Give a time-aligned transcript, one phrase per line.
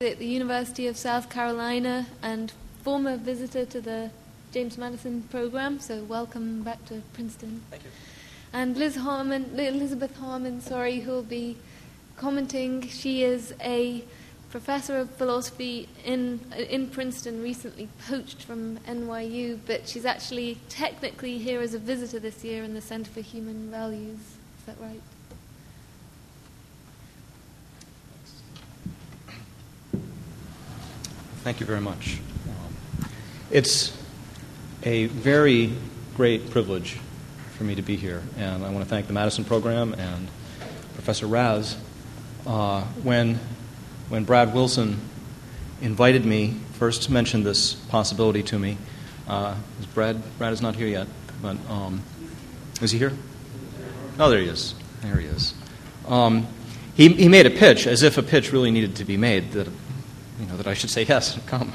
[0.00, 2.52] at the University of South Carolina and
[2.84, 4.12] former visitor to the
[4.52, 7.62] James Madison program, so welcome back to Princeton.
[7.68, 7.90] Thank you.
[8.52, 11.56] And Liz Harmon, Elizabeth Harmon, sorry, who will be
[12.16, 12.86] commenting.
[12.86, 14.04] She is a
[14.50, 21.60] professor of philosophy in in Princeton, recently poached from NYU, but she's actually technically here
[21.60, 24.20] as a visitor this year in the Center for Human Values.
[24.20, 25.02] Is that right?
[31.48, 32.18] Thank you very much.
[33.50, 33.96] It's
[34.82, 35.72] a very
[36.14, 36.98] great privilege
[37.56, 40.28] for me to be here, and I want to thank the Madison program and
[40.92, 41.78] Professor Raz.
[42.46, 43.36] Uh, when,
[44.10, 45.00] when Brad Wilson
[45.80, 48.76] invited me, first mentioned this possibility to me,
[49.26, 51.06] uh, is Brad, Brad is not here yet,
[51.40, 52.02] but um,
[52.82, 53.14] is he here?
[54.18, 54.74] Oh, there he is.
[55.00, 55.54] There he is.
[56.08, 56.46] Um,
[56.94, 59.68] he, he made a pitch, as if a pitch really needed to be made, that
[60.40, 61.72] you know, that I should say yes, come.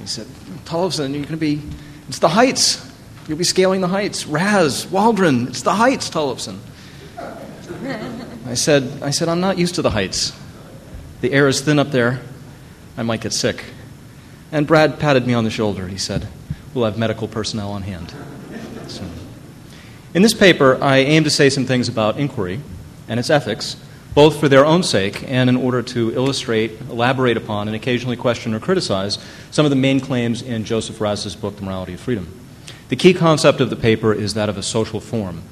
[0.00, 0.26] He said,
[0.64, 1.62] Tollefsen, you're going to be,
[2.08, 2.90] it's the heights.
[3.28, 4.26] You'll be scaling the heights.
[4.26, 6.58] Raz, Waldron, it's the heights, Tollefsen.
[8.46, 10.32] I said, I said, I'm not used to the heights.
[11.20, 12.20] The air is thin up there.
[12.96, 13.64] I might get sick.
[14.50, 15.88] And Brad patted me on the shoulder.
[15.88, 16.28] He said,
[16.74, 18.12] We'll have medical personnel on hand.
[20.14, 22.60] In this paper, I aim to say some things about inquiry
[23.08, 23.76] and its ethics
[24.14, 28.52] both for their own sake and in order to illustrate, elaborate upon, and occasionally question
[28.52, 29.18] or criticize
[29.50, 32.28] some of the main claims in Joseph Raz's book, The Morality of Freedom.
[32.88, 35.42] The key concept of the paper is that of a social form.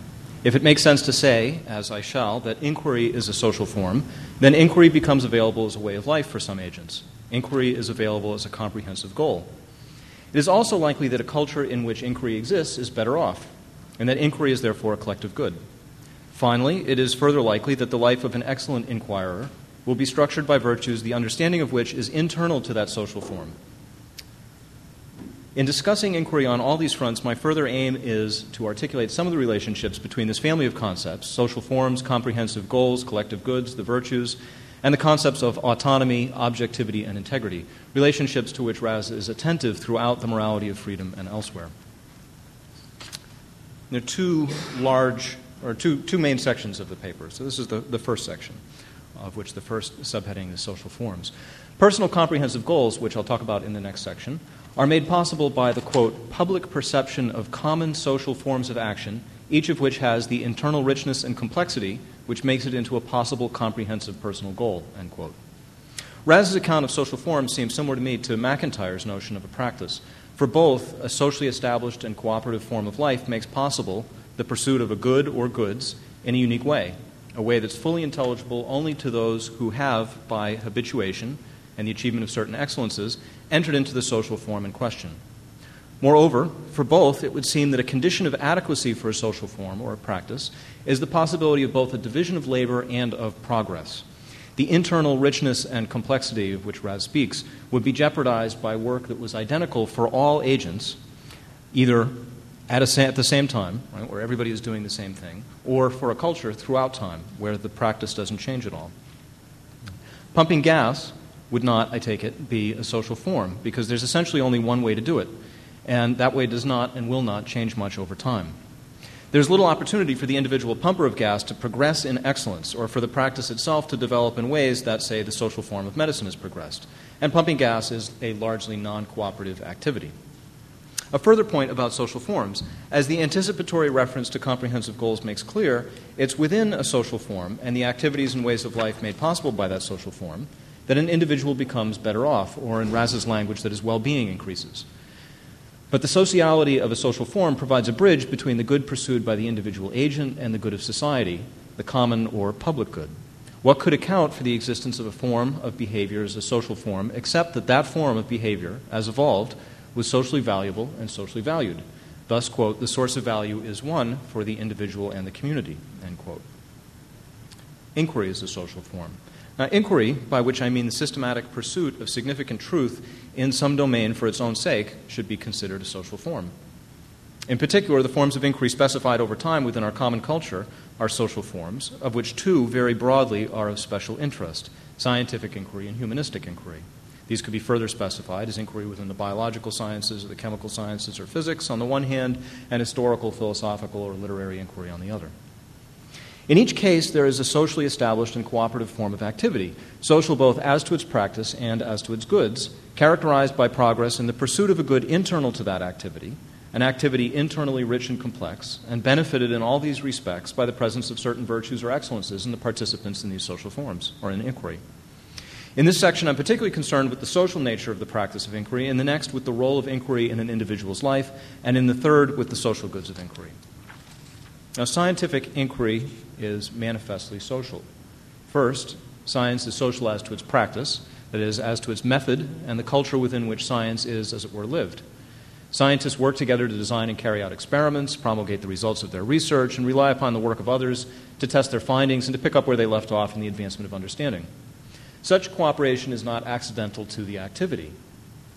[0.44, 4.04] If it makes sense to say, as I shall, that inquiry is a social form,
[4.40, 7.02] then inquiry becomes available as a way of life for some agents.
[7.30, 9.46] Inquiry is available as a comprehensive goal.
[10.32, 13.46] It is also likely that a culture in which inquiry exists is better off,
[13.98, 15.54] and that inquiry is therefore a collective good.
[16.40, 19.50] Finally, it is further likely that the life of an excellent inquirer
[19.84, 23.52] will be structured by virtues the understanding of which is internal to that social form.
[25.54, 29.32] In discussing inquiry on all these fronts, my further aim is to articulate some of
[29.34, 34.38] the relationships between this family of concepts social forms, comprehensive goals, collective goods, the virtues,
[34.82, 40.22] and the concepts of autonomy, objectivity, and integrity, relationships to which Raz is attentive throughout
[40.22, 41.68] the morality of freedom and elsewhere.
[43.90, 44.48] There are two
[44.78, 47.30] large or two, two main sections of the paper.
[47.30, 48.54] So this is the, the first section,
[49.18, 51.32] of which the first subheading is social forms.
[51.78, 54.40] Personal comprehensive goals, which I'll talk about in the next section,
[54.76, 59.68] are made possible by the quote, public perception of common social forms of action, each
[59.68, 64.22] of which has the internal richness and complexity which makes it into a possible comprehensive
[64.22, 65.34] personal goal, end quote.
[66.24, 70.00] Raz's account of social forms seems similar to me to MacIntyre's notion of a practice.
[70.36, 74.06] For both, a socially established and cooperative form of life makes possible
[74.40, 76.94] the pursuit of a good or goods in a unique way,
[77.36, 81.36] a way that's fully intelligible only to those who have, by habituation
[81.76, 83.18] and the achievement of certain excellences,
[83.50, 85.10] entered into the social form in question.
[86.00, 89.82] Moreover, for both, it would seem that a condition of adequacy for a social form
[89.82, 90.50] or a practice
[90.86, 94.04] is the possibility of both a division of labor and of progress.
[94.56, 99.20] The internal richness and complexity of which Raz speaks would be jeopardized by work that
[99.20, 100.96] was identical for all agents,
[101.74, 102.08] either
[102.70, 105.90] at, a, at the same time, right, where everybody is doing the same thing, or
[105.90, 108.92] for a culture throughout time where the practice doesn't change at all.
[110.34, 111.12] Pumping gas
[111.50, 114.94] would not, I take it, be a social form because there's essentially only one way
[114.94, 115.26] to do it,
[115.84, 118.54] and that way does not and will not change much over time.
[119.32, 123.00] There's little opportunity for the individual pumper of gas to progress in excellence or for
[123.00, 126.36] the practice itself to develop in ways that, say, the social form of medicine has
[126.36, 126.86] progressed.
[127.20, 130.10] And pumping gas is a largely non cooperative activity.
[131.12, 135.90] A further point about social forms as the anticipatory reference to comprehensive goals makes clear,
[136.16, 139.66] it's within a social form and the activities and ways of life made possible by
[139.68, 140.46] that social form
[140.86, 144.84] that an individual becomes better off, or in Raz's language, that his well being increases.
[145.90, 149.36] But the sociality of a social form provides a bridge between the good pursued by
[149.36, 151.44] the individual agent and the good of society,
[151.76, 153.10] the common or public good.
[153.62, 157.10] What could account for the existence of a form of behavior as a social form,
[157.14, 159.54] except that that form of behavior, as evolved,
[159.94, 161.82] was socially valuable and socially valued.
[162.28, 166.18] Thus, quote, the source of value is one for the individual and the community, end
[166.18, 166.42] quote.
[167.96, 169.12] Inquiry is a social form.
[169.58, 173.04] Now, inquiry, by which I mean the systematic pursuit of significant truth
[173.36, 176.50] in some domain for its own sake, should be considered a social form.
[177.48, 180.66] In particular, the forms of inquiry specified over time within our common culture
[181.00, 185.96] are social forms, of which two very broadly are of special interest scientific inquiry and
[185.96, 186.82] humanistic inquiry.
[187.30, 191.20] These could be further specified as inquiry within the biological sciences, or the chemical sciences,
[191.20, 192.42] or physics on the one hand,
[192.72, 195.28] and historical, philosophical, or literary inquiry on the other.
[196.48, 200.58] In each case, there is a socially established and cooperative form of activity, social both
[200.58, 204.68] as to its practice and as to its goods, characterized by progress in the pursuit
[204.68, 206.34] of a good internal to that activity,
[206.72, 211.12] an activity internally rich and complex, and benefited in all these respects by the presence
[211.12, 214.80] of certain virtues or excellences in the participants in these social forms, or in inquiry.
[215.76, 218.88] In this section, I'm particularly concerned with the social nature of the practice of inquiry,
[218.88, 221.30] in the next, with the role of inquiry in an individual's life,
[221.62, 223.52] and in the third, with the social goods of inquiry.
[224.76, 227.84] Now, scientific inquiry is manifestly social.
[228.48, 232.76] First, science is social as to its practice, that is, as to its method and
[232.76, 235.02] the culture within which science is, as it were, lived.
[235.70, 239.78] Scientists work together to design and carry out experiments, promulgate the results of their research,
[239.78, 241.06] and rely upon the work of others
[241.38, 243.86] to test their findings and to pick up where they left off in the advancement
[243.86, 244.48] of understanding.
[245.22, 247.92] Such cooperation is not accidental to the activity.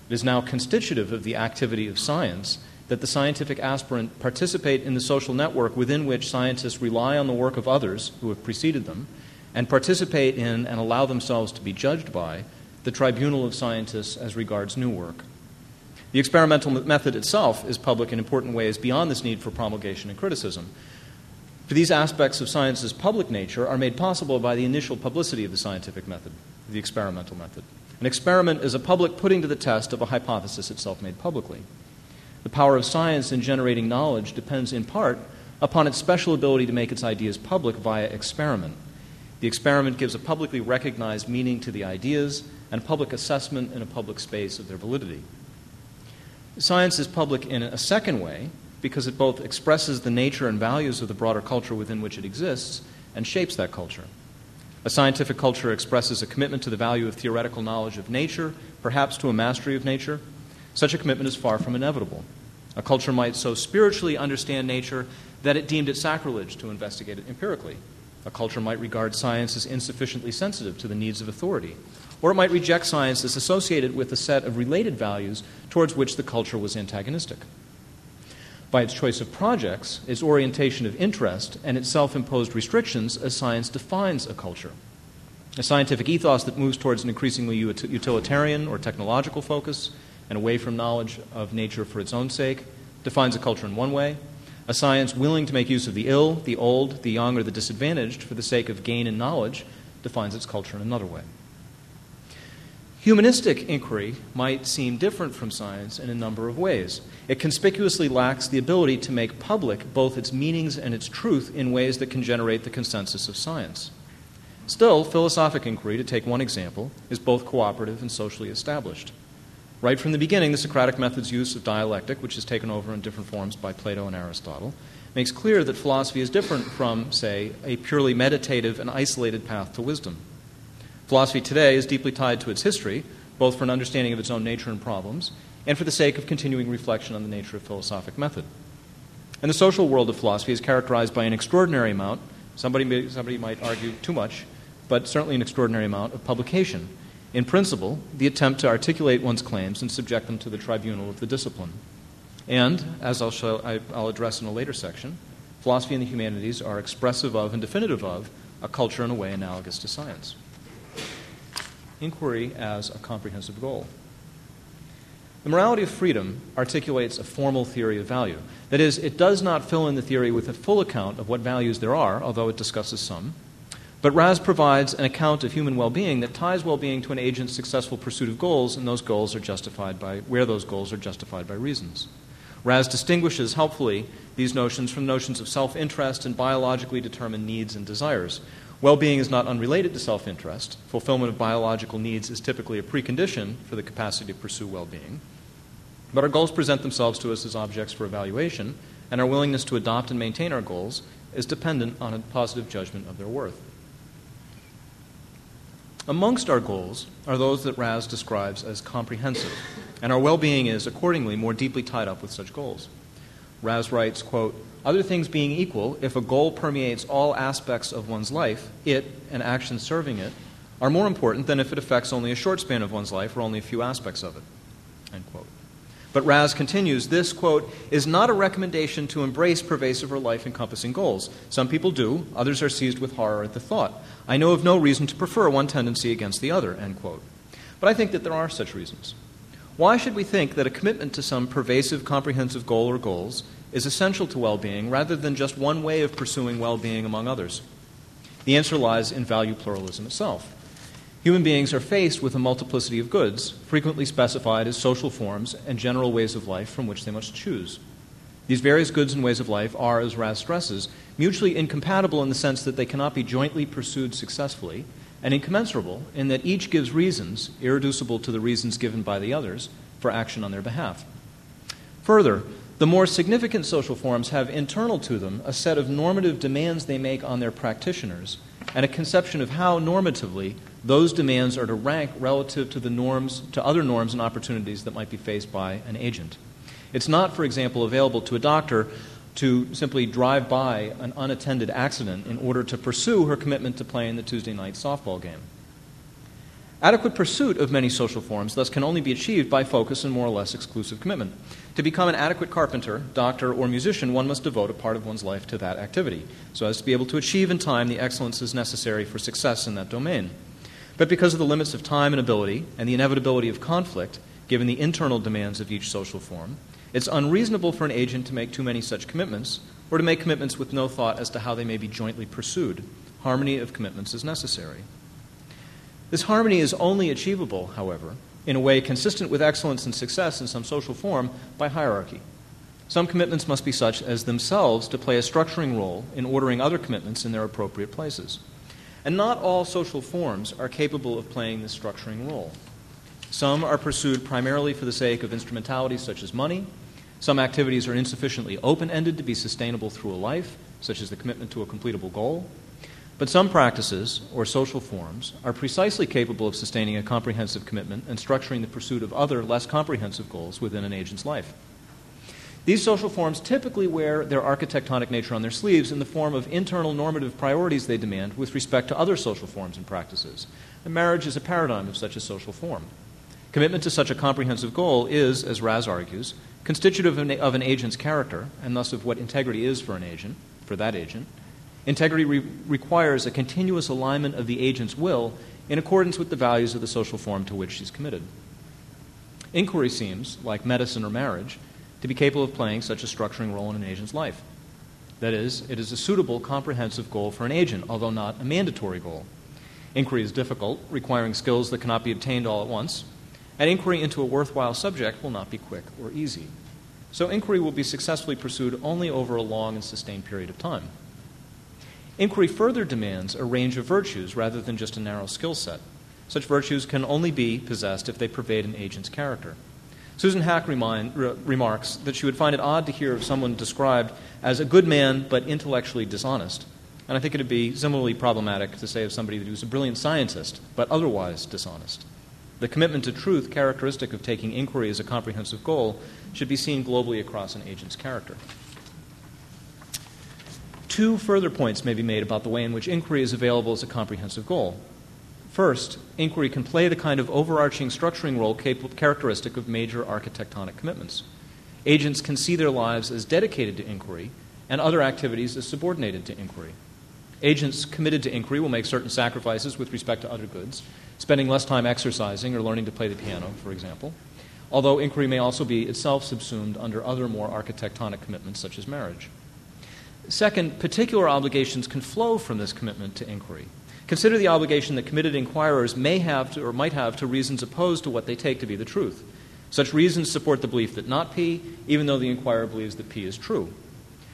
[0.09, 2.57] It is now constitutive of the activity of science
[2.87, 7.33] that the scientific aspirant participate in the social network within which scientists rely on the
[7.33, 9.07] work of others who have preceded them
[9.55, 12.43] and participate in and allow themselves to be judged by
[12.83, 15.23] the tribunal of scientists as regards new work.
[16.11, 20.19] The experimental method itself is public in important ways beyond this need for promulgation and
[20.19, 20.69] criticism.
[21.67, 25.51] For these aspects of science's public nature are made possible by the initial publicity of
[25.51, 26.33] the scientific method,
[26.69, 27.63] the experimental method.
[27.99, 31.61] An experiment is a public putting to the test of a hypothesis itself made publicly.
[32.43, 35.17] The power of science in generating knowledge depends in part
[35.61, 38.75] upon its special ability to make its ideas public via experiment.
[39.39, 43.85] The experiment gives a publicly recognized meaning to the ideas and public assessment in a
[43.85, 45.23] public space of their validity.
[46.57, 48.49] Science is public in a second way
[48.81, 52.25] because it both expresses the nature and values of the broader culture within which it
[52.25, 52.81] exists
[53.15, 54.03] and shapes that culture.
[54.85, 59.15] A scientific culture expresses a commitment to the value of theoretical knowledge of nature, perhaps
[59.17, 60.19] to a mastery of nature,
[60.73, 62.25] such a commitment is far from inevitable.
[62.75, 65.07] A culture might so spiritually understand nature
[65.43, 67.77] that it deemed it sacrilege to investigate it empirically.
[68.25, 71.75] A culture might regard science as insufficiently sensitive to the needs of authority.
[72.21, 76.15] Or it might reject science as associated with a set of related values towards which
[76.15, 77.39] the culture was antagonistic.
[78.73, 83.29] By its choice of projects, its orientation of interest, and its self imposed restrictions, a
[83.29, 84.71] science defines a culture.
[85.59, 89.91] A scientific ethos that moves towards an increasingly utilitarian or technological focus
[90.27, 92.63] and away from knowledge of nature for its own sake
[93.03, 94.17] defines a culture in one way.
[94.67, 97.51] A science willing to make use of the ill, the old, the young, or the
[97.51, 99.67] disadvantaged for the sake of gain in knowledge
[100.01, 101.21] defines its culture in another way.
[103.03, 107.01] Humanistic inquiry might seem different from science in a number of ways.
[107.27, 111.73] It conspicuously lacks the ability to make public both its meanings and its truth in
[111.73, 113.91] ways that can generate the consensus of science.
[114.67, 119.11] Still, philosophic inquiry, to take one example, is both cooperative and socially established.
[119.81, 123.01] Right from the beginning, the Socratic method's use of dialectic, which is taken over in
[123.01, 124.73] different forms by Plato and Aristotle,
[125.13, 129.81] makes clear that philosophy is different from, say, a purely meditative and isolated path to
[129.81, 130.15] wisdom.
[131.07, 133.03] Philosophy today is deeply tied to its history,
[133.37, 135.31] both for an understanding of its own nature and problems,
[135.65, 138.43] and for the sake of continuing reflection on the nature of philosophic method.
[139.41, 142.21] And the social world of philosophy is characterized by an extraordinary amount,
[142.55, 144.45] somebody, may, somebody might argue too much,
[144.87, 146.89] but certainly an extraordinary amount of publication
[147.33, 151.19] in principle, the attempt to articulate one's claims and subject them to the tribunal of
[151.19, 151.73] the discipline.
[152.47, 155.17] And, as I'll, show, I, will address in a later section,
[155.61, 158.29] philosophy and the humanities are expressive of and definitive of
[158.61, 160.35] a culture in a way analogous to science.
[162.01, 163.87] Inquiry as a comprehensive goal.
[165.43, 168.37] The morality of freedom articulates a formal theory of value.
[168.69, 171.41] That is, it does not fill in the theory with a full account of what
[171.41, 173.33] values there are, although it discusses some.
[174.01, 177.19] But Raz provides an account of human well being that ties well being to an
[177.19, 180.97] agent's successful pursuit of goals, and those goals are justified by where those goals are
[180.97, 182.07] justified by reasons.
[182.63, 184.05] Raz distinguishes helpfully
[184.37, 188.39] these notions from notions of self interest and biologically determined needs and desires.
[188.83, 190.77] Well being is not unrelated to self interest.
[190.89, 195.21] Fulfillment of biological needs is typically a precondition for the capacity to pursue well being.
[196.13, 198.77] But our goals present themselves to us as objects for evaluation,
[199.09, 201.01] and our willingness to adopt and maintain our goals
[201.33, 203.61] is dependent on a positive judgment of their worth.
[206.05, 209.53] Amongst our goals are those that Raz describes as comprehensive,
[210.01, 212.89] and our well being is, accordingly, more deeply tied up with such goals.
[213.63, 214.53] Raz writes, quote,
[214.85, 219.41] Other things being equal, if a goal permeates all aspects of one's life, it and
[219.41, 220.33] actions serving it
[220.81, 223.41] are more important than if it affects only a short span of one's life or
[223.41, 224.43] only a few aspects of it.
[225.13, 225.47] End quote.
[226.11, 230.93] But Raz continues this, quote, is not a recommendation to embrace pervasive or life encompassing
[230.93, 231.29] goals.
[231.49, 233.93] Some people do, others are seized with horror at the thought.
[234.27, 237.23] I know of no reason to prefer one tendency against the other, end quote.
[237.79, 239.15] But I think that there are such reasons.
[239.75, 243.87] Why should we think that a commitment to some pervasive, comprehensive goal or goals is
[243.87, 247.63] essential to well being rather than just one way of pursuing well being among others?
[248.45, 250.53] The answer lies in value pluralism itself.
[251.23, 255.79] Human beings are faced with a multiplicity of goods, frequently specified as social forms and
[255.79, 257.79] general ways of life from which they must choose.
[258.45, 260.87] These various goods and ways of life are, as Raz stresses,
[261.17, 264.85] mutually incompatible in the sense that they cannot be jointly pursued successfully,
[265.23, 269.69] and incommensurable in that each gives reasons, irreducible to the reasons given by the others,
[269.99, 271.05] for action on their behalf.
[272.03, 272.43] Further,
[272.77, 276.97] the more significant social forms have internal to them a set of normative demands they
[276.97, 278.37] make on their practitioners
[278.75, 283.43] and a conception of how normatively those demands are to rank relative to the norms
[283.53, 286.37] to other norms and opportunities that might be faced by an agent.
[286.91, 288.87] It's not, for example, available to a doctor
[289.35, 294.15] to simply drive by an unattended accident in order to pursue her commitment to playing
[294.15, 295.39] the Tuesday night softball game.
[296.83, 300.27] Adequate pursuit of many social forms thus can only be achieved by focus and more
[300.27, 301.33] or less exclusive commitment.
[301.75, 305.23] To become an adequate carpenter, doctor, or musician, one must devote a part of one's
[305.23, 308.53] life to that activity, so as to be able to achieve in time the excellences
[308.53, 310.29] necessary for success in that domain.
[310.97, 314.67] But because of the limits of time and ability, and the inevitability of conflict, given
[314.67, 316.57] the internal demands of each social form,
[316.93, 319.59] it's unreasonable for an agent to make too many such commitments,
[319.89, 322.83] or to make commitments with no thought as to how they may be jointly pursued.
[323.21, 324.83] Harmony of commitments is necessary.
[326.11, 330.47] This harmony is only achievable, however, in a way consistent with excellence and success in
[330.47, 332.21] some social form by hierarchy.
[332.87, 336.77] Some commitments must be such as themselves to play a structuring role in ordering other
[336.77, 338.39] commitments in their appropriate places.
[339.05, 342.51] And not all social forms are capable of playing this structuring role.
[343.31, 346.67] Some are pursued primarily for the sake of instrumentalities such as money,
[347.23, 351.15] some activities are insufficiently open ended to be sustainable through a life, such as the
[351.15, 352.45] commitment to a completable goal.
[353.17, 358.19] But some practices, or social forms, are precisely capable of sustaining a comprehensive commitment and
[358.19, 361.53] structuring the pursuit of other, less comprehensive goals within an agent's life.
[362.65, 366.51] These social forms typically wear their architectonic nature on their sleeves in the form of
[366.51, 370.45] internal normative priorities they demand with respect to other social forms and practices.
[370.83, 372.83] And marriage is a paradigm of such a social form.
[373.53, 376.33] Commitment to such a comprehensive goal is, as Raz argues,
[376.63, 380.75] constitutive of an, agent's character, and thus of what integrity is for an agent, for
[380.75, 381.27] that agent.
[381.85, 385.33] Integrity re- requires a continuous alignment of the agent's will
[385.67, 388.21] in accordance with the values of the social form to which she's committed.
[389.53, 391.59] Inquiry seems, like medicine or marriage,
[392.01, 394.41] to be capable of playing such a structuring role in an agent's life.
[395.19, 398.99] That is, it is a suitable, comprehensive goal for an agent, although not a mandatory
[398.99, 399.25] goal.
[399.95, 403.03] Inquiry is difficult, requiring skills that cannot be obtained all at once,
[403.59, 406.47] and inquiry into a worthwhile subject will not be quick or easy.
[407.11, 410.89] So, inquiry will be successfully pursued only over a long and sustained period of time.
[412.17, 415.79] Inquiry further demands a range of virtues rather than just a narrow skill set.
[416.27, 419.55] Such virtues can only be possessed if they pervade an agent's character.
[420.17, 423.55] Susan Haack remind, re- remarks that she would find it odd to hear of someone
[423.55, 426.65] described as a good man but intellectually dishonest.
[427.07, 429.97] And I think it would be similarly problematic to say of somebody was a brilliant
[429.97, 432.05] scientist but otherwise dishonest.
[432.63, 435.99] The commitment to truth, characteristic of taking inquiry as a comprehensive goal,
[436.31, 438.37] should be seen globally across an agent's character.
[440.87, 443.83] Two further points may be made about the way in which inquiry is available as
[443.83, 444.79] a comprehensive goal.
[445.51, 451.23] First, inquiry can play the kind of overarching structuring role characteristic of major architectonic commitments.
[451.85, 454.31] Agents can see their lives as dedicated to inquiry
[454.69, 456.71] and other activities as subordinated to inquiry.
[457.43, 460.81] Agents committed to inquiry will make certain sacrifices with respect to other goods,
[461.17, 464.13] spending less time exercising or learning to play the piano, for example,
[464.71, 469.29] although inquiry may also be itself subsumed under other more architectonic commitments such as marriage.
[470.29, 473.65] Second, particular obligations can flow from this commitment to inquiry.
[474.07, 478.05] Consider the obligation that committed inquirers may have to, or might have to reasons opposed
[478.05, 479.21] to what they take to be the truth.
[479.69, 483.25] Such reasons support the belief that not P, even though the inquirer believes that P
[483.25, 483.73] is true.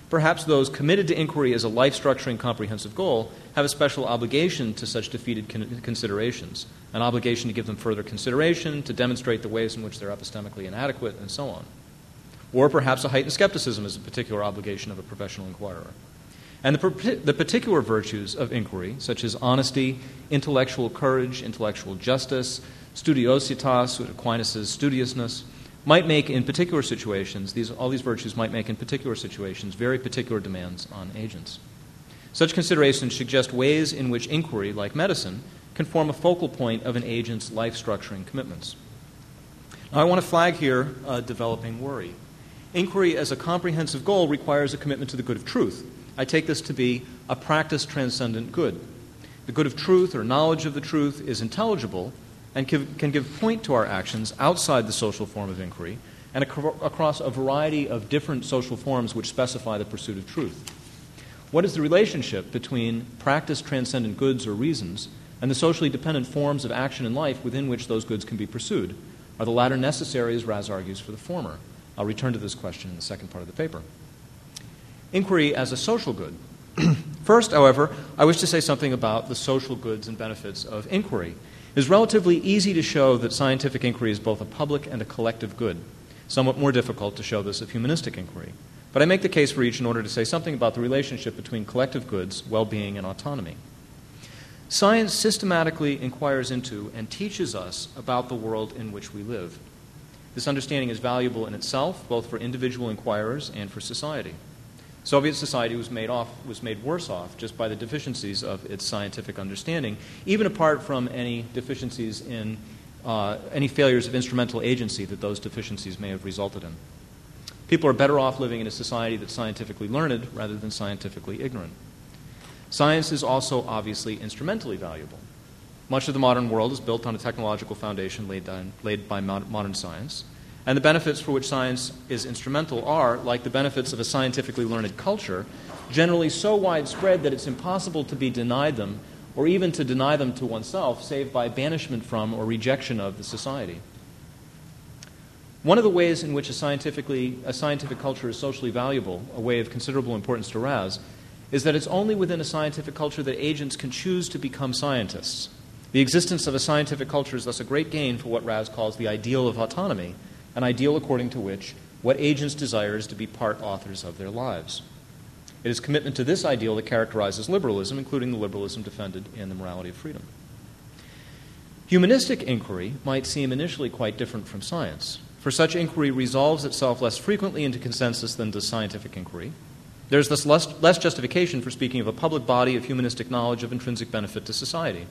[0.10, 4.74] Perhaps those committed to inquiry as a life structuring comprehensive goal have a special obligation
[4.76, 9.48] to such defeated con- considerations, an obligation to give them further consideration, to demonstrate the
[9.48, 11.64] ways in which they're epistemically inadequate, and so on.
[12.54, 15.92] Or perhaps a heightened skepticism is a particular obligation of a professional inquirer.
[16.64, 20.00] And the, per- the particular virtues of inquiry, such as honesty,
[20.32, 22.62] intellectual courage, intellectual justice,
[22.96, 25.44] studiositas, Aquinas' studiousness,
[25.86, 29.98] might make in particular situations, these, all these virtues might make in particular situations very
[29.98, 31.60] particular demands on agents.
[32.34, 35.42] Such considerations suggest ways in which inquiry, like medicine,
[35.74, 38.76] can form a focal point of an agent's life structuring commitments.
[39.92, 42.14] Now, I want to flag here a developing worry.
[42.74, 45.86] Inquiry as a comprehensive goal requires a commitment to the good of truth.
[46.18, 48.80] I take this to be a practice transcendent good.
[49.48, 52.14] The good of truth or knowledge of the truth is intelligible
[52.60, 55.98] and can give point to our actions outside the social form of inquiry
[56.34, 60.70] and across a variety of different social forms which specify the pursuit of truth.
[61.52, 65.08] What is the relationship between practice transcendent goods or reasons
[65.42, 68.46] and the socially dependent forms of action in life within which those goods can be
[68.46, 68.94] pursued?
[69.40, 71.60] Are the latter necessary, as Raz argues, for the former?
[71.98, 73.84] I'll return to this question in the second part of the paper.
[75.14, 76.36] Inquiry as a social good.
[77.24, 81.36] First, however, I wish to say something about the social goods and benefits of inquiry.
[81.76, 85.06] It is relatively easy to show that scientific inquiry is both a public and a
[85.06, 85.78] collective good.
[86.28, 88.54] Somewhat more difficult to show this of humanistic inquiry.
[88.92, 91.36] But I make the case for each in order to say something about the relationship
[91.36, 93.56] between collective goods, well being, and autonomy.
[94.68, 99.60] Science systematically inquires into and teaches us about the world in which we live.
[100.36, 104.34] This understanding is valuable in itself, both for individual inquirers and for society.
[105.04, 108.86] Soviet society was made, off, was made worse off just by the deficiencies of its
[108.86, 112.58] scientific understanding, even apart from any deficiencies in
[113.06, 116.76] uh, any failures of instrumental agency that those deficiencies may have resulted in.
[117.68, 121.72] People are better off living in a society that's scientifically learned rather than scientifically ignorant.
[122.70, 125.18] Science is also obviously instrumentally valuable.
[125.88, 129.20] Much of the modern world is built on a technological foundation laid, down, laid by
[129.20, 130.24] modern science.
[130.70, 134.66] And the benefits for which science is instrumental are, like the benefits of a scientifically
[134.66, 135.48] learned culture,
[135.90, 139.00] generally so widespread that it's impossible to be denied them
[139.36, 143.24] or even to deny them to oneself, save by banishment from or rejection of the
[143.24, 143.82] society.
[145.64, 149.42] One of the ways in which a, scientifically, a scientific culture is socially valuable, a
[149.42, 151.00] way of considerable importance to Raz,
[151.52, 155.50] is that it's only within a scientific culture that agents can choose to become scientists.
[155.94, 158.98] The existence of a scientific culture is thus a great gain for what Raz calls
[158.98, 160.14] the ideal of autonomy,
[160.60, 164.30] an ideal according to which what agents desire is to be part authors of their
[164.30, 164.82] lives.
[165.64, 169.56] It is commitment to this ideal that characterizes liberalism, including the liberalism defended in The
[169.56, 170.24] Morality of Freedom.
[171.88, 177.18] Humanistic inquiry might seem initially quite different from science for such inquiry resolves itself less
[177.18, 179.54] frequently into consensus than does scientific inquiry.
[180.10, 183.72] There's thus less, less justification for speaking of a public body of humanistic knowledge of
[183.72, 185.08] intrinsic benefit to society.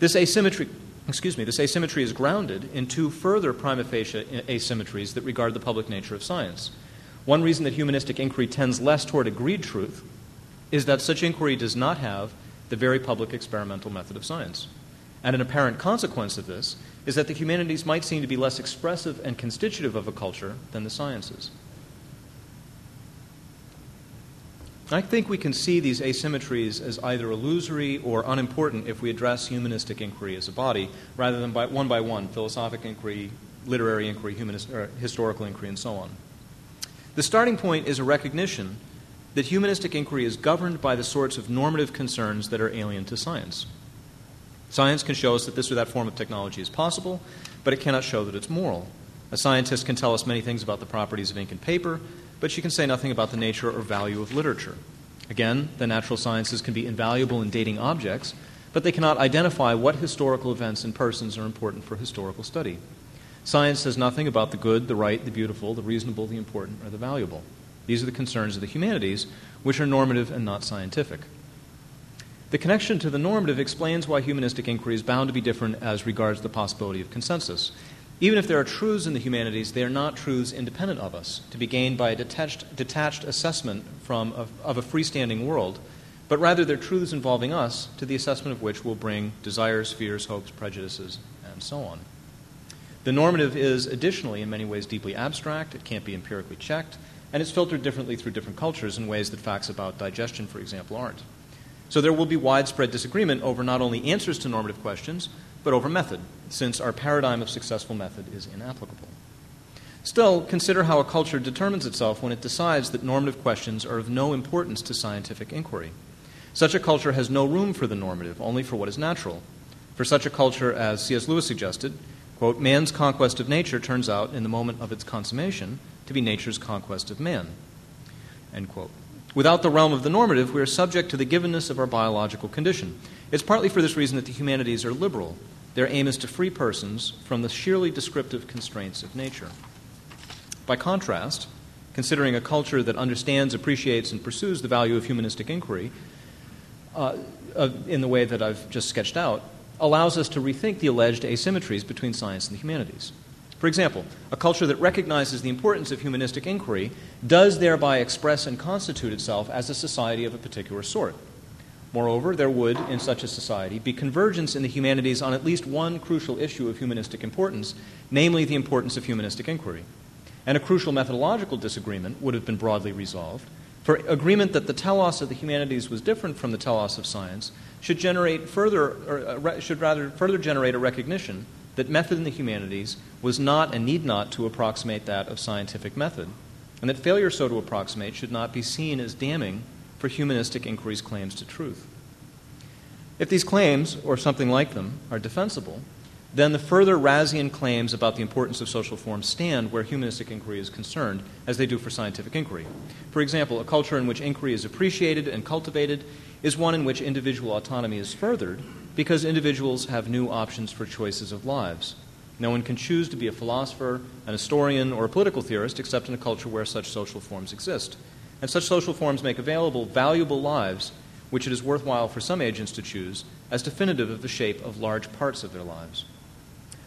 [0.00, 0.68] This asymmetry,
[1.08, 5.60] excuse me, this asymmetry is grounded in two further prima facie asymmetries that regard the
[5.60, 6.70] public nature of science.
[7.24, 10.04] One reason that humanistic inquiry tends less toward agreed truth
[10.70, 12.32] is that such inquiry does not have
[12.68, 14.68] the very public experimental method of science.
[15.22, 18.58] And an apparent consequence of this is that the humanities might seem to be less
[18.58, 21.50] expressive and constitutive of a culture than the sciences.
[24.90, 29.48] I think we can see these asymmetries as either illusory or unimportant if we address
[29.48, 33.30] humanistic inquiry as a body, rather than by, one by one philosophic inquiry,
[33.66, 36.10] literary inquiry, humanist, er, historical inquiry, and so on.
[37.16, 38.78] The starting point is a recognition
[39.34, 43.16] that humanistic inquiry is governed by the sorts of normative concerns that are alien to
[43.16, 43.66] science.
[44.70, 47.20] Science can show us that this or that form of technology is possible,
[47.62, 48.86] but it cannot show that it's moral.
[49.32, 52.00] A scientist can tell us many things about the properties of ink and paper,
[52.40, 54.76] but she can say nothing about the nature or value of literature.
[55.30, 58.34] Again, the natural sciences can be invaluable in dating objects,
[58.72, 62.78] but they cannot identify what historical events and persons are important for historical study.
[63.44, 66.90] Science says nothing about the good, the right, the beautiful, the reasonable, the important, or
[66.90, 67.42] the valuable.
[67.86, 69.26] These are the concerns of the humanities,
[69.62, 71.20] which are normative and not scientific.
[72.50, 76.06] The connection to the normative explains why humanistic inquiry is bound to be different as
[76.06, 77.72] regards the possibility of consensus.
[78.20, 81.42] Even if there are truths in the humanities, they are not truths independent of us,
[81.50, 85.78] to be gained by a detached, detached assessment from a, of a freestanding world,
[86.28, 90.26] but rather they're truths involving us, to the assessment of which will bring desires, fears,
[90.26, 91.18] hopes, prejudices,
[91.50, 92.00] and so on.
[93.04, 95.74] The normative is additionally, in many ways, deeply abstract.
[95.76, 96.98] It can't be empirically checked,
[97.32, 100.96] and it's filtered differently through different cultures in ways that facts about digestion, for example,
[100.96, 101.22] aren't.
[101.88, 105.28] So there will be widespread disagreement over not only answers to normative questions,
[105.64, 109.08] but over method, since our paradigm of successful method is inapplicable.
[110.02, 114.08] Still, consider how a culture determines itself when it decides that normative questions are of
[114.08, 115.90] no importance to scientific inquiry.
[116.54, 119.42] Such a culture has no room for the normative, only for what is natural.
[119.96, 121.28] For such a culture, as C.S.
[121.28, 121.92] Lewis suggested,
[122.38, 126.20] quote, man's conquest of nature turns out, in the moment of its consummation, to be
[126.20, 127.48] nature's conquest of man.
[128.54, 128.90] End quote.
[129.34, 132.48] Without the realm of the normative, we are subject to the givenness of our biological
[132.48, 132.98] condition.
[133.30, 135.36] It's partly for this reason that the humanities are liberal.
[135.74, 139.50] Their aim is to free persons from the sheerly descriptive constraints of nature.
[140.66, 141.46] By contrast,
[141.94, 145.90] considering a culture that understands, appreciates, and pursues the value of humanistic inquiry
[146.94, 147.16] uh,
[147.56, 149.42] uh, in the way that I've just sketched out,
[149.80, 153.12] allows us to rethink the alleged asymmetries between science and the humanities.
[153.58, 156.92] For example, a culture that recognizes the importance of humanistic inquiry
[157.26, 161.16] does thereby express and constitute itself as a society of a particular sort.
[161.92, 165.66] Moreover, there would, in such a society, be convergence in the humanities on at least
[165.66, 167.74] one crucial issue of humanistic importance,
[168.10, 169.84] namely the importance of humanistic inquiry.
[170.44, 173.48] And a crucial methodological disagreement would have been broadly resolved.
[173.84, 177.52] For agreement that the telos of the humanities was different from the telos of science
[177.80, 181.46] should generate further, or uh, should rather further generate a recognition
[181.76, 185.96] that method in the humanities was not and need not to approximate that of scientific
[185.96, 186.28] method,
[186.82, 189.62] and that failure so to approximate should not be seen as damning
[189.98, 191.86] for humanistic inquiry's claims to truth.
[193.18, 195.80] If these claims, or something like them, are defensible,
[196.34, 200.60] then the further Razian claims about the importance of social forms stand where humanistic inquiry
[200.60, 202.66] is concerned, as they do for scientific inquiry.
[203.10, 206.04] For example, a culture in which inquiry is appreciated and cultivated
[206.42, 208.62] is one in which individual autonomy is furthered
[208.94, 211.96] because individuals have new options for choices of lives.
[212.38, 216.08] No one can choose to be a philosopher, an historian, or a political theorist except
[216.08, 217.96] in a culture where such social forms exist.
[218.40, 220.92] And such social forms make available valuable lives
[221.30, 224.80] which it is worthwhile for some agents to choose as definitive of the shape of
[224.80, 226.04] large parts of their lives.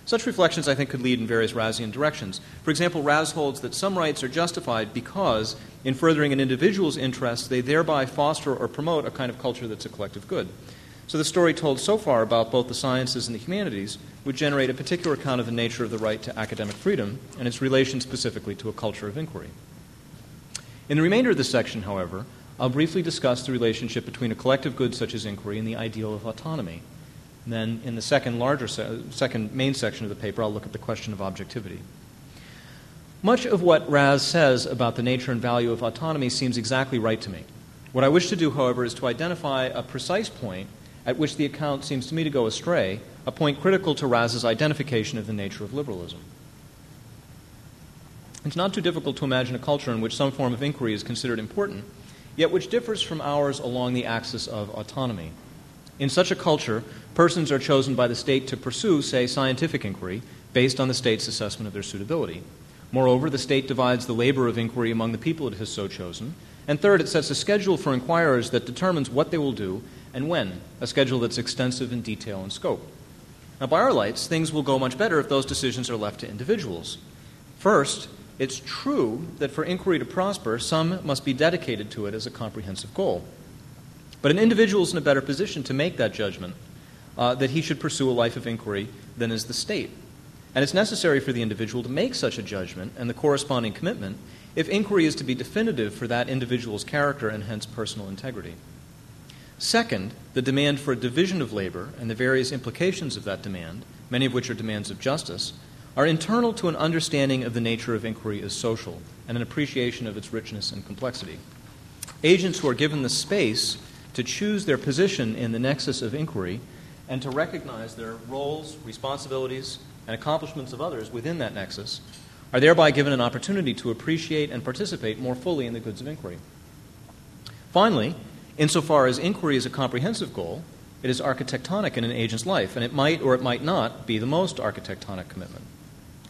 [0.05, 2.41] Such reflections, I think, could lead in various Razian directions.
[2.63, 7.47] For example, Raz holds that some rights are justified because, in furthering an individual's interests,
[7.47, 10.49] they thereby foster or promote a kind of culture that's a collective good.
[11.07, 14.69] So, the story told so far about both the sciences and the humanities would generate
[14.69, 18.01] a particular account of the nature of the right to academic freedom and its relation
[18.01, 19.49] specifically to a culture of inquiry.
[20.89, 22.25] In the remainder of this section, however,
[22.59, 26.13] I'll briefly discuss the relationship between a collective good such as inquiry and the ideal
[26.13, 26.81] of autonomy.
[27.45, 30.65] And then, in the second larger, se- second main section of the paper, I'll look
[30.65, 31.79] at the question of objectivity.
[33.23, 37.21] Much of what Raz says about the nature and value of autonomy seems exactly right
[37.21, 37.43] to me.
[37.93, 40.67] What I wish to do, however, is to identify a precise point
[41.05, 44.45] at which the account seems to me to go astray, a point critical to Raz's
[44.45, 46.19] identification of the nature of liberalism.
[48.43, 51.03] It's not too difficult to imagine a culture in which some form of inquiry is
[51.03, 51.83] considered important,
[52.35, 55.31] yet which differs from ours along the axis of autonomy.
[55.99, 60.23] In such a culture, persons are chosen by the state to pursue, say, scientific inquiry
[60.53, 62.41] based on the state's assessment of their suitability.
[62.91, 66.33] Moreover, the state divides the labor of inquiry among the people it has so chosen.
[66.67, 70.27] And third, it sets a schedule for inquirers that determines what they will do and
[70.27, 72.85] when, a schedule that's extensive in detail and scope.
[73.59, 76.29] Now, by our lights, things will go much better if those decisions are left to
[76.29, 76.97] individuals.
[77.59, 82.25] First, it's true that for inquiry to prosper, some must be dedicated to it as
[82.25, 83.23] a comprehensive goal.
[84.21, 86.55] But an individual is in a better position to make that judgment
[87.17, 89.91] uh, that he should pursue a life of inquiry than is the state.
[90.53, 94.17] And it's necessary for the individual to make such a judgment and the corresponding commitment
[94.55, 98.55] if inquiry is to be definitive for that individual's character and hence personal integrity.
[99.57, 103.85] Second, the demand for a division of labor and the various implications of that demand,
[104.09, 105.53] many of which are demands of justice,
[105.95, 110.07] are internal to an understanding of the nature of inquiry as social and an appreciation
[110.07, 111.37] of its richness and complexity.
[112.23, 113.77] Agents who are given the space
[114.13, 116.59] to choose their position in the nexus of inquiry
[117.09, 122.01] and to recognize their roles, responsibilities, and accomplishments of others within that nexus
[122.53, 126.07] are thereby given an opportunity to appreciate and participate more fully in the goods of
[126.07, 126.37] inquiry.
[127.71, 128.15] Finally,
[128.57, 130.63] insofar as inquiry is a comprehensive goal,
[131.03, 134.17] it is architectonic in an agent's life, and it might or it might not be
[134.17, 135.65] the most architectonic commitment.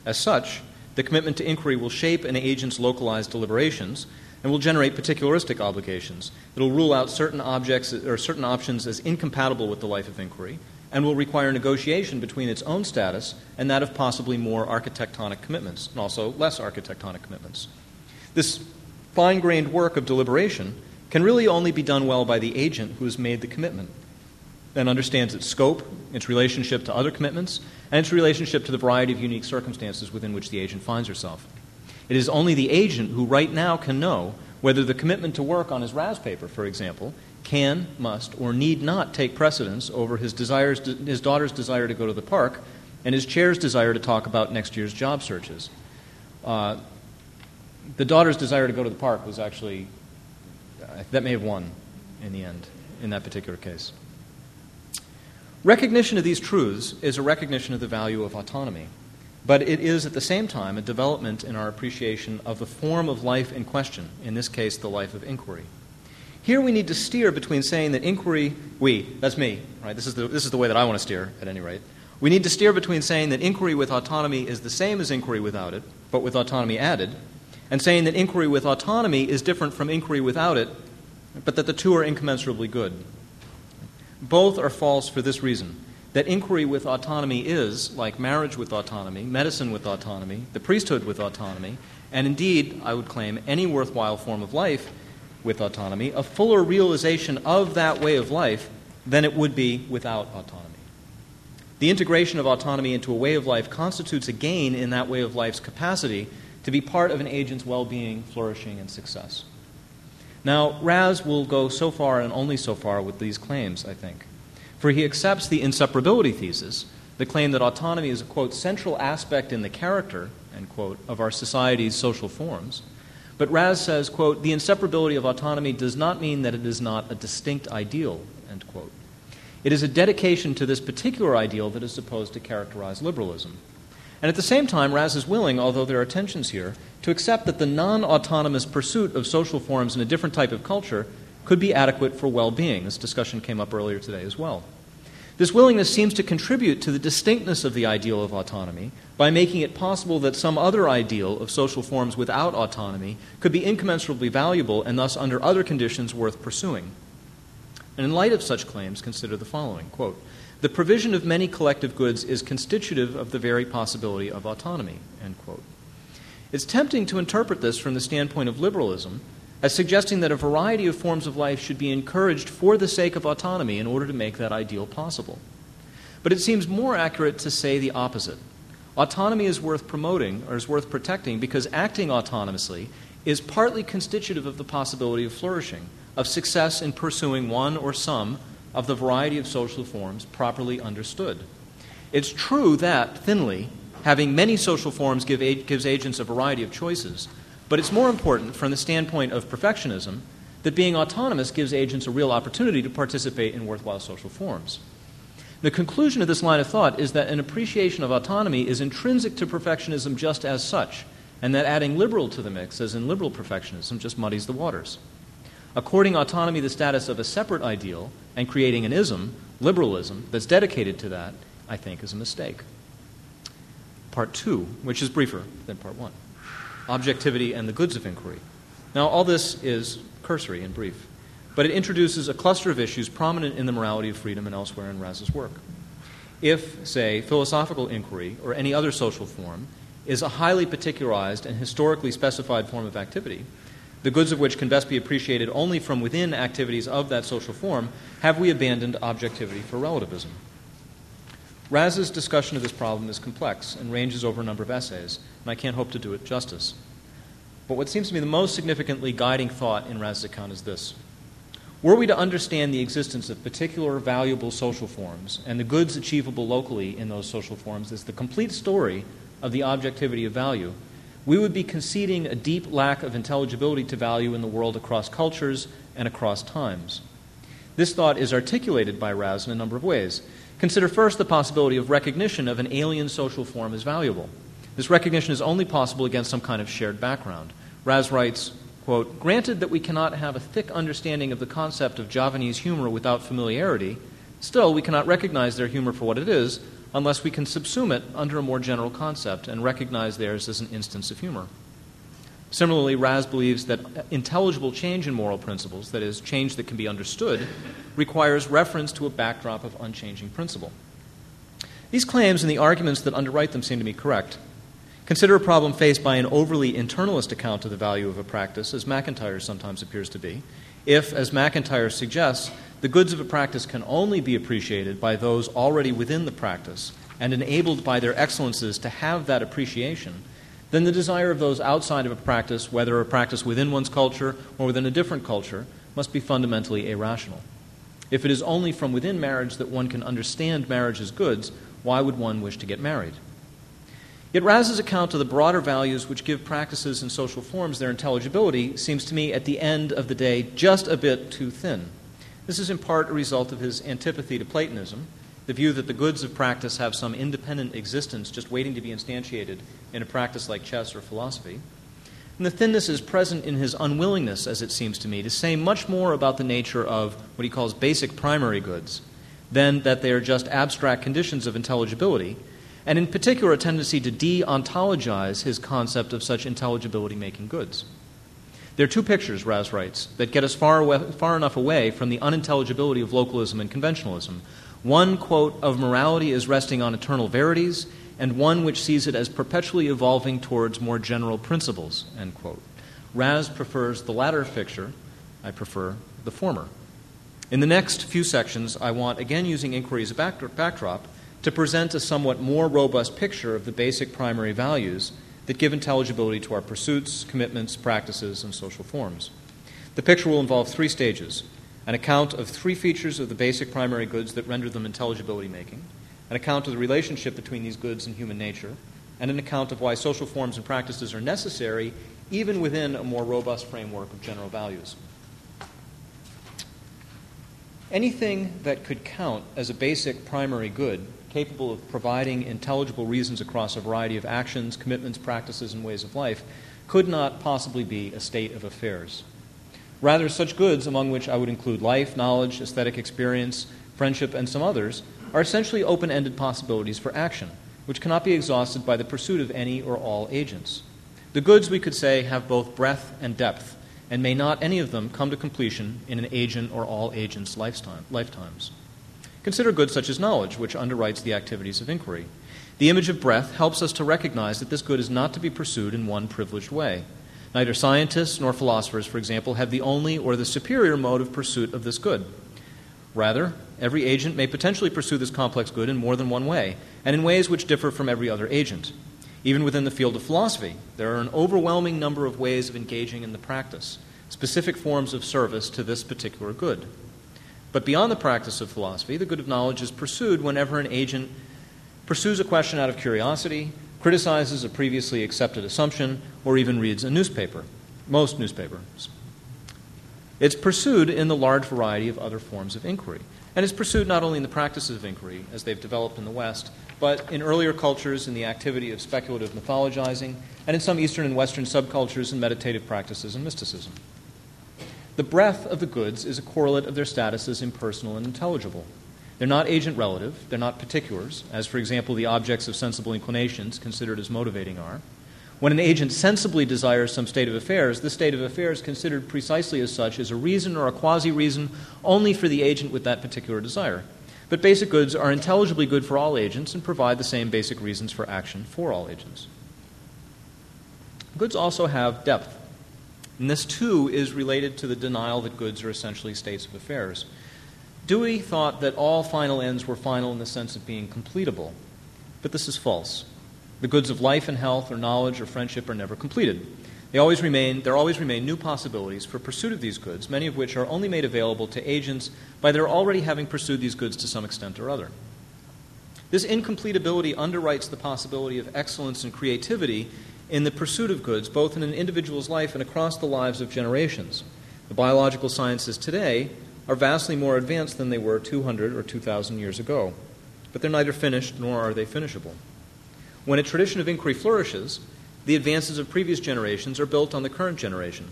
[0.06, 0.62] As such,
[0.96, 4.08] the commitment to inquiry will shape an agent's localized deliberations
[4.44, 6.32] and will generate particularistic obligations.
[6.56, 10.20] It will rule out certain objects or certain options as incompatible with the life of
[10.20, 10.60] inquiry
[10.92, 15.88] and will require negotiation between its own status and that of possibly more architectonic commitments
[15.88, 17.68] and also less architectonic commitments.
[18.34, 18.60] This
[19.14, 20.76] fine grained work of deliberation
[21.10, 23.90] can really only be done well by the agent who has made the commitment
[24.76, 27.60] and understands its scope, its relationship to other commitments,
[27.92, 31.46] and its relationship to the variety of unique circumstances within which the agent finds herself.
[32.10, 35.72] It is only the agent who right now can know whether the commitment to work
[35.72, 40.34] on his Raz paper, for example, can, must, or need not take precedence over his,
[40.34, 42.62] desires, his daughter's desire to go to the park
[43.04, 45.70] and his chair's desire to talk about next year's job searches.
[46.46, 46.78] Uh,
[47.98, 49.88] the daughter's desire to go to the park was actually,
[50.84, 51.72] uh, that may have won
[52.24, 52.68] in the end
[53.02, 53.92] in that particular case.
[55.64, 58.88] Recognition of these truths is a recognition of the value of autonomy,
[59.46, 63.08] but it is at the same time a development in our appreciation of the form
[63.08, 65.66] of life in question, in this case, the life of inquiry.
[66.42, 69.96] Here we need to steer between saying that inquiry, we, that's me, right?
[69.96, 71.82] This is the, this is the way that I want to steer, at any rate.
[72.20, 75.40] We need to steer between saying that inquiry with autonomy is the same as inquiry
[75.40, 77.12] without it, but with autonomy added,
[77.70, 80.70] and saying that inquiry with autonomy is different from inquiry without it,
[81.46, 82.94] but that the two are incommensurably good.
[84.22, 89.24] Both are false for this reason that inquiry with autonomy is, like marriage with autonomy,
[89.24, 91.78] medicine with autonomy, the priesthood with autonomy,
[92.12, 94.92] and indeed, I would claim, any worthwhile form of life
[95.44, 98.70] with autonomy, a fuller realization of that way of life
[99.08, 100.68] than it would be without autonomy.
[101.80, 105.22] The integration of autonomy into a way of life constitutes a gain in that way
[105.22, 106.28] of life's capacity
[106.64, 109.46] to be part of an agent's well being, flourishing, and success.
[110.44, 114.26] Now, Raz will go so far and only so far with these claims, I think.
[114.80, 116.86] For he accepts the inseparability thesis,
[117.18, 121.20] the claim that autonomy is a, quote, central aspect in the character, end quote, of
[121.20, 122.82] our society's social forms.
[123.38, 127.12] But Raz says, quote, the inseparability of autonomy does not mean that it is not
[127.12, 128.92] a distinct ideal, end quote.
[129.64, 133.58] It is a dedication to this particular ideal that is supposed to characterize liberalism.
[134.22, 137.46] And at the same time, Raz is willing, although there are tensions here, to accept
[137.46, 141.08] that the non autonomous pursuit of social forms in a different type of culture
[141.46, 142.86] could be adequate for well being.
[142.86, 144.64] This discussion came up earlier today as well.
[145.38, 149.62] This willingness seems to contribute to the distinctness of the ideal of autonomy by making
[149.62, 154.84] it possible that some other ideal of social forms without autonomy could be incommensurably valuable
[154.84, 156.92] and thus, under other conditions, worth pursuing.
[158.02, 160.20] And in light of such claims, consider the following quote,
[160.62, 164.98] The provision of many collective goods is constitutive of the very possibility of autonomy.
[165.24, 165.62] End quote.
[166.52, 169.22] It's tempting to interpret this from the standpoint of liberalism
[169.62, 173.16] as suggesting that a variety of forms of life should be encouraged for the sake
[173.16, 175.38] of autonomy in order to make that ideal possible.
[176.24, 178.40] But it seems more accurate to say the opposite.
[178.98, 182.88] Autonomy is worth promoting or is worth protecting because acting autonomously
[183.26, 188.40] is partly constitutive of the possibility of flourishing, of success in pursuing one or some
[188.74, 191.40] of the variety of social forms properly understood.
[192.12, 193.70] It's true that, thinly,
[194.04, 197.28] having many social forms give, gives agents a variety of choices,
[197.70, 200.20] but it's more important from the standpoint of perfectionism
[200.64, 204.80] that being autonomous gives agents a real opportunity to participate in worthwhile social forms.
[205.62, 209.36] The conclusion of this line of thought is that an appreciation of autonomy is intrinsic
[209.38, 211.06] to perfectionism just as such,
[211.42, 214.98] and that adding liberal to the mix, as in liberal perfectionism, just muddies the waters.
[215.76, 221.00] According autonomy the status of a separate ideal and creating an ism, liberalism, that's dedicated
[221.00, 221.34] to that,
[221.70, 222.64] I think is a mistake
[224.12, 226.12] part two, which is briefer than part one
[226.90, 228.40] objectivity and the goods of inquiry.
[228.94, 231.08] Now, all this is cursory and brief,
[231.56, 234.90] but it introduces a cluster of issues prominent in the morality of freedom and elsewhere
[234.90, 235.52] in Raz's work.
[236.42, 239.68] If, say, philosophical inquiry or any other social form
[240.06, 243.46] is a highly particularized and historically specified form of activity,
[244.04, 247.54] the goods of which can best be appreciated only from within activities of that social
[247.54, 247.90] form,
[248.22, 250.32] have we abandoned objectivity for relativism?
[251.70, 255.52] Raz's discussion of this problem is complex and ranges over a number of essays, and
[255.52, 256.74] I can't hope to do it justice.
[257.68, 260.94] But what seems to me the most significantly guiding thought in Raz's account is this.
[261.82, 266.46] Were we to understand the existence of particular valuable social forms and the goods achievable
[266.46, 269.06] locally in those social forms as the complete story
[269.42, 270.74] of the objectivity of value,
[271.26, 275.10] we would be conceding a deep lack of intelligibility to value in the world across
[275.10, 277.02] cultures and across times.
[277.76, 280.22] This thought is articulated by Raz in a number of ways.
[280.60, 284.30] Consider first the possibility of recognition of an alien social form as valuable.
[284.76, 287.54] This recognition is only possible against some kind of shared background.
[287.86, 288.52] Raz writes,
[288.86, 292.90] quote, Granted that we cannot have a thick understanding of the concept of Javanese humor
[292.90, 293.98] without familiarity,
[294.40, 296.60] still we cannot recognize their humor for what it is
[296.94, 300.70] unless we can subsume it under a more general concept and recognize theirs as an
[300.72, 301.48] instance of humor.
[302.52, 303.80] Similarly, Raz believes that
[304.12, 307.48] intelligible change in moral principles, that is, change that can be understood,
[307.96, 310.72] requires reference to a backdrop of unchanging principle.
[311.92, 314.38] These claims and the arguments that underwrite them seem to me correct.
[315.06, 318.74] Consider a problem faced by an overly internalist account of the value of a practice,
[318.74, 320.42] as MacIntyre sometimes appears to be,
[320.86, 325.48] if, as MacIntyre suggests, the goods of a practice can only be appreciated by those
[325.50, 330.24] already within the practice and enabled by their excellences to have that appreciation
[330.72, 334.38] then the desire of those outside of a practice, whether a practice within one's culture
[334.58, 337.42] or within a different culture, must be fundamentally irrational.
[338.10, 341.52] If it is only from within marriage that one can understand marriage as goods,
[341.84, 343.14] why would one wish to get married?
[344.32, 348.78] Yet Raz's account of the broader values which give practices and social forms their intelligibility
[348.78, 351.90] seems to me at the end of the day just a bit too thin.
[352.52, 355.08] This is in part a result of his antipathy to Platonism,
[355.46, 358.90] the view that the goods of practice have some independent existence just waiting to be
[358.90, 359.60] instantiated
[359.94, 361.62] in a practice like chess or philosophy.
[362.38, 365.56] And the thinness is present in his unwillingness, as it seems to me, to say
[365.56, 369.02] much more about the nature of what he calls basic primary goods
[369.50, 372.36] than that they are just abstract conditions of intelligibility,
[372.86, 377.86] and in particular a tendency to de ontologize his concept of such intelligibility making goods.
[378.82, 382.10] There are two pictures, Raz writes, that get us far, away, far enough away from
[382.10, 384.40] the unintelligibility of localism and conventionalism.
[384.82, 387.86] One, quote, of morality is resting on eternal verities,
[388.18, 392.60] and one which sees it as perpetually evolving towards more general principles, end quote.
[393.14, 394.94] Raz prefers the latter picture,
[395.44, 396.68] I prefer the former.
[397.52, 401.08] In the next few sections, I want, again using inquiry as a backdrop,
[401.44, 405.12] to present a somewhat more robust picture of the basic primary values
[405.46, 409.32] that give intelligibility to our pursuits, commitments, practices, and social forms.
[409.96, 411.44] The picture will involve three stages
[411.88, 415.84] an account of three features of the basic primary goods that render them intelligibility making,
[416.30, 418.76] an account of the relationship between these goods and human nature,
[419.20, 421.92] and an account of why social forms and practices are necessary
[422.30, 424.96] even within a more robust framework of general values.
[427.92, 433.76] Anything that could count as a basic primary good, capable of providing intelligible reasons across
[433.76, 436.44] a variety of actions, commitments, practices, and ways of life,
[436.88, 439.24] could not possibly be a state of affairs.
[440.02, 444.62] Rather, such goods, among which I would include life, knowledge, aesthetic experience, friendship, and some
[444.62, 447.50] others, are essentially open ended possibilities for action,
[447.86, 450.84] which cannot be exhausted by the pursuit of any or all agents.
[451.34, 453.78] The goods, we could say, have both breadth and depth,
[454.10, 457.56] and may not any of them come to completion in an agent or all agents'
[457.56, 458.72] lifetime, lifetimes.
[459.44, 462.26] Consider goods such as knowledge, which underwrites the activities of inquiry.
[462.78, 465.50] The image of breath helps us to recognize that this good is not to be
[465.50, 467.04] pursued in one privileged way.
[467.54, 471.74] Neither scientists nor philosophers, for example, have the only or the superior mode of pursuit
[471.74, 472.26] of this good.
[473.14, 477.14] Rather, every agent may potentially pursue this complex good in more than one way, and
[477.14, 478.94] in ways which differ from every other agent.
[479.44, 483.24] Even within the field of philosophy, there are an overwhelming number of ways of engaging
[483.24, 483.98] in the practice,
[484.30, 486.86] specific forms of service to this particular good.
[487.72, 491.32] But beyond the practice of philosophy, the good of knowledge is pursued whenever an agent
[492.06, 497.10] pursues a question out of curiosity, criticizes a previously accepted assumption, or even reads a
[497.10, 497.64] newspaper,
[498.08, 499.10] most newspapers.
[500.40, 503.22] It's pursued in the large variety of other forms of inquiry.
[503.56, 506.32] And it's pursued not only in the practices of inquiry, as they've developed in the
[506.32, 510.36] West, but in earlier cultures in the activity of speculative mythologizing,
[510.68, 513.94] and in some Eastern and Western subcultures in meditative practices and mysticism.
[515.18, 518.86] The breadth of the goods is a correlate of their status as impersonal and intelligible.
[519.38, 523.80] They're not agent relative, they're not particulars, as, for example, the objects of sensible inclinations
[523.80, 525.02] considered as motivating are.
[525.60, 529.82] When an agent sensibly desires some state of affairs, this state of affairs, considered precisely
[529.82, 531.70] as such, is a reason or a quasi reason
[532.04, 534.04] only for the agent with that particular desire.
[534.50, 538.12] But basic goods are intelligibly good for all agents and provide the same basic reasons
[538.12, 539.48] for action for all agents.
[541.38, 542.61] Goods also have depth.
[543.42, 547.26] And this, too, is related to the denial that goods are essentially states of affairs.
[548.06, 551.72] Dewey thought that all final ends were final in the sense of being completable,
[552.44, 553.26] but this is false.
[553.82, 556.68] The goods of life and health or knowledge or friendship are never completed.
[557.12, 560.56] They always remain, there always remain new possibilities for pursuit of these goods, many of
[560.56, 562.30] which are only made available to agents
[562.62, 565.10] by their already having pursued these goods to some extent or other.
[566.30, 570.12] This incompletability underwrites the possibility of excellence and creativity
[570.52, 573.72] in the pursuit of goods, both in an individual's life and across the lives of
[573.72, 574.44] generations.
[574.90, 576.50] The biological sciences today
[576.90, 580.14] are vastly more advanced than they were 200 or 2,000 years ago,
[580.74, 582.54] but they're neither finished nor are they finishable.
[583.46, 585.00] When a tradition of inquiry flourishes,
[585.46, 588.28] the advances of previous generations are built on the current generation,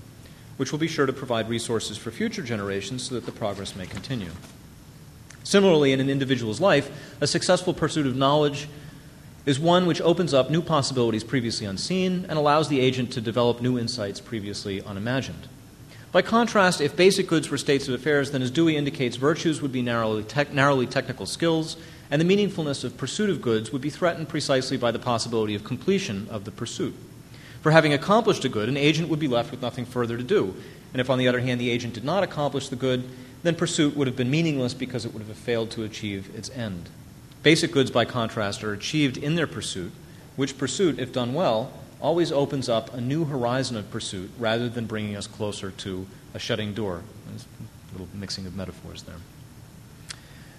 [0.58, 3.86] which will be sure to provide resources for future generations so that the progress may
[3.86, 4.32] continue.
[5.44, 8.68] Similarly, in an individual's life, a successful pursuit of knowledge
[9.50, 13.60] is one which opens up new possibilities previously unseen and allows the agent to develop
[13.60, 15.48] new insights previously unimagined.
[16.12, 19.72] By contrast, if basic goods were states of affairs, then as Dewey indicates, virtues would
[19.72, 21.78] be narrowly, te- narrowly technical skills,
[22.12, 25.64] and the meaningfulness of pursuit of goods would be threatened precisely by the possibility of
[25.64, 26.94] completion of the pursuit.
[27.64, 30.54] For having accomplished a good, an agent would be left with nothing further to do.
[30.94, 33.10] And if, on the other hand, the agent did not accomplish the good,
[33.42, 36.92] then pursuit would have been meaningless because it would have failed to achieve its end.
[37.42, 39.92] Basic goods, by contrast, are achieved in their pursuit,
[40.36, 41.72] which pursuit, if done well,
[42.02, 46.40] always opens up a new horizon of pursuit rather than bringing us closer to a
[46.40, 47.02] shutting door.
[47.28, 47.46] There's
[47.90, 49.16] a little mixing of metaphors there.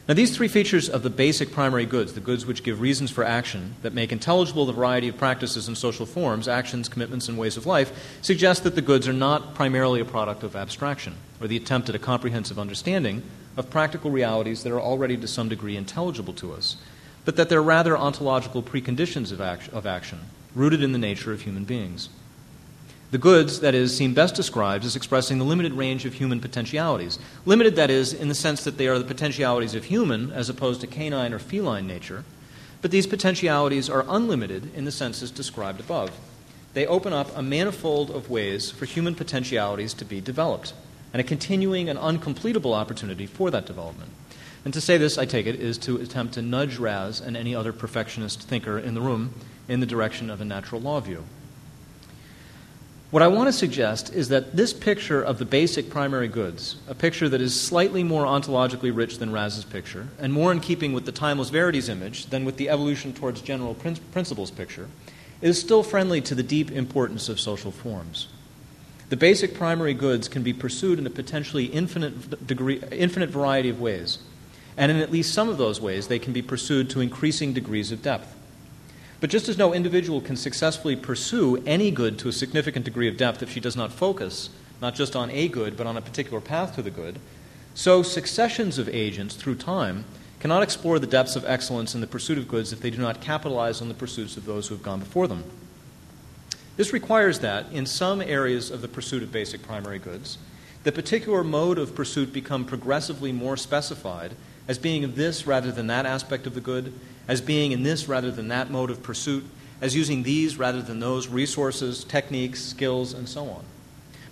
[0.09, 3.23] Now, these three features of the basic primary goods, the goods which give reasons for
[3.23, 7.57] action, that make intelligible the variety of practices and social forms, actions, commitments, and ways
[7.57, 11.57] of life, suggest that the goods are not primarily a product of abstraction or the
[11.57, 13.23] attempt at a comprehensive understanding
[13.61, 16.77] of practical realities that are already to some degree intelligible to us,
[17.25, 20.19] but that they're rather ontological preconditions of, act- of action,
[20.55, 22.09] rooted in the nature of human beings.
[23.11, 27.19] The goods, that is, seem best described as expressing the limited range of human potentialities.
[27.45, 30.81] Limited, that is, in the sense that they are the potentialities of human as opposed
[30.81, 32.25] to canine or feline nature,
[32.83, 36.11] but these potentialities are unlimited in the senses described above.
[36.73, 40.73] They open up a manifold of ways for human potentialities to be developed,
[41.13, 44.11] and a continuing and uncompletable opportunity for that development.
[44.65, 47.55] And to say this, I take it, is to attempt to nudge Raz and any
[47.55, 49.35] other perfectionist thinker in the room
[49.69, 51.25] in the direction of a natural law view.
[53.11, 56.95] What I want to suggest is that this picture of the basic primary goods, a
[56.95, 61.07] picture that is slightly more ontologically rich than Raz's picture, and more in keeping with
[61.07, 64.89] the timeless verities image than with the evolution towards general principles picture,
[65.41, 68.29] is still friendly to the deep importance of social forms.
[69.11, 73.81] The basic primary goods can be pursued in a potentially infinite, degree, infinite variety of
[73.81, 74.19] ways.
[74.77, 77.93] And in at least some of those ways, they can be pursued to increasing degrees
[77.93, 78.35] of depth.
[79.21, 83.19] But just as no individual can successfully pursue any good to a significant degree of
[83.19, 84.49] depth if she does not focus
[84.81, 87.19] not just on a good, but on a particular path to the good,
[87.75, 90.05] so successions of agents through time
[90.41, 93.21] cannot explore the depths of excellence in the pursuit of goods if they do not
[93.21, 95.45] capitalize on the pursuits of those who have gone before them.
[96.81, 100.39] This requires that, in some areas of the pursuit of basic primary goods,
[100.83, 104.35] the particular mode of pursuit become progressively more specified
[104.67, 106.95] as being of this rather than that aspect of the good,
[107.29, 109.45] as being in this rather than that mode of pursuit,
[109.83, 113.63] as using these rather than those resources, techniques, skills, and so on.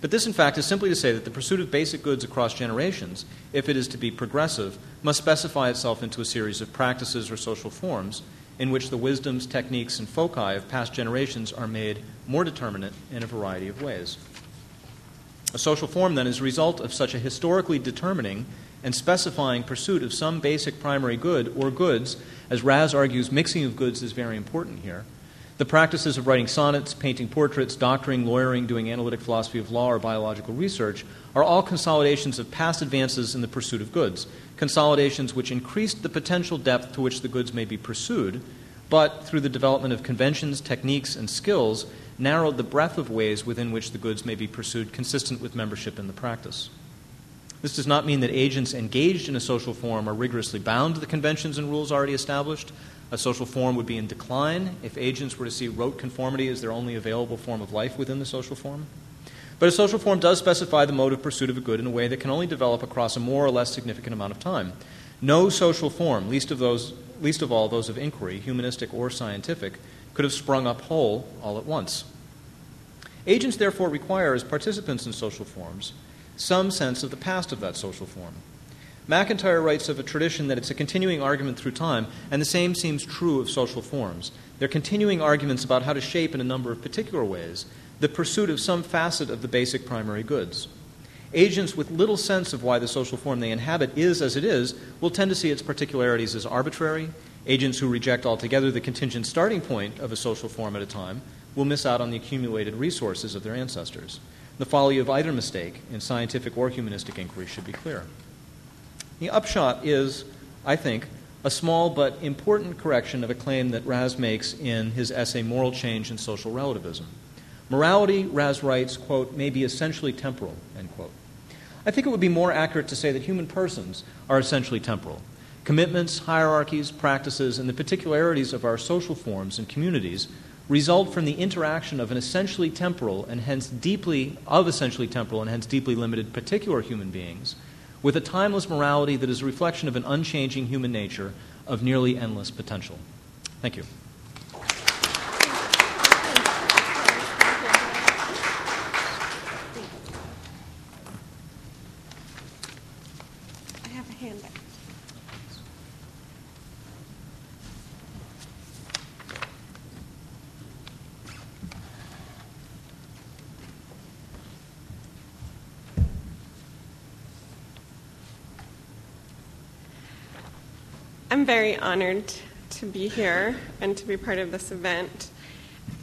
[0.01, 2.55] But this, in fact, is simply to say that the pursuit of basic goods across
[2.55, 7.29] generations, if it is to be progressive, must specify itself into a series of practices
[7.29, 8.23] or social forms
[8.59, 13.23] in which the wisdoms, techniques, and foci of past generations are made more determinate in
[13.23, 14.17] a variety of ways.
[15.53, 18.45] A social form, then, is a result of such a historically determining
[18.83, 22.17] and specifying pursuit of some basic primary good or goods,
[22.49, 25.05] as Raz argues, mixing of goods is very important here
[25.59, 29.99] the practices of writing sonnets, painting portraits, doctoring, lawyering, doing analytic philosophy of law, or
[29.99, 31.05] biological research
[31.35, 34.25] are all consolidations of past advances in the pursuit of goods,
[34.59, 38.41] consolidations which increased the potential depth to which the goods may be pursued,
[38.89, 41.85] but through the development of conventions, techniques, and skills,
[42.17, 45.97] narrowed the breadth of ways within which the goods may be pursued consistent with membership
[45.97, 46.69] in the practice.
[47.61, 50.99] This does not mean that agents engaged in a social form are rigorously bound to
[50.99, 52.73] the conventions and rules already established,
[53.11, 56.59] a social form would be in decline if agents were to see rote conformity as
[56.59, 58.85] their only available form of life within the social form.
[59.59, 61.91] But a social form does specify the mode of pursuit of a good in a
[61.91, 64.73] way that can only develop across a more or less significant amount of time.
[65.21, 69.73] No social form, least of, those, least of all those of inquiry, humanistic or scientific,
[70.13, 72.05] could have sprung up whole all at once.
[73.27, 75.91] Agents therefore require, as participants in social forms,
[76.37, 78.35] some sense of the past of that social form.
[79.07, 82.75] MacIntyre writes of a tradition that it's a continuing argument through time, and the same
[82.75, 84.31] seems true of social forms.
[84.57, 87.65] They're continuing arguments about how to shape, in a number of particular ways,
[87.99, 90.67] the pursuit of some facet of the basic primary goods.
[91.33, 94.73] Agents with little sense of why the social form they inhabit is as it is
[94.99, 97.09] will tend to see its particularities as arbitrary.
[97.45, 101.21] Agents who reject altogether the contingent starting point of a social form at a time
[101.55, 104.19] will miss out on the accumulated resources of their ancestors.
[104.57, 108.05] The folly of either mistake in scientific or humanistic inquiry should be clear.
[109.19, 110.25] The upshot is,
[110.65, 111.05] I think,
[111.43, 115.71] a small but important correction of a claim that Raz makes in his essay Moral
[115.71, 117.05] Change and Social Relativism.
[117.69, 121.11] Morality, Raz writes, quote, may be essentially temporal, end quote.
[121.85, 125.21] I think it would be more accurate to say that human persons are essentially temporal.
[125.63, 130.27] Commitments, hierarchies, practices, and the particularities of our social forms and communities
[130.67, 135.49] result from the interaction of an essentially temporal and hence deeply of essentially temporal and
[135.49, 137.55] hence deeply limited particular human beings
[138.01, 141.33] with a timeless morality that is a reflection of an unchanging human nature
[141.67, 142.97] of nearly endless potential.
[143.61, 143.83] Thank you.
[171.31, 172.33] I'm very honored
[172.71, 175.29] to be here and to be part of this event.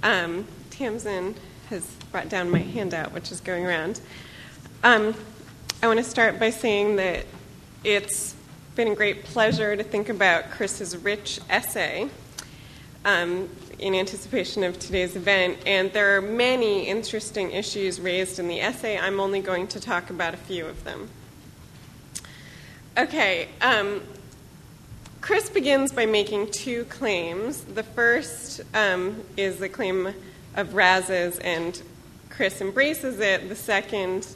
[0.04, 1.34] Um, Tamsin
[1.68, 4.00] has brought down my handout, which is going around.
[4.84, 5.16] Um,
[5.82, 7.26] I want to start by saying that
[7.82, 8.36] it's
[8.76, 12.08] been a great pleasure to think about Chris's rich essay
[13.04, 13.48] um,
[13.80, 15.58] in anticipation of today's event.
[15.66, 18.96] And there are many interesting issues raised in the essay.
[18.96, 21.08] I'm only going to talk about a few of them.
[22.96, 24.02] Okay, um,
[25.26, 27.62] Chris begins by making two claims.
[27.62, 30.14] The first um, is the claim
[30.54, 31.82] of Raz's, and
[32.30, 33.48] Chris embraces it.
[33.48, 34.28] The second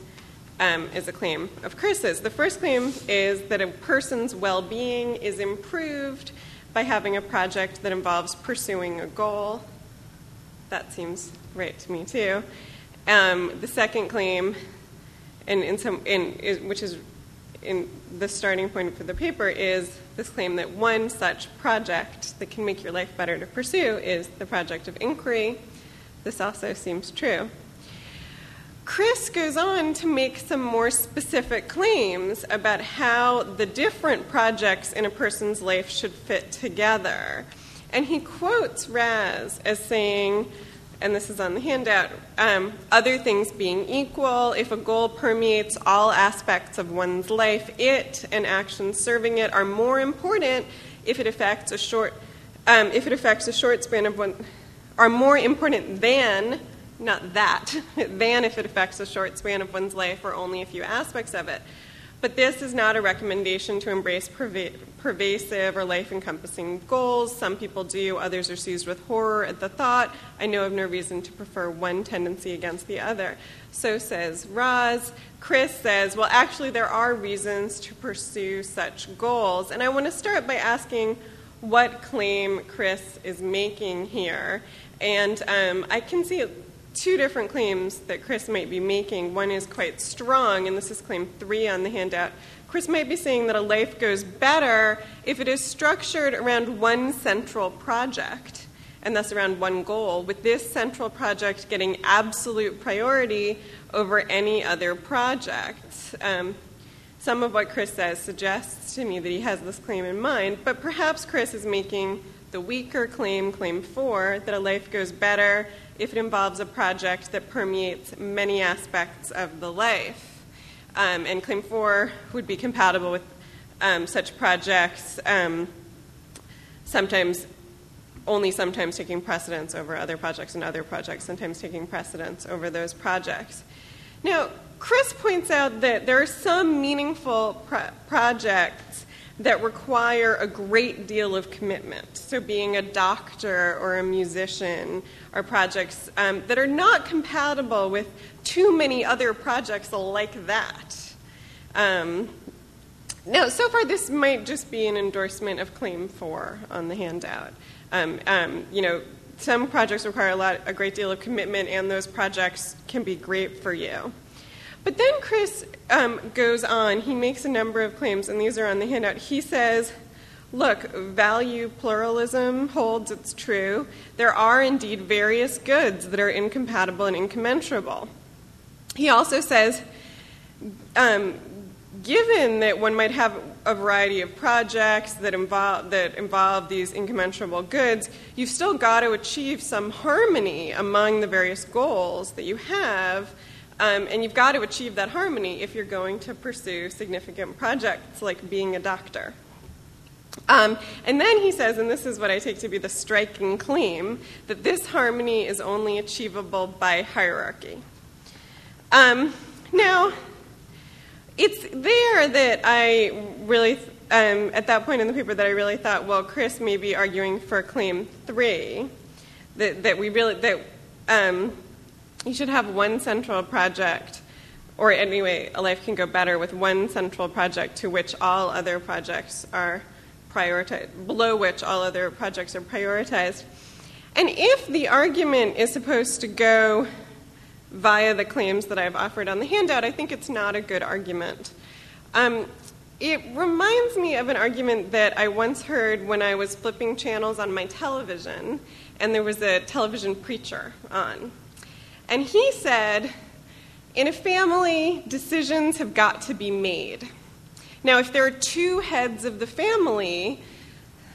[0.59, 2.22] um, is a claim of Chris's.
[2.22, 6.32] The first claim is that a person's well being is improved
[6.72, 9.62] by having a project that involves pursuing a goal.
[10.70, 12.43] That seems right to me, too.
[13.07, 14.57] Um, the second claim,
[15.47, 16.32] and in some, in,
[16.66, 16.99] which is
[17.62, 17.88] in
[18.18, 22.64] the starting point for the paper is this claim that one such project that can
[22.64, 25.58] make your life better to pursue is the project of inquiry.
[26.24, 27.48] This also seems true.
[28.84, 35.04] Chris goes on to make some more specific claims about how the different projects in
[35.04, 37.46] a person's life should fit together.
[37.92, 40.50] And he quotes Raz as saying,
[41.01, 45.78] and this is on the handout, um, other things being equal, if a goal permeates
[45.86, 50.66] all aspects of one's life, it and actions serving it are more important
[51.07, 52.12] if it affects a short,
[52.66, 54.34] um, if it affects a short span of one,
[54.98, 56.61] are more important than,
[56.98, 60.66] not that, than if it affects a short span of one's life or only a
[60.66, 61.62] few aspects of it.
[62.21, 67.35] But this is not a recommendation to embrace perva- pervasive or life encompassing goals.
[67.35, 70.14] Some people do, others are seized with horror at the thought.
[70.39, 73.39] I know of no reason to prefer one tendency against the other.
[73.73, 75.12] So says Raz.
[75.41, 79.71] Chris says, well, actually, there are reasons to pursue such goals.
[79.71, 81.16] And I want to start by asking
[81.62, 84.62] what claim Chris is making here.
[85.01, 86.45] And um, I can see
[86.95, 89.34] two different claims that Chris might be making.
[89.34, 92.32] One is quite strong, and this is claim three on the handout.
[92.68, 97.12] Chris might be saying that a life goes better if it is structured around one
[97.12, 98.66] central project,
[99.03, 103.59] and thus around one goal, with this central project getting absolute priority
[103.93, 106.14] over any other project.
[106.20, 106.55] Um,
[107.18, 110.59] some of what Chris says suggests to me that he has this claim in mind,
[110.64, 115.66] but perhaps Chris is making the weaker claim, claim four, that a life goes better
[115.98, 120.42] if it involves a project that permeates many aspects of the life.
[120.96, 123.22] Um, and claim four would be compatible with
[123.80, 125.68] um, such projects, um,
[126.84, 127.46] sometimes
[128.26, 132.92] only sometimes taking precedence over other projects and other projects, sometimes taking precedence over those
[132.92, 133.62] projects.
[134.22, 139.07] Now, Chris points out that there are some meaningful pro- projects
[139.41, 142.16] that require a great deal of commitment.
[142.16, 148.07] So, being a doctor or a musician are projects um, that are not compatible with
[148.45, 151.14] too many other projects like that.
[151.74, 152.28] Um,
[153.26, 157.53] now, so far, this might just be an endorsement of Claim 4 on the handout.
[157.93, 159.03] Um, um, you know,
[159.38, 163.16] some projects require a, lot, a great deal of commitment, and those projects can be
[163.16, 164.12] great for you.
[164.83, 168.66] But then Chris um, goes on, he makes a number of claims, and these are
[168.66, 169.16] on the handout.
[169.16, 169.93] He says,
[170.53, 173.87] Look, value pluralism holds it's true.
[174.16, 178.09] There are indeed various goods that are incompatible and incommensurable.
[178.97, 179.81] He also says,
[180.97, 181.35] um,
[182.03, 187.62] given that one might have a variety of projects that involve, that involve these incommensurable
[187.62, 193.33] goods, you've still got to achieve some harmony among the various goals that you have
[193.81, 198.20] um, and you've got to achieve that harmony if you're going to pursue significant projects
[198.20, 199.33] like being a doctor.
[200.49, 203.59] Um, and then he says, and this is what I take to be the striking
[203.59, 207.83] claim, that this harmony is only achievable by hierarchy.
[208.93, 209.33] Um,
[209.72, 210.12] now,
[211.39, 213.78] it's there that I really,
[214.11, 216.95] um, at that point in the paper, that I really thought, well, Chris may be
[216.95, 218.91] arguing for claim three,
[219.57, 220.61] that, that we really, that
[221.09, 221.57] um,
[222.25, 224.21] you should have one central project,
[224.77, 228.79] or anyway, a life can go better with one central project to which all other
[228.79, 229.83] projects are
[230.33, 233.45] prioritized, below which all other projects are prioritized.
[234.16, 236.87] And if the argument is supposed to go
[237.71, 240.83] via the claims that I've offered on the handout, I think it's not a good
[240.83, 241.53] argument.
[242.14, 242.47] Um,
[242.99, 247.39] it reminds me of an argument that I once heard when I was flipping channels
[247.39, 248.61] on my television,
[248.99, 251.33] and there was a television preacher on.
[252.11, 253.12] And he said,
[253.94, 257.08] in a family, decisions have got to be made.
[257.82, 260.42] Now, if there are two heads of the family,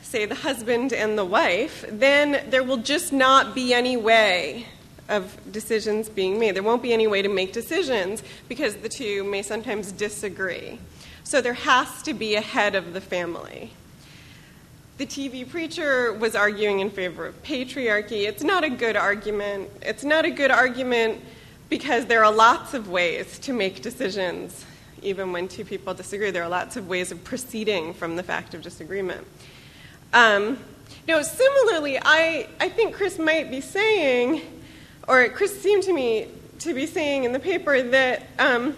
[0.01, 4.65] say the husband and the wife, then there will just not be any way
[5.09, 6.55] of decisions being made.
[6.55, 10.79] There won't be any way to make decisions because the two may sometimes disagree.
[11.23, 13.71] So there has to be a head of the family.
[14.97, 18.25] The TV preacher was arguing in favor of patriarchy.
[18.29, 19.69] It's not a good argument.
[19.81, 21.21] It's not a good argument
[21.67, 24.63] because there are lots of ways to make decisions,
[25.01, 26.31] even when two people disagree.
[26.31, 29.27] There are lots of ways of proceeding from the fact of disagreement.
[30.13, 30.59] Um,
[31.09, 34.43] no, similarly, I, I think Chris might be saying,
[35.09, 36.29] or Chris seemed to me
[36.59, 38.77] to be saying in the paper, that um,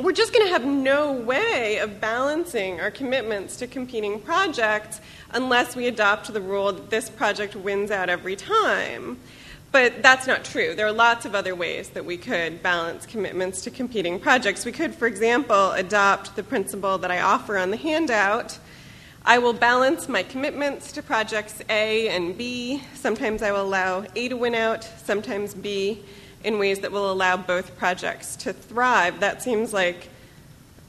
[0.00, 5.00] we're just going to have no way of balancing our commitments to competing projects
[5.34, 9.18] unless we adopt the rule that this project wins out every time.
[9.72, 10.76] But that's not true.
[10.76, 14.64] There are lots of other ways that we could balance commitments to competing projects.
[14.64, 18.56] We could, for example, adopt the principle that I offer on the handout.
[19.26, 22.84] I will balance my commitments to projects A and B.
[22.94, 26.04] Sometimes I will allow A to win out, sometimes B,
[26.44, 29.18] in ways that will allow both projects to thrive.
[29.18, 30.08] That seems like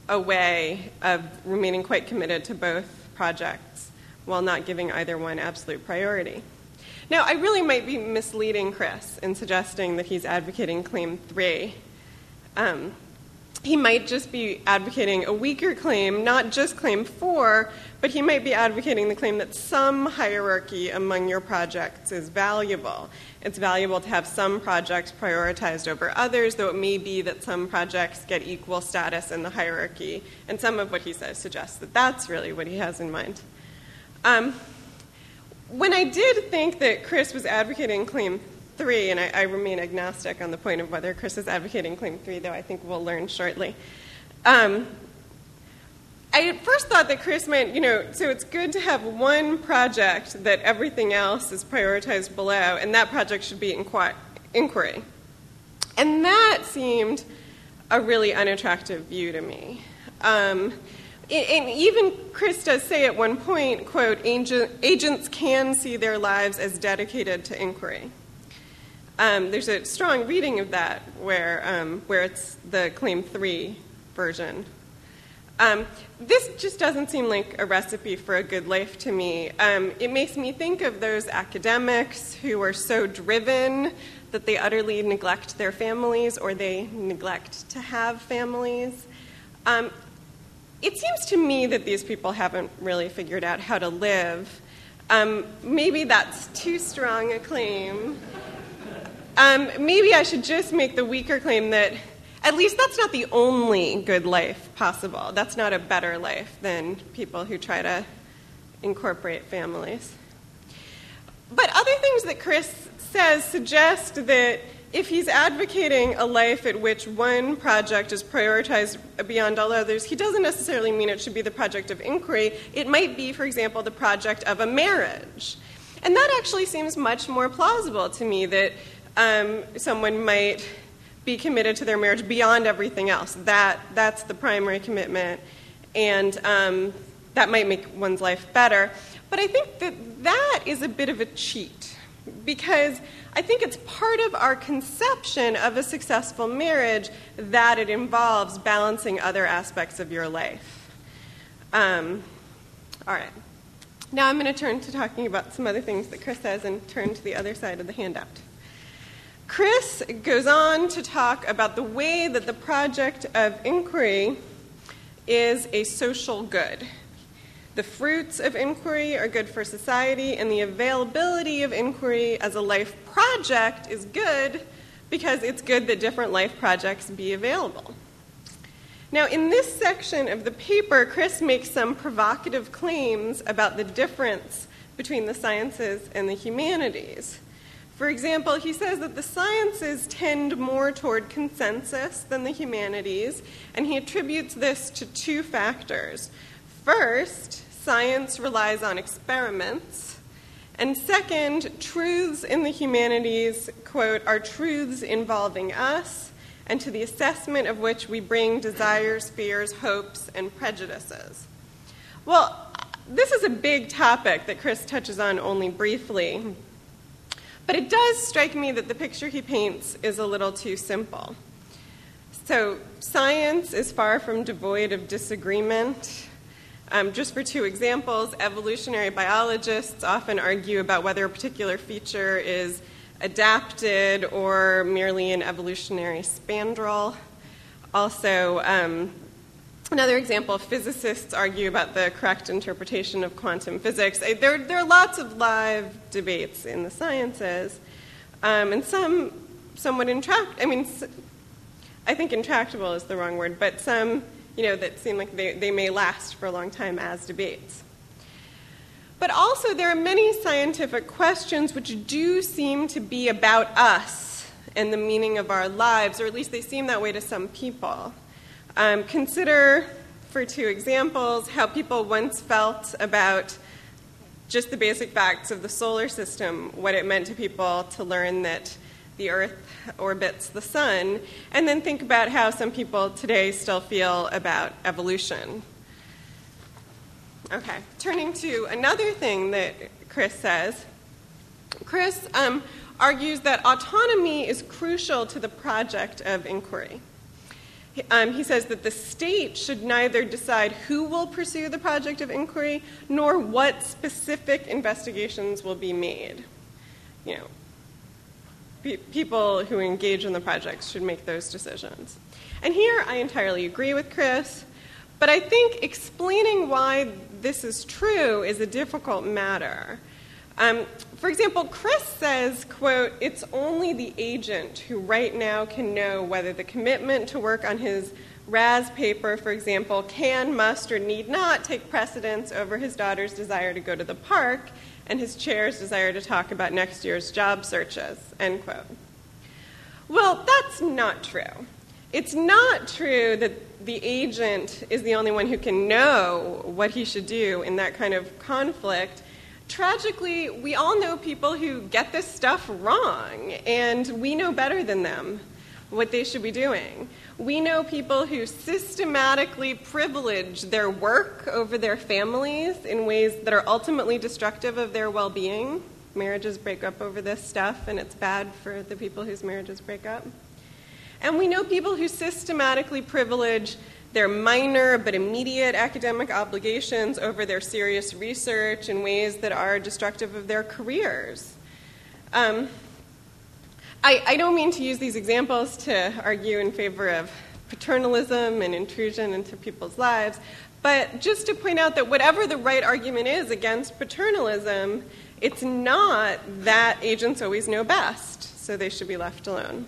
[0.08, 3.85] a way of remaining quite committed to both projects
[4.26, 6.42] while not giving either one absolute priority.
[7.08, 11.74] Now, I really might be misleading Chris in suggesting that he's advocating claim three.
[12.56, 12.92] Um,
[13.62, 17.70] he might just be advocating a weaker claim, not just claim four,
[18.00, 23.10] but he might be advocating the claim that some hierarchy among your projects is valuable.
[23.42, 27.66] It's valuable to have some projects prioritized over others, though it may be that some
[27.66, 30.22] projects get equal status in the hierarchy.
[30.48, 33.40] And some of what he says suggests that that's really what he has in mind.
[34.24, 34.54] Um,
[35.68, 38.40] when I did think that Chris was advocating claim
[38.76, 42.18] three, and I, I, remain agnostic on the point of whether Chris is advocating claim
[42.18, 43.74] three, though I think we'll learn shortly.
[44.44, 44.86] Um,
[46.32, 49.56] I at first thought that Chris meant, you know, so it's good to have one
[49.58, 53.74] project that everything else is prioritized below, and that project should be
[54.52, 55.02] inquiry.
[55.96, 57.24] And that seemed
[57.90, 59.80] a really unattractive view to me.
[60.20, 60.74] Um,
[61.30, 66.78] and even Chris does say at one point, quote, agents can see their lives as
[66.78, 68.10] dedicated to inquiry.
[69.18, 73.76] Um, there's a strong reading of that where, um, where it's the claim three
[74.14, 74.66] version.
[75.58, 75.86] Um,
[76.20, 79.50] this just doesn't seem like a recipe for a good life to me.
[79.52, 83.92] Um, it makes me think of those academics who are so driven
[84.32, 89.06] that they utterly neglect their families or they neglect to have families.
[89.64, 89.90] Um,
[90.86, 94.60] it seems to me that these people haven't really figured out how to live.
[95.10, 98.16] Um, maybe that's too strong a claim.
[99.36, 101.92] Um, maybe I should just make the weaker claim that
[102.44, 105.32] at least that's not the only good life possible.
[105.32, 108.04] That's not a better life than people who try to
[108.84, 110.14] incorporate families.
[111.52, 114.60] But other things that Chris says suggest that
[114.96, 120.16] if he's advocating a life at which one project is prioritized beyond all others, he
[120.16, 122.54] doesn't necessarily mean it should be the project of inquiry.
[122.72, 125.58] It might be, for example, the project of a marriage.
[126.02, 128.72] And that actually seems much more plausible to me that
[129.18, 130.66] um, someone might
[131.26, 133.36] be committed to their marriage beyond everything else.
[133.44, 135.42] That, that's the primary commitment,
[135.94, 136.94] and um,
[137.34, 138.90] that might make one's life better.
[139.28, 141.98] But I think that that is a bit of a cheat
[142.46, 142.98] because
[143.36, 149.20] I think it's part of our conception of a successful marriage that it involves balancing
[149.20, 150.90] other aspects of your life.
[151.70, 152.22] Um,
[153.06, 153.28] all right.
[154.10, 156.86] Now I'm going to turn to talking about some other things that Chris says and
[156.88, 158.26] turn to the other side of the handout.
[159.48, 164.38] Chris goes on to talk about the way that the project of inquiry
[165.26, 166.86] is a social good.
[167.76, 172.60] The fruits of inquiry are good for society, and the availability of inquiry as a
[172.62, 174.62] life project is good
[175.10, 177.92] because it's good that different life projects be available.
[179.12, 184.68] Now, in this section of the paper, Chris makes some provocative claims about the difference
[184.96, 187.40] between the sciences and the humanities.
[187.96, 193.42] For example, he says that the sciences tend more toward consensus than the humanities,
[193.74, 196.30] and he attributes this to two factors.
[196.82, 200.18] First, science relies on experiments.
[200.76, 206.32] And second, truths in the humanities, quote, are truths involving us
[206.66, 211.46] and to the assessment of which we bring desires, fears, hopes, and prejudices.
[212.24, 212.72] Well,
[213.08, 216.56] this is a big topic that Chris touches on only briefly,
[217.68, 221.36] but it does strike me that the picture he paints is a little too simple.
[222.46, 226.26] So, science is far from devoid of disagreement
[226.92, 232.80] um, just for two examples, evolutionary biologists often argue about whether a particular feature is
[233.20, 237.16] adapted or merely an evolutionary spandrel.
[237.92, 239.10] Also, um,
[239.90, 244.18] another example, physicists argue about the correct interpretation of quantum physics.
[244.18, 247.80] There, there are lots of live debates in the sciences,
[248.42, 249.32] um, and some
[249.74, 250.60] somewhat intract.
[250.62, 250.86] I mean,
[252.06, 254.22] I think intractable is the wrong word, but some
[254.56, 257.82] you know, that seem like they, they may last for a long time as debates.
[259.18, 264.92] But also, there are many scientific questions which do seem to be about us and
[264.92, 268.12] the meaning of our lives, or at least they seem that way to some people.
[268.76, 269.86] Um, consider,
[270.28, 273.56] for two examples, how people once felt about
[274.48, 278.42] just the basic facts of the solar system, what it meant to people to learn
[278.42, 278.76] that
[279.16, 279.54] the Earth
[279.98, 281.20] orbits the Sun,
[281.52, 285.62] and then think about how some people today still feel about evolution.
[287.52, 289.74] Okay, turning to another thing that
[290.08, 290.84] Chris says.
[291.84, 292.62] Chris um,
[292.98, 297.00] argues that autonomy is crucial to the project of inquiry.
[298.10, 302.30] Um, he says that the state should neither decide who will pursue the project of
[302.30, 306.44] inquiry nor what specific investigations will be made.
[307.24, 307.46] you know,
[308.86, 312.18] pe- people who engage in the projects should make those decisions.
[312.62, 314.64] And here I entirely agree with Chris,
[315.18, 317.08] but I think explaining why
[317.40, 319.98] this is true is a difficult matter.
[320.58, 326.22] Um, for example, Chris says, quote, it's only the agent who right now can know
[326.22, 328.12] whether the commitment to work on his
[328.46, 333.74] Raz paper, for example, can, must, or need not take precedence over his daughter's desire
[333.74, 334.70] to go to the park
[335.06, 338.86] and his chair's desire to talk about next year's job searches, end quote.
[340.08, 341.66] Well, that's not true.
[342.12, 347.04] It's not true that the agent is the only one who can know what he
[347.04, 349.22] should do in that kind of conflict.
[349.68, 355.02] Tragically, we all know people who get this stuff wrong, and we know better than
[355.02, 355.40] them
[355.90, 357.08] what they should be doing.
[357.38, 363.62] We know people who systematically privilege their work over their families in ways that are
[363.66, 365.82] ultimately destructive of their well being.
[366.14, 370.06] Marriages break up over this stuff, and it's bad for the people whose marriages break
[370.06, 370.26] up.
[371.20, 373.76] And we know people who systematically privilege
[374.14, 380.34] their minor but immediate academic obligations over their serious research in ways that are destructive
[380.34, 381.54] of their careers.
[382.32, 382.68] Um,
[384.02, 387.30] I, I don't mean to use these examples to argue in favor of
[387.68, 390.38] paternalism and intrusion into people's lives,
[390.82, 395.02] but just to point out that whatever the right argument is against paternalism,
[395.40, 399.86] it's not that agents always know best, so they should be left alone.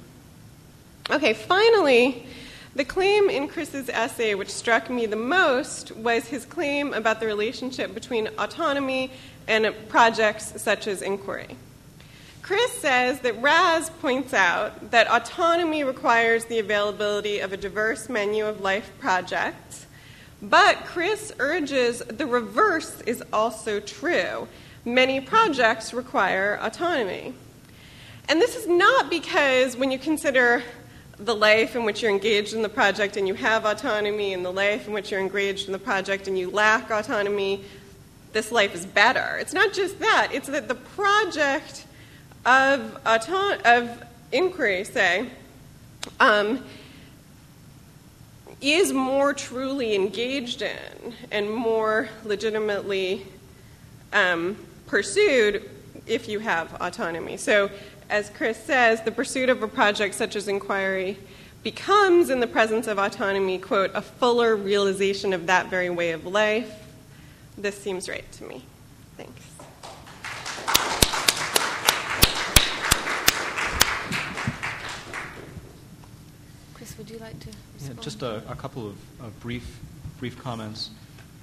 [1.11, 2.27] Okay, finally,
[2.75, 7.27] the claim in Chris's essay which struck me the most was his claim about the
[7.27, 9.11] relationship between autonomy
[9.47, 11.57] and projects such as inquiry.
[12.49, 18.47] Chris says that Raz points out that autonomy requires the availability of a diverse menu
[18.47, 19.85] of life projects,
[20.41, 24.49] but Chris urges the reverse is also true.
[24.87, 27.35] Many projects require autonomy.
[28.31, 30.63] And this is not because when you consider
[31.19, 34.51] the life in which you're engaged in the project and you have autonomy and the
[34.51, 37.63] life in which you're engaged in the project and you lack autonomy,
[38.33, 39.37] this life is better.
[39.39, 41.85] It's not just that, it's that the project
[42.45, 45.29] of, auton- of inquiry, say,
[46.21, 46.65] um,
[48.61, 53.27] is more truly engaged in and more legitimately
[54.13, 55.69] um, pursued
[56.07, 57.37] if you have autonomy.
[57.37, 57.71] So
[58.11, 61.19] as Chris says, the pursuit of a project such as inquiry
[61.63, 66.25] becomes, in the presence of autonomy, quote, a fuller realization of that very way of
[66.25, 66.73] life.
[67.59, 68.65] This seems right to me.
[69.17, 69.43] Thanks.
[76.75, 77.49] Chris, would you like to
[77.81, 79.79] Yeah, just a, a couple of, of brief,
[80.19, 80.91] brief comments.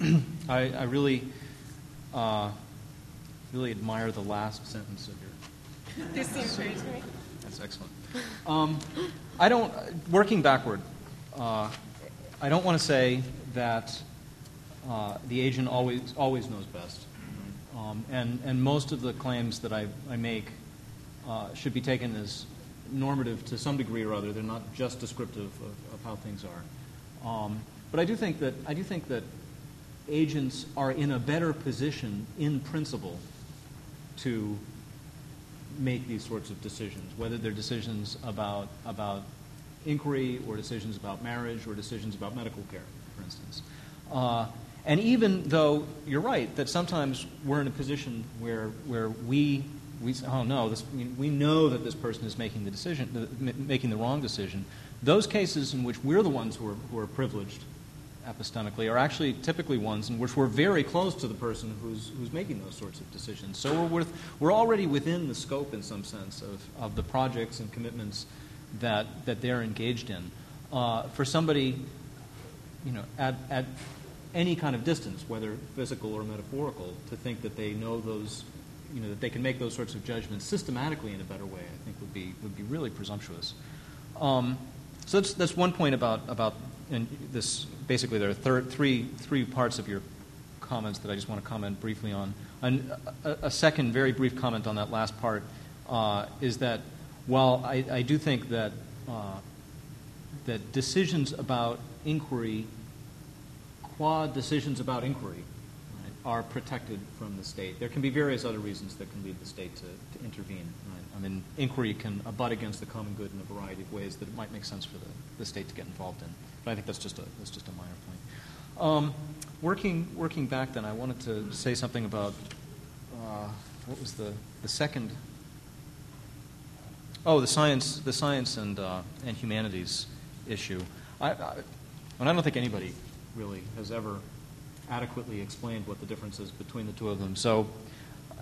[0.48, 1.22] I, I really,
[2.14, 2.50] uh,
[3.54, 5.14] really admire the last sentence of
[5.96, 7.02] your This seems right to me.
[7.40, 7.90] That's excellent.
[8.46, 8.78] Um,
[9.40, 9.72] I don't,
[10.10, 10.80] working backward,
[11.38, 11.70] uh,
[12.40, 13.22] I don't want to say
[13.54, 13.98] that
[14.88, 17.00] uh, the agent always, always knows best.
[17.76, 20.46] Um, and, and most of the claims that I, I make
[21.28, 22.46] uh, should be taken as
[22.92, 24.32] normative to some degree or other.
[24.32, 27.28] They're not just descriptive of, of how things are.
[27.28, 27.60] Um,
[27.90, 29.22] but I do think that I do think that
[30.08, 33.18] agents are in a better position, in principle,
[34.18, 34.56] to
[35.78, 39.22] make these sorts of decisions, whether they're decisions about, about
[39.84, 42.80] inquiry or decisions about marriage or decisions about medical care,
[43.16, 43.62] for instance.
[44.10, 44.46] Uh,
[44.84, 49.64] and even though you're right that sometimes we're in a position where, where we,
[50.02, 50.84] we say, oh no, this,
[51.16, 54.64] we know that this person is making the decision, making the wrong decision,
[55.02, 57.62] those cases in which we're the ones who are, who are privileged
[58.26, 62.32] epistemically are actually typically ones in which we're very close to the person who's, who's
[62.32, 63.56] making those sorts of decisions.
[63.56, 64.04] So we're,
[64.40, 68.26] we're already within the scope, in some sense, of, of the projects and commitments
[68.80, 70.30] that, that they're engaged in.
[70.72, 71.78] Uh, for somebody,
[72.84, 73.64] you know, at, at
[74.34, 78.44] any kind of distance, whether physical or metaphorical, to think that they know those,
[78.94, 81.60] you know, that they can make those sorts of judgments systematically in a better way,
[81.60, 83.54] I think would be, would be really presumptuous.
[84.20, 84.58] Um,
[85.06, 86.54] so that's, that's one point about, about
[87.32, 90.02] this basically there are thir- three, three parts of your
[90.60, 92.34] comments that I just want to comment briefly on.
[92.62, 92.90] And
[93.24, 95.42] a, a second, very brief comment on that last part
[95.88, 96.80] uh, is that
[97.26, 98.72] while I, I do think that,
[99.08, 99.38] uh,
[100.46, 102.66] that decisions about inquiry,
[103.82, 105.42] qua decisions about inquiry,
[106.26, 107.78] are protected from the state.
[107.80, 110.68] There can be various other reasons that can lead the state to, to intervene.
[110.92, 111.16] Right?
[111.16, 114.28] I mean, inquiry can abut against the common good in a variety of ways that
[114.28, 116.28] it might make sense for the, the state to get involved in.
[116.64, 118.84] But I think that's just a, that's just a minor point.
[118.84, 119.14] Um,
[119.62, 122.34] working, working back then, I wanted to say something about
[123.22, 123.48] uh,
[123.86, 125.12] what was the, the second
[127.26, 130.06] Oh, the science, the science and, uh, and humanities
[130.48, 130.80] issue.
[131.20, 131.54] I, I,
[132.20, 132.92] and I don't think anybody
[133.34, 134.18] really has ever
[134.90, 137.36] adequately explained what the difference is between the two of them.
[137.36, 137.68] So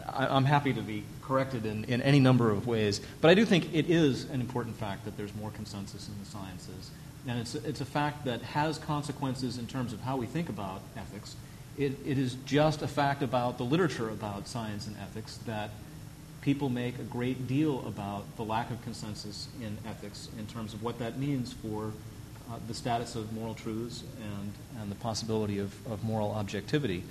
[0.09, 3.01] I, am happy to be corrected in, in any number of ways.
[3.21, 6.27] But I do think it is an important fact that there's more consensus in the
[6.27, 6.91] sciences.
[7.27, 10.83] And it's, it's a fact that has consequences in terms of how we think about
[10.97, 11.37] ethics.
[11.79, 15.71] It, it is just a fact about the literature about science and ethics that
[16.41, 20.83] people make a great deal about the lack of consensus in ethics in terms of
[20.83, 21.93] what that means for
[22.51, 27.03] uh, the status of moral truths and, and the possibility of, of moral objectivity.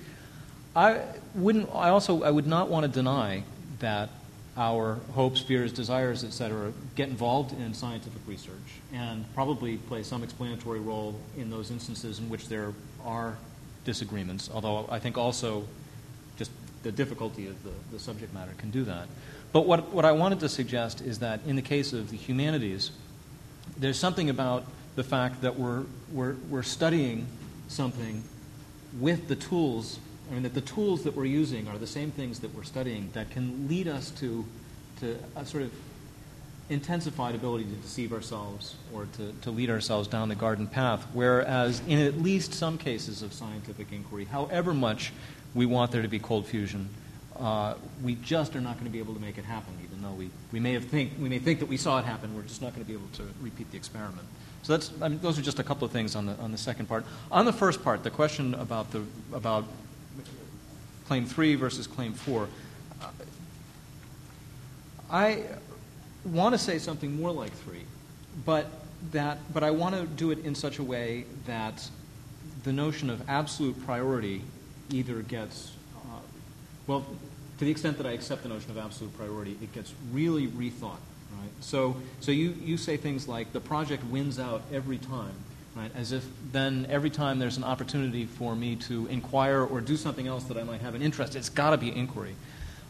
[0.76, 1.02] I
[1.34, 1.70] wouldn't.
[1.72, 3.44] I also I would not want to deny
[3.78, 4.10] that
[4.56, 10.80] our hopes, fears, desires, etc., get involved in scientific research and probably play some explanatory
[10.80, 12.72] role in those instances in which there
[13.04, 13.36] are
[13.84, 14.50] disagreements.
[14.52, 15.64] Although I think also
[16.36, 16.50] just
[16.82, 19.08] the difficulty of the, the subject matter can do that.
[19.52, 22.90] But what, what I wanted to suggest is that in the case of the humanities,
[23.76, 24.64] there's something about
[24.96, 27.26] the fact that we're, we're, we're studying
[27.68, 28.22] something
[28.98, 29.98] with the tools,
[30.30, 33.10] I mean, that the tools that we're using are the same things that we're studying
[33.12, 34.44] that can lead us to,
[35.00, 35.72] to a sort of
[36.70, 41.04] intensified ability to deceive ourselves or to, to lead ourselves down the garden path.
[41.12, 45.12] Whereas, in at least some cases of scientific inquiry, however much
[45.54, 46.88] we want there to be cold fusion,
[47.38, 50.12] uh, we just are not going to be able to make it happen, even though
[50.12, 52.34] we, we, may have think, we may think that we saw it happen.
[52.34, 54.26] We're just not going to be able to repeat the experiment.
[54.64, 56.56] So that's, I mean, those are just a couple of things on the, on the
[56.56, 57.04] second part.
[57.30, 59.02] On the first part, the question about, the,
[59.34, 59.66] about
[61.06, 62.48] claim three versus claim four,
[63.02, 63.10] uh,
[65.10, 65.42] I
[66.24, 67.82] want to say something more like three,
[68.46, 68.66] but,
[69.12, 71.86] that, but I want to do it in such a way that
[72.62, 74.40] the notion of absolute priority
[74.88, 76.20] either gets, uh,
[76.86, 77.04] well,
[77.58, 80.96] to the extent that I accept the notion of absolute priority, it gets really rethought
[81.40, 81.50] Right?
[81.60, 85.34] So, so you, you say things like the project wins out every time,
[85.74, 85.90] right?
[85.94, 90.26] As if then every time there's an opportunity for me to inquire or do something
[90.26, 92.34] else that I might have an interest, it's got to be inquiry.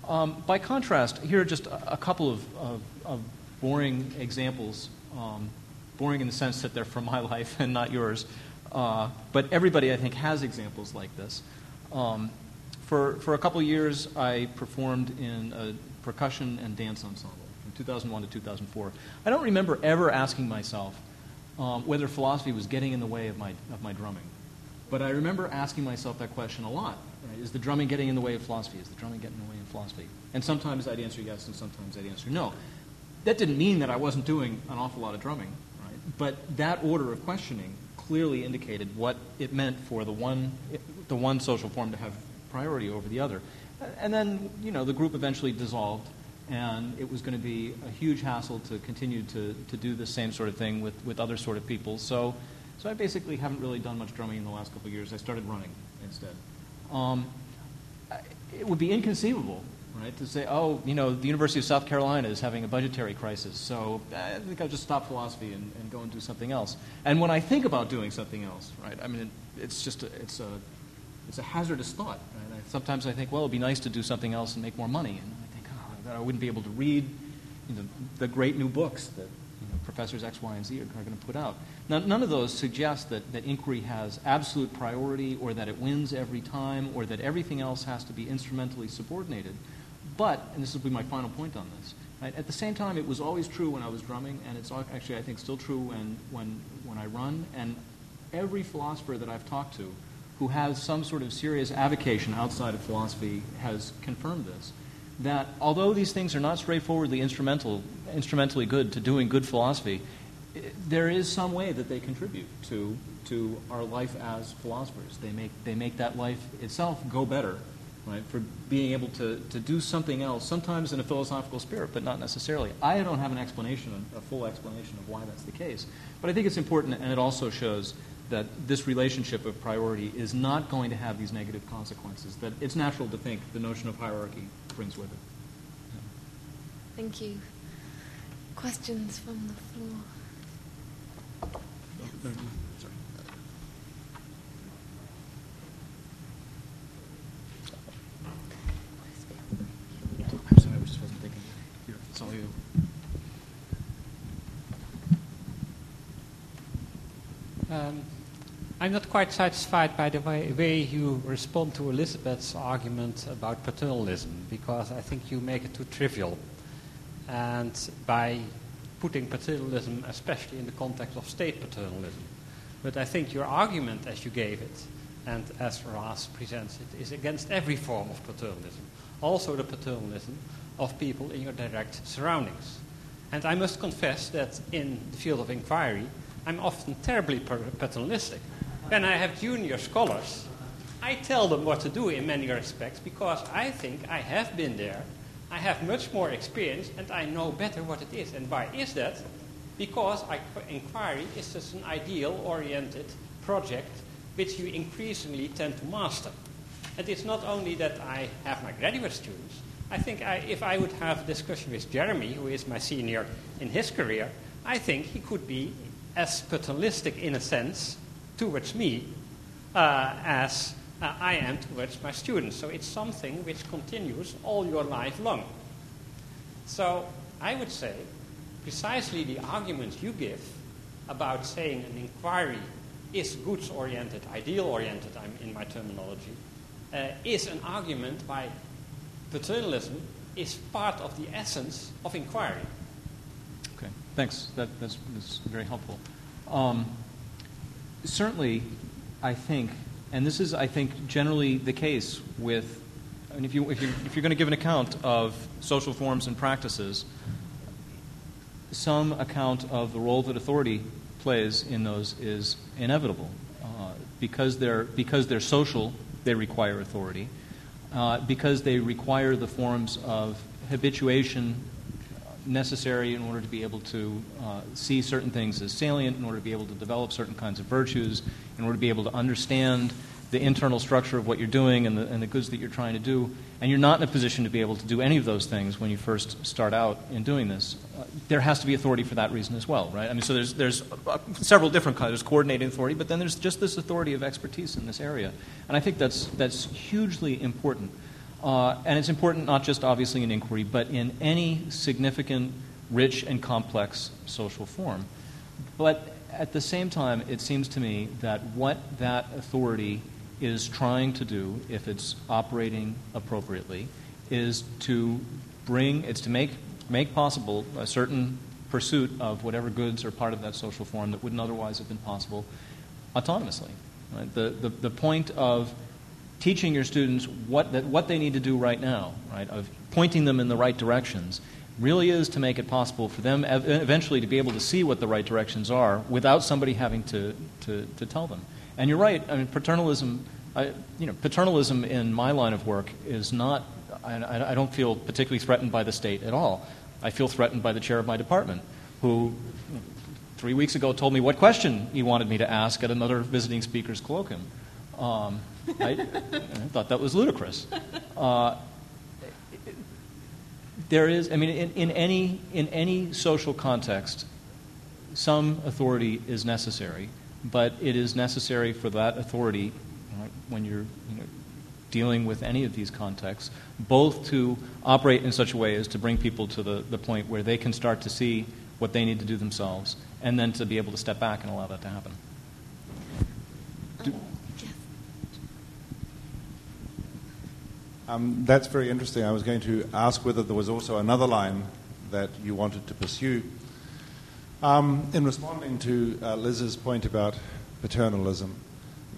[0.08, 3.20] Um, by contrast, here are just a, a couple of, of, of,
[3.60, 5.48] boring examples, um,
[5.96, 8.26] boring in the sense that they're from my life and not yours.
[8.70, 11.42] Uh, but everybody, I think, has examples like this.
[11.92, 12.30] Um,
[12.86, 17.43] for, for a couple years, I performed in a percussion and dance ensemble.
[17.76, 18.92] 2001 to 2004.
[19.26, 20.98] I don't remember ever asking myself
[21.58, 24.22] um, whether philosophy was getting in the way of my, of my drumming.
[24.90, 26.98] But I remember asking myself that question a lot.
[27.28, 27.38] Right?
[27.38, 28.78] Is the drumming getting in the way of philosophy?
[28.78, 30.06] Is the drumming getting in the way of philosophy?
[30.34, 32.52] And sometimes I'd answer yes, and sometimes I'd answer no.
[33.24, 35.50] That didn't mean that I wasn't doing an awful lot of drumming,
[35.82, 35.94] right?
[36.18, 40.52] But that order of questioning clearly indicated what it meant for the one,
[41.08, 42.12] the one social form to have
[42.50, 43.40] priority over the other.
[43.98, 46.08] And then, you know, the group eventually dissolved,
[46.50, 50.06] and it was going to be a huge hassle to continue to, to do the
[50.06, 51.98] same sort of thing with, with other sort of people.
[51.98, 52.34] So,
[52.78, 55.12] so I basically haven't really done much drumming in the last couple of years.
[55.12, 55.70] I started running
[56.04, 56.34] instead.
[56.92, 57.26] Um,
[58.58, 59.64] it would be inconceivable,
[60.00, 63.14] right, to say, oh, you know, the University of South Carolina is having a budgetary
[63.14, 66.76] crisis, so I think I'll just stop philosophy and, and go and do something else.
[67.04, 70.06] And when I think about doing something else, right, I mean, it, it's just a,
[70.16, 70.48] it's a
[71.28, 72.18] it's a hazardous thought.
[72.34, 72.58] Right?
[72.58, 74.88] I, sometimes I think, well, it'd be nice to do something else and make more
[74.88, 75.20] money.
[75.22, 75.32] And
[76.04, 77.08] that I wouldn't be able to read
[77.68, 77.82] you know,
[78.18, 81.16] the great new books that you know, professors X, Y, and Z are, are going
[81.16, 81.56] to put out.
[81.88, 86.12] Now, none of those suggest that, that inquiry has absolute priority or that it wins
[86.12, 89.54] every time or that everything else has to be instrumentally subordinated.
[90.16, 92.96] But, and this will be my final point on this, right, at the same time,
[92.98, 95.78] it was always true when I was drumming, and it's actually, I think, still true
[95.78, 97.46] when, when, when I run.
[97.56, 97.76] And
[98.32, 99.92] every philosopher that I've talked to
[100.38, 104.72] who has some sort of serious avocation outside of philosophy has confirmed this
[105.20, 110.00] that although these things are not straightforwardly instrumental, instrumentally good to doing good philosophy,
[110.88, 112.96] there is some way that they contribute to,
[113.26, 115.18] to our life as philosophers.
[115.18, 117.58] They make, they make that life itself go better,
[118.06, 122.02] right, for being able to, to do something else, sometimes in a philosophical spirit, but
[122.02, 122.70] not necessarily.
[122.82, 125.86] I don't have an explanation, a full explanation of why that's the case.
[126.20, 127.94] But I think it's important, and it also shows
[128.30, 132.74] that this relationship of priority is not going to have these negative consequences, that it's
[132.74, 135.18] natural to think the notion of hierarchy brings with it.
[136.96, 137.40] Thank you.
[138.56, 139.98] Questions from the floor?
[142.24, 142.86] Yes.
[150.50, 151.40] I'm sorry, I just wasn't thinking.
[151.86, 152.48] Here, it's all you.
[157.70, 158.02] Um,
[158.80, 164.46] I'm not quite satisfied by the way, way, you respond to Elizabeth's argument about paternalism
[164.50, 166.36] because I think you make it too trivial.
[167.28, 167.72] And
[168.06, 168.40] by
[169.00, 172.22] putting paternalism, especially in the context of state paternalism.
[172.82, 174.82] But I think your argument, as you gave it,
[175.26, 178.82] and as Raz presents it, is against every form of paternalism,
[179.20, 180.36] also the paternalism
[180.78, 182.78] of people in your direct surroundings.
[183.30, 186.06] And I must confess that in the field of inquiry,
[186.46, 188.40] I'm often terribly paternalistic.
[188.94, 190.46] When I have junior scholars,
[191.02, 194.76] I tell them what to do in many respects because I think I have been
[194.76, 195.02] there,
[195.50, 198.34] I have much more experience, and I know better what it is.
[198.34, 199.20] And why is that?
[199.78, 200.22] Because
[200.68, 203.06] inquiry is just an ideal oriented
[203.42, 203.90] project
[204.36, 206.30] which you increasingly tend to master.
[206.96, 210.78] And it's not only that I have my graduate students, I think I, if I
[210.78, 213.26] would have a discussion with Jeremy, who is my senior
[213.58, 214.30] in his career,
[214.64, 215.72] I think he could be
[216.14, 217.96] as paternalistic in a sense
[218.36, 219.04] towards me
[219.74, 222.56] uh, as uh, I am towards my students.
[222.56, 225.44] So it's something which continues all your life long.
[226.66, 227.06] So
[227.40, 227.94] I would say
[228.62, 230.40] precisely the arguments you give
[231.08, 232.58] about saying an inquiry
[233.12, 236.32] is goods oriented, ideal oriented, I'm in my terminology,
[236.92, 238.48] uh, is an argument by
[239.30, 240.00] paternalism
[240.36, 242.66] is part of the essence of inquiry.
[243.76, 244.48] Okay, thanks.
[244.56, 245.98] That, that's, that's very helpful.
[246.48, 246.86] Um,
[248.04, 248.62] certainly,
[249.22, 249.70] I think,
[250.12, 252.80] and this is, I think, generally the case with,
[253.34, 256.26] mean, if, you, if, you, if you're going to give an account of social forms
[256.26, 257.04] and practices,
[258.70, 260.82] some account of the role that authority
[261.20, 263.30] plays in those is inevitable.
[263.62, 265.92] Uh, because, they're, because they're social,
[266.24, 267.28] they require authority.
[267.92, 270.40] Uh, because they require the forms of
[270.70, 271.54] habituation
[272.46, 276.38] necessary in order to be able to uh, see certain things as salient, in order
[276.38, 278.22] to be able to develop certain kinds of virtues,
[278.58, 279.92] in order to be able to understand
[280.30, 282.94] the internal structure of what you're doing and the, and the goods that you're trying
[282.94, 283.30] to do.
[283.60, 285.78] And you're not in a position to be able to do any of those things
[285.78, 287.76] when you first start out in doing this.
[287.96, 290.10] Uh, there has to be authority for that reason as well, right?
[290.10, 292.10] I mean, so there's, there's uh, several different kinds.
[292.10, 295.32] There's coordinating authority, but then there's just this authority of expertise in this area.
[295.68, 297.92] And I think that's, that's hugely important.
[298.44, 302.52] Uh, and it's important not just obviously in inquiry, but in any significant,
[302.90, 305.06] rich, and complex social form.
[305.78, 310.02] But at the same time, it seems to me that what that authority
[310.42, 313.88] is trying to do, if it's operating appropriately,
[314.30, 315.18] is to
[315.64, 316.50] bring, it's to make,
[316.90, 318.38] make possible a certain
[318.70, 321.96] pursuit of whatever goods are part of that social form that wouldn't otherwise have been
[321.98, 322.44] possible
[323.16, 323.70] autonomously.
[324.14, 324.32] Right?
[324.34, 325.72] The, the, the point of
[326.44, 330.26] teaching your students what, that, what they need to do right now, right, of pointing
[330.26, 331.40] them in the right directions,
[331.78, 334.84] really is to make it possible for them ev- eventually to be able to see
[334.84, 338.42] what the right directions are without somebody having to, to, to tell them.
[338.76, 340.22] And you're right, I mean, paternalism,
[340.54, 343.62] I, you know, paternalism in my line of work is not,
[344.04, 346.68] I, I don't feel particularly threatened by the state at all.
[347.02, 348.60] I feel threatened by the chair of my department,
[349.00, 349.32] who
[350.36, 353.62] three weeks ago told me what question he wanted me to ask at another visiting
[353.62, 354.42] speaker's colloquium.
[354.98, 355.40] Um,
[355.80, 355.96] I, I,
[356.72, 357.66] thought that was ludicrous.
[358.16, 358.56] Uh,
[360.88, 364.26] there is, I mean, in, in, any, in any social context,
[365.14, 367.08] some authority is necessary,
[367.44, 369.72] but it is necessary for that authority,
[370.18, 371.22] right, when you're you know,
[371.90, 375.98] dealing with any of these contexts, both to operate in such a way as to
[375.98, 378.44] bring people to the, the point where they can start to see
[378.78, 381.50] what they need to do themselves, and then to be able to step back and
[381.50, 382.12] allow that to happen.
[388.06, 389.24] Um, that's very interesting.
[389.24, 391.64] I was going to ask whether there was also another line
[392.10, 393.42] that you wanted to pursue.
[394.62, 397.38] Um, in responding to uh, Liz's point about
[397.82, 398.54] paternalism,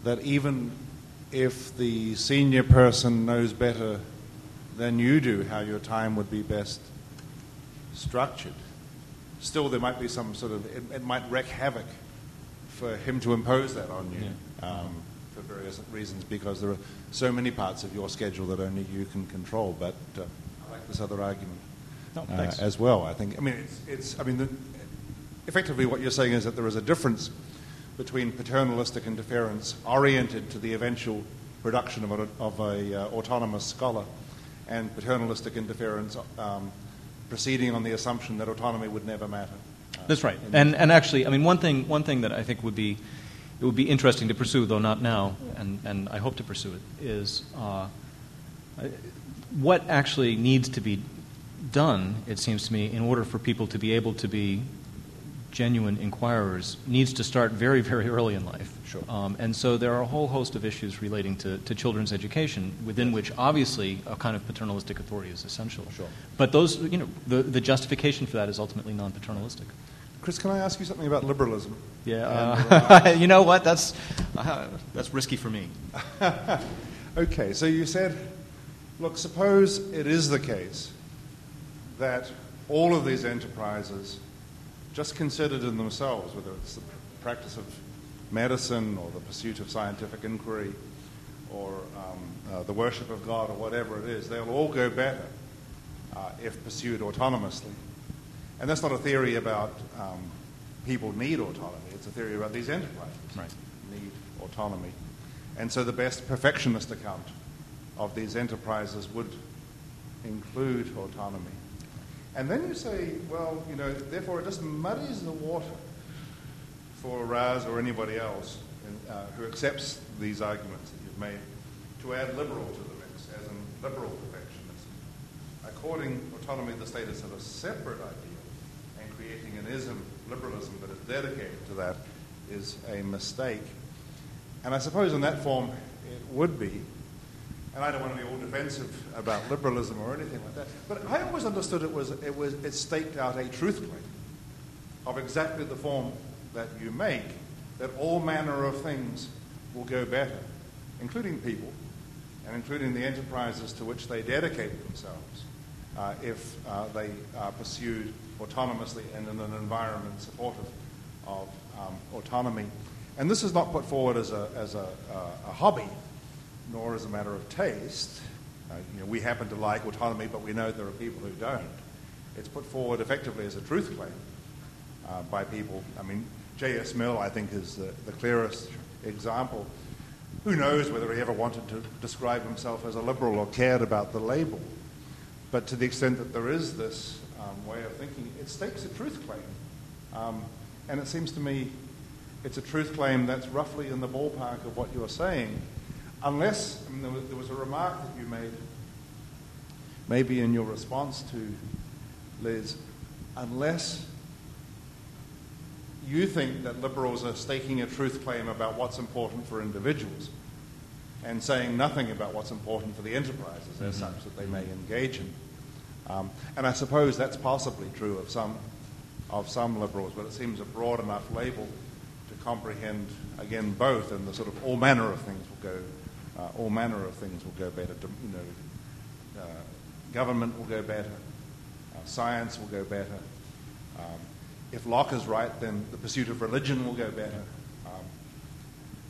[0.05, 0.71] that even
[1.33, 4.01] if the senior person knows better
[4.77, 6.81] than you do how your time would be best
[7.95, 8.55] structured,
[9.41, 11.87] still there might be some sort of, it, it might wreak havoc
[12.69, 14.29] for him to impose that on you.
[14.63, 14.69] Yeah.
[14.69, 15.03] Um,
[15.47, 16.79] various reasons because there are
[17.11, 19.77] so many parts of your schedule that only you can control.
[19.79, 20.23] But uh,
[20.69, 21.59] I like this other argument
[22.15, 23.05] no, uh, as well.
[23.05, 23.39] I think.
[23.39, 23.81] I mean, it's.
[23.87, 24.49] it's I mean, the,
[25.47, 27.31] effectively, what you're saying is that there is a difference
[27.97, 31.23] between paternalistic interference oriented to the eventual
[31.63, 34.05] production of an of a uh, autonomous scholar
[34.69, 36.71] and paternalistic interference um,
[37.29, 39.53] proceeding on the assumption that autonomy would never matter.
[39.97, 40.39] Uh, That's right.
[40.53, 42.97] And, and actually, I mean, one thing, one thing that I think would be
[43.61, 46.75] it would be interesting to pursue, though not now, and, and I hope to pursue
[46.75, 47.89] it, is uh,
[49.59, 51.01] what actually needs to be
[51.73, 54.63] done, it seems to me, in order for people to be able to be
[55.57, 58.77] genuine inquirers needs to start very, very early in life.
[58.87, 59.03] Sure.
[59.09, 62.73] Um, and so there are a whole host of issues relating to, to children's education,
[62.85, 65.85] within which obviously a kind of paternalistic authority is essential.
[65.93, 66.09] Sure.
[66.37, 69.67] But those, you know, the, the justification for that is ultimately non paternalistic.
[70.27, 71.77] Chris, can I ask you something about liberalism?
[72.05, 73.63] Yeah, uh, you know what?
[73.63, 73.95] That's,
[74.37, 75.69] uh, that's risky for me.
[77.17, 78.19] Okay, so you said,
[78.99, 80.91] look, suppose it is the case
[82.01, 82.29] that
[82.69, 84.19] all of these enterprises,
[84.93, 86.83] just considered in themselves, whether it's the
[87.23, 87.65] practice of
[88.33, 90.75] medicine or the pursuit of scientific inquiry
[91.53, 95.27] or um, uh, the worship of God or whatever it is, they'll all go better
[96.17, 97.73] uh, if pursued autonomously.
[98.61, 100.21] And that's not a theory about um,
[100.87, 103.53] people need autonomy, it's a theory about these enterprises Right.
[103.91, 104.11] need
[104.43, 104.93] autonomy.
[105.59, 107.27] And so the best perfectionist account
[107.99, 109.31] of these enterprises would
[110.25, 111.45] include autonomy.
[112.35, 115.65] And then you say, well, you know, therefore it just muddies the water
[116.97, 121.39] for Raz or anybody else in, uh, who accepts these arguments that you've made
[122.03, 125.69] to add liberal to the mix, as in liberal perfectionism.
[125.69, 128.26] According autonomy the state is a separate ideal,
[129.69, 131.97] an liberalism, that is dedicated to that
[132.51, 133.63] is a mistake.
[134.65, 135.71] And I suppose in that form
[136.11, 136.81] it would be.
[137.75, 140.67] And I don't want to be all defensive about liberalism or anything like that.
[140.89, 144.03] But I always understood it was it was it staked out a truth claim
[145.07, 146.13] of exactly the form
[146.55, 147.23] that you make,
[147.79, 149.29] that all manner of things
[149.75, 150.39] will go better,
[151.03, 151.71] including people,
[152.47, 155.45] and including the enterprises to which they dedicate themselves,
[155.99, 160.67] uh, if uh, they are pursued autonomously and in an environment supportive
[161.27, 162.67] of um, autonomy.
[163.19, 165.89] And this is not put forward as a, as a, a, a hobby,
[166.73, 168.21] nor as a matter of taste.
[168.71, 171.33] Uh, you know, we happen to like autonomy, but we know there are people who
[171.41, 171.65] don't.
[172.37, 174.13] It's put forward effectively as a truth claim
[175.09, 175.83] uh, by people.
[175.99, 176.27] I mean,
[176.59, 176.95] J.S.
[176.95, 178.71] Mill, I think, is the, the clearest
[179.05, 179.67] example.
[180.45, 184.13] Who knows whether he ever wanted to describe himself as a liberal or cared about
[184.13, 184.61] the label?
[185.51, 188.89] But to the extent that there is this um, way of thinking, it stakes a
[188.91, 189.41] truth claim.
[190.15, 190.43] Um,
[190.89, 191.71] and it seems to me
[192.45, 195.61] it's a truth claim that's roughly in the ballpark of what you're saying,
[196.23, 198.53] unless I mean, there, was, there was a remark that you made,
[200.09, 201.55] maybe in your response to
[202.43, 202.77] Liz,
[203.37, 204.07] unless
[206.07, 210.31] you think that liberals are staking a truth claim about what's important for individuals
[211.25, 215.19] and saying nothing about what's important for the enterprises as such that they may engage
[215.19, 215.33] in.
[216.09, 218.57] Um, and I suppose that's possibly true of some,
[219.31, 221.67] of some liberals, but it seems a broad enough label
[222.29, 223.07] to comprehend,
[223.39, 225.79] again, both, and the sort of all manner of things will go,
[226.39, 227.95] uh, all manner of things will go better.
[228.23, 229.47] You know, uh,
[230.13, 231.11] government will go better,
[231.95, 233.19] uh, science will go better.
[233.99, 234.21] Um,
[234.73, 237.43] if Locke is right, then the pursuit of religion will go better.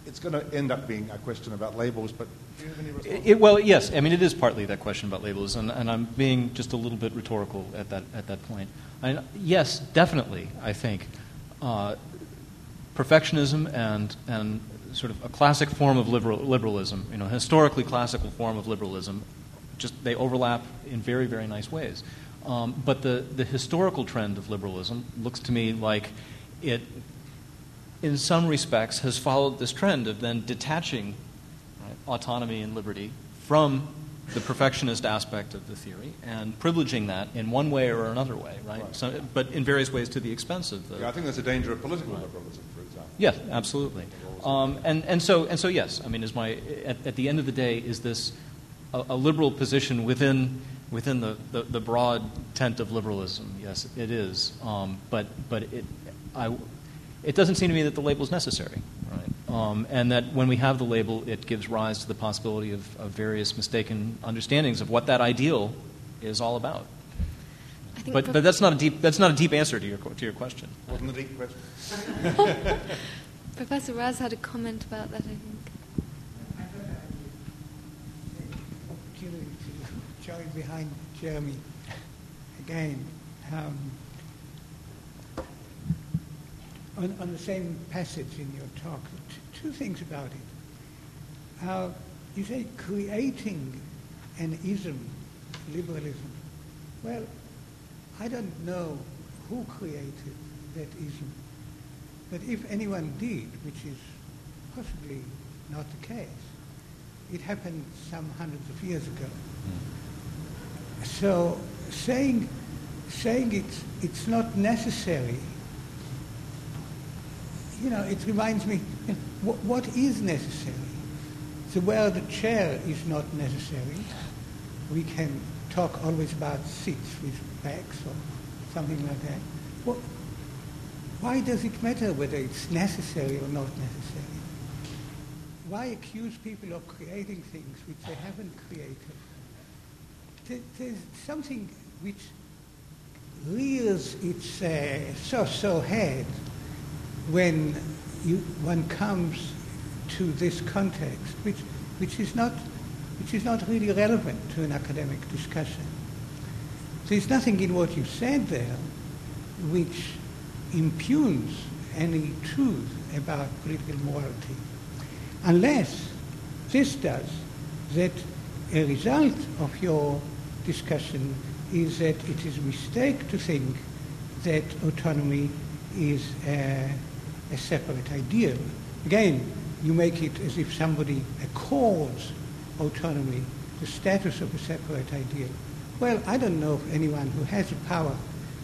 [0.07, 2.29] It's going to end up being a question about labels, but
[2.59, 3.27] do you have any response?
[3.27, 3.93] It, well, yes.
[3.93, 6.77] I mean, it is partly that question about labels, and, and I'm being just a
[6.77, 8.71] little bit rhetorical at that, at that point.
[9.03, 11.07] I, yes, definitely, I think.
[11.61, 11.97] Uh,
[12.95, 14.61] perfectionism and, and
[14.93, 19.23] sort of a classic form of liberal, liberalism, you know, historically classical form of liberalism,
[19.79, 22.03] just they overlap in very, very nice ways.
[22.47, 26.09] Um, but the, the historical trend of liberalism looks to me like
[26.63, 26.81] it,
[28.07, 31.15] in some respects, has followed this trend of then detaching
[31.83, 33.11] right, autonomy and liberty
[33.43, 33.89] from
[34.35, 38.57] the perfectionist aspect of the theory and privileging that in one way or another way,
[38.65, 38.83] right?
[38.83, 38.97] Right.
[38.97, 40.99] So, but in various ways to the expense of the.
[40.99, 43.11] Yeah, I think there's a danger of political liberalism, for example.
[43.19, 44.05] Yes, absolutely.
[44.45, 47.39] Um, and, and, so, and so, yes, I mean, is my, at, at the end
[47.39, 48.33] of the day, is this
[48.93, 50.61] a, a liberal position within,
[50.91, 52.23] within the, the, the broad
[52.55, 53.55] tent of liberalism?
[53.61, 54.53] Yes, it is.
[54.63, 55.85] Um, but but it,
[56.35, 56.55] I,
[57.23, 58.81] it doesn't seem to me that the label is necessary,
[59.11, 59.55] right?
[59.55, 62.99] Um, and that when we have the label, it gives rise to the possibility of,
[63.01, 65.75] of various mistaken understandings of what that ideal
[66.23, 66.87] is all about.
[68.13, 70.35] But, but that's, not a deep, that's not a deep answer to your, to your
[70.35, 70.69] question.
[70.89, 71.59] Wasn't the deep question?
[73.57, 75.67] Professor Raz had a comment about that, I think.
[79.27, 79.51] opportunity
[80.21, 80.91] to join behind
[81.21, 81.55] Jeremy
[82.61, 83.05] again.
[83.53, 83.79] Um,
[86.97, 91.67] on, on the same passage in your talk, t- two things about it.
[91.69, 91.89] Uh,
[92.35, 93.81] you say creating
[94.39, 94.99] an ism,
[95.73, 96.31] liberalism.
[97.03, 97.25] Well,
[98.21, 98.99] I don't know
[99.49, 100.35] who created
[100.75, 101.33] that ism,
[102.31, 103.99] but if anyone did, which is
[104.75, 105.23] possibly
[105.71, 106.29] not the case,
[107.33, 109.27] it happened some hundreds of years ago.
[111.03, 111.59] So
[111.91, 112.49] saying,
[113.09, 115.39] saying it's, it's not necessary
[117.87, 120.75] you know, it reminds me, you know, what, what is necessary?
[121.73, 124.03] The chair is not necessary,
[124.93, 125.41] we can
[125.71, 128.15] talk always about seats with backs or
[128.75, 129.39] something like that.
[129.85, 129.99] Well,
[131.21, 134.41] why does it matter whether it's necessary or not necessary?
[135.69, 138.97] Why accuse people of creating things which they haven't created?
[140.77, 141.69] There's something
[142.03, 142.25] which
[143.47, 146.27] rears its uh, so-so head
[147.31, 147.75] when
[148.25, 149.53] you, one comes
[150.09, 151.59] to this context, which,
[151.99, 152.53] which, is not,
[153.21, 155.85] which is not really relevant to an academic discussion.
[157.07, 158.77] There's nothing in what you said there
[159.71, 160.11] which
[160.73, 161.57] impugns
[161.97, 164.57] any truth about political morality,
[165.45, 166.11] unless
[166.71, 167.31] this does,
[167.95, 168.13] that
[168.73, 170.21] a result of your
[170.65, 171.35] discussion
[171.73, 173.77] is that it is a mistake to think
[174.43, 175.49] that autonomy
[175.97, 176.91] is a,
[177.53, 178.59] a separate ideal.
[179.05, 179.53] Again,
[179.83, 182.33] you make it as if somebody accords
[182.81, 183.43] autonomy
[183.81, 185.49] the status of a separate ideal.
[186.01, 188.17] Well, I don't know of anyone who has the power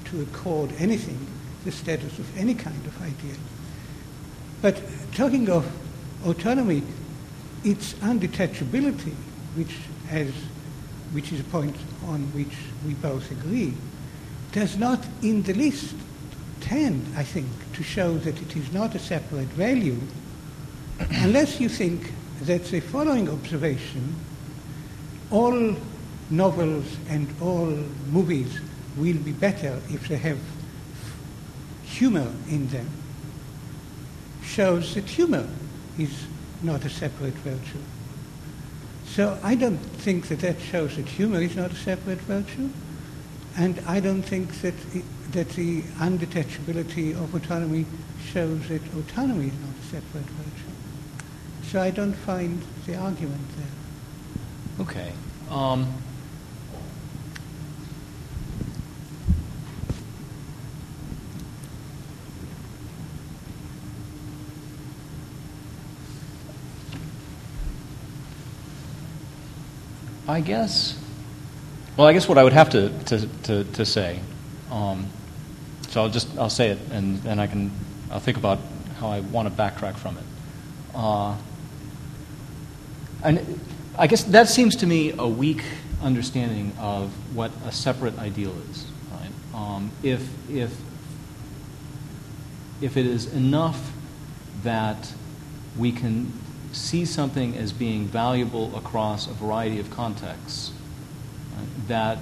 [0.06, 1.26] to accord anything
[1.64, 3.36] the status of any kind of ideal.
[4.60, 4.80] But
[5.12, 5.70] talking of
[6.26, 6.82] autonomy,
[7.64, 9.14] its undetachability,
[9.54, 9.76] which,
[10.10, 10.30] as,
[11.12, 11.76] which is a point
[12.06, 12.56] on which
[12.86, 13.74] we both agree,
[14.52, 15.94] does not in the least
[16.62, 19.98] tend, I think, to show that it is not a separate value,
[20.98, 22.12] unless you think
[22.42, 24.14] that the following observation,
[25.30, 25.76] all
[26.30, 27.66] novels and all
[28.10, 28.58] movies
[28.96, 30.38] will be better if they have
[31.84, 32.88] humor in them,
[34.42, 35.46] shows that humor
[35.98, 36.26] is
[36.62, 37.82] not a separate virtue.
[39.06, 42.70] So I don't think that that shows that humor is not a separate virtue,
[43.56, 47.86] and I don't think that, it, that the undetachability of autonomy
[48.32, 50.72] shows that autonomy is not a separate virtue.
[51.70, 54.86] So I don't find the argument there.
[54.86, 55.12] Okay.
[55.50, 55.92] Um,
[70.28, 70.98] I guess.
[71.96, 74.20] Well, I guess what I would have to to to, to say.
[74.70, 75.06] Um,
[75.92, 77.70] so I'll just I'll say it, and then I can
[78.10, 78.58] I'll think about
[78.98, 80.24] how I want to backtrack from it.
[80.94, 81.36] Uh,
[83.22, 83.60] and
[83.98, 85.62] I guess that seems to me a weak
[86.02, 88.86] understanding of what a separate ideal is.
[89.12, 89.30] Right?
[89.54, 90.74] Um, if if
[92.80, 93.92] if it is enough
[94.62, 95.12] that
[95.76, 96.32] we can
[96.72, 100.72] see something as being valuable across a variety of contexts,
[101.54, 102.18] right, that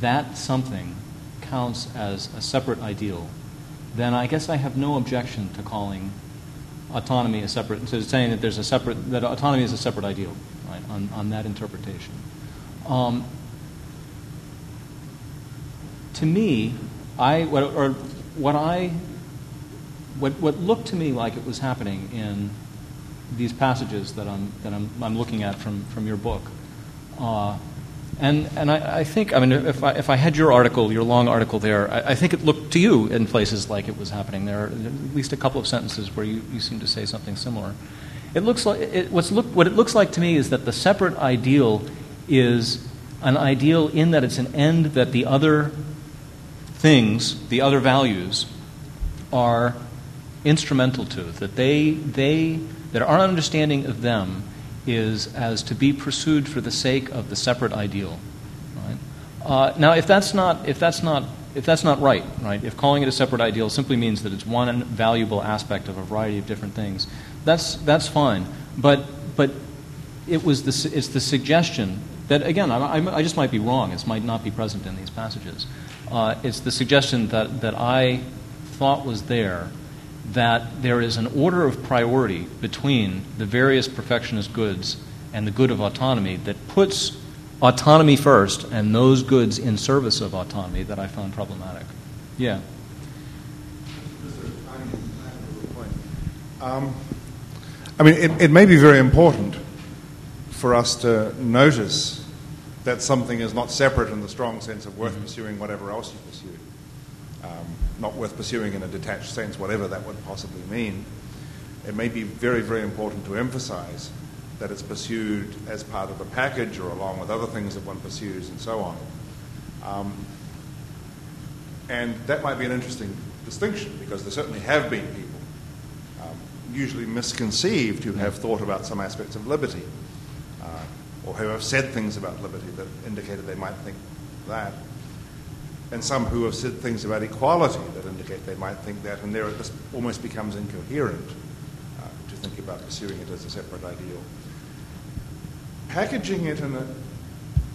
[0.00, 0.96] that something
[1.50, 3.28] counts as a separate ideal,
[3.96, 6.12] then I guess I have no objection to calling
[6.94, 10.34] autonomy a separate, to saying that there's a separate, that autonomy is a separate ideal,
[10.68, 12.14] right, on, on that interpretation.
[12.86, 13.24] Um,
[16.14, 16.74] to me,
[17.18, 17.90] I, what, or
[18.36, 18.88] what I,
[20.18, 22.50] what, what looked to me like it was happening in
[23.36, 26.42] these passages that I'm, that I'm, I'm looking at from, from your book.
[27.18, 27.58] Uh,
[28.20, 31.02] and and I, I, think, I mean, if I, if I had your article, your
[31.02, 34.10] long article there, I, I, think it looked to you in places like it was
[34.10, 34.44] happening.
[34.44, 37.36] There are at least a couple of sentences where you, you seem to say something
[37.36, 37.74] similar.
[38.34, 40.72] It looks like, it, what's look, what it looks like to me is that the
[40.72, 41.82] separate ideal
[42.28, 42.86] is
[43.22, 45.72] an ideal in that it's an end that the other
[46.74, 48.46] things, the other values,
[49.32, 49.74] are
[50.44, 52.60] instrumental to, that they, they
[52.92, 54.42] that our understanding of them
[54.94, 58.18] is as to be pursued for the sake of the separate ideal.
[58.76, 58.96] Right?
[59.44, 62.62] Uh, now, if that's not if that's not if that's not right, right?
[62.62, 66.02] If calling it a separate ideal simply means that it's one valuable aspect of a
[66.02, 67.06] variety of different things,
[67.44, 68.46] that's that's fine.
[68.78, 69.04] But
[69.36, 69.50] but
[70.28, 73.92] it was the it's the suggestion that again I, I just might be wrong.
[73.92, 75.66] It might not be present in these passages.
[76.10, 78.20] Uh, it's the suggestion that that I
[78.72, 79.70] thought was there
[80.32, 84.96] that there is an order of priority between the various perfectionist goods
[85.32, 87.16] and the good of autonomy that puts
[87.62, 91.86] autonomy first and those goods in service of autonomy that I found problematic.
[92.38, 92.60] Yeah.
[96.60, 96.94] Um,
[97.98, 99.56] I mean, it, it may be very important
[100.50, 102.26] for us to notice
[102.84, 105.22] that something is not separate in the strong sense of worth mm-hmm.
[105.22, 106.58] pursuing whatever else you pursue
[107.44, 107.66] um,
[108.00, 111.04] not worth pursuing in a detached sense, whatever that would possibly mean,
[111.86, 114.10] it may be very, very important to emphasize
[114.58, 117.98] that it's pursued as part of a package or along with other things that one
[118.00, 118.96] pursues and so on.
[119.84, 120.26] Um,
[121.88, 125.30] and that might be an interesting distinction because there certainly have been people
[126.72, 129.82] usually misconceived who have thought about some aspects of liberty,
[130.62, 130.84] uh,
[131.26, 133.96] or who have said things about liberty that indicated they might think
[134.48, 134.72] that,
[135.92, 139.34] and some who have said things about equality that indicate they might think that, and
[139.34, 141.28] there this almost becomes incoherent
[142.00, 144.20] uh, to think about pursuing it as a separate ideal.
[145.88, 146.86] Packaging it a,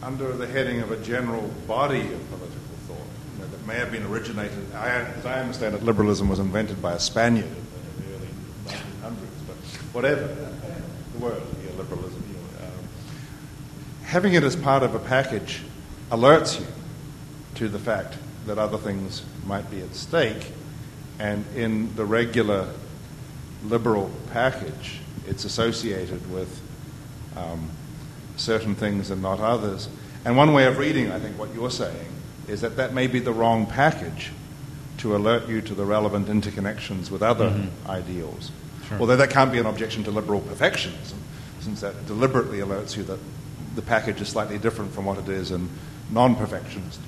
[0.01, 3.91] under the heading of a general body of political thought you know, that may have
[3.91, 8.15] been originated, I, as I understand it, liberalism was invented by a Spaniard in the
[8.15, 8.27] early
[8.67, 9.55] 1900s, but
[9.91, 12.23] whatever, the word, yeah, liberalism.
[12.61, 12.67] Um,
[14.03, 15.63] having it as part of a package
[16.11, 16.65] alerts you
[17.55, 20.51] to the fact that other things might be at stake,
[21.19, 22.69] and in the regular
[23.63, 26.61] liberal package, it's associated with
[27.35, 27.69] um,
[28.37, 29.89] certain things and not others.
[30.23, 32.07] And one way of reading, I think, what you're saying
[32.47, 34.31] is that that may be the wrong package
[34.97, 37.89] to alert you to the relevant interconnections with other mm-hmm.
[37.89, 38.51] ideals.
[38.87, 38.99] Sure.
[38.99, 41.17] Although that can't be an objection to liberal perfectionism,
[41.59, 43.19] since that deliberately alerts you that
[43.75, 45.69] the package is slightly different from what it is in
[46.11, 46.99] non perfectionist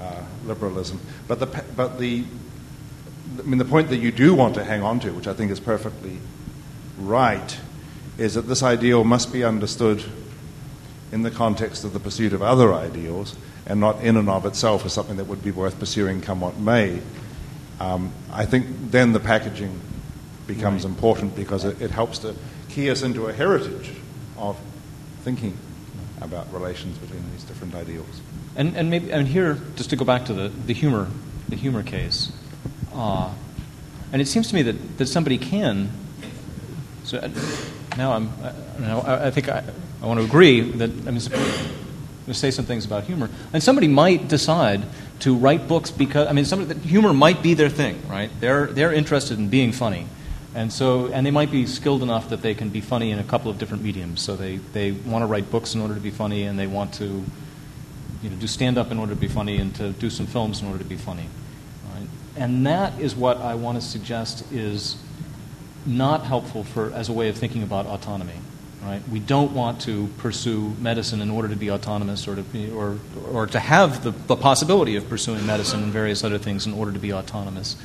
[0.00, 1.00] uh, liberalism.
[1.26, 2.24] But, the, but the,
[3.38, 5.50] I mean, the point that you do want to hang on to, which I think
[5.50, 6.18] is perfectly
[6.98, 7.58] right,
[8.16, 10.04] is that this ideal must be understood
[11.12, 14.84] in the context of the pursuit of other ideals and not in and of itself
[14.84, 17.00] as something that would be worth pursuing come what may.
[17.80, 19.80] Um, I think then the packaging
[20.46, 20.90] becomes right.
[20.90, 22.34] important because it, it helps to
[22.68, 23.90] key us into a heritage
[24.36, 24.58] of
[25.22, 25.56] thinking
[26.20, 28.20] about relations between these different ideals.
[28.58, 31.06] And, and maybe and here, just to go back to the, the humor,
[31.48, 32.32] the humor case,
[32.92, 33.32] uh,
[34.12, 35.90] and it seems to me that, that somebody can.
[37.04, 37.30] So uh,
[37.96, 38.32] now I'm,
[38.82, 39.62] I, I think I,
[40.02, 41.20] I want to agree that I mean,
[42.28, 44.82] going to say some things about humor, and somebody might decide
[45.20, 48.30] to write books because I mean, somebody humor might be their thing, right?
[48.40, 50.06] They're they're interested in being funny,
[50.54, 53.24] and so and they might be skilled enough that they can be funny in a
[53.24, 54.20] couple of different mediums.
[54.20, 56.92] So they they want to write books in order to be funny, and they want
[56.94, 57.24] to
[58.22, 60.60] you know, do stand up in order to be funny and to do some films
[60.60, 61.26] in order to be funny.
[61.94, 62.08] Right?
[62.36, 64.96] And that is what I want to suggest is
[65.86, 68.34] not helpful for, as a way of thinking about autonomy.
[68.82, 69.06] Right?
[69.08, 72.98] We don't want to pursue medicine in order to be autonomous or to, be, or,
[73.30, 76.92] or to have the, the possibility of pursuing medicine and various other things in order
[76.92, 77.76] to be autonomous.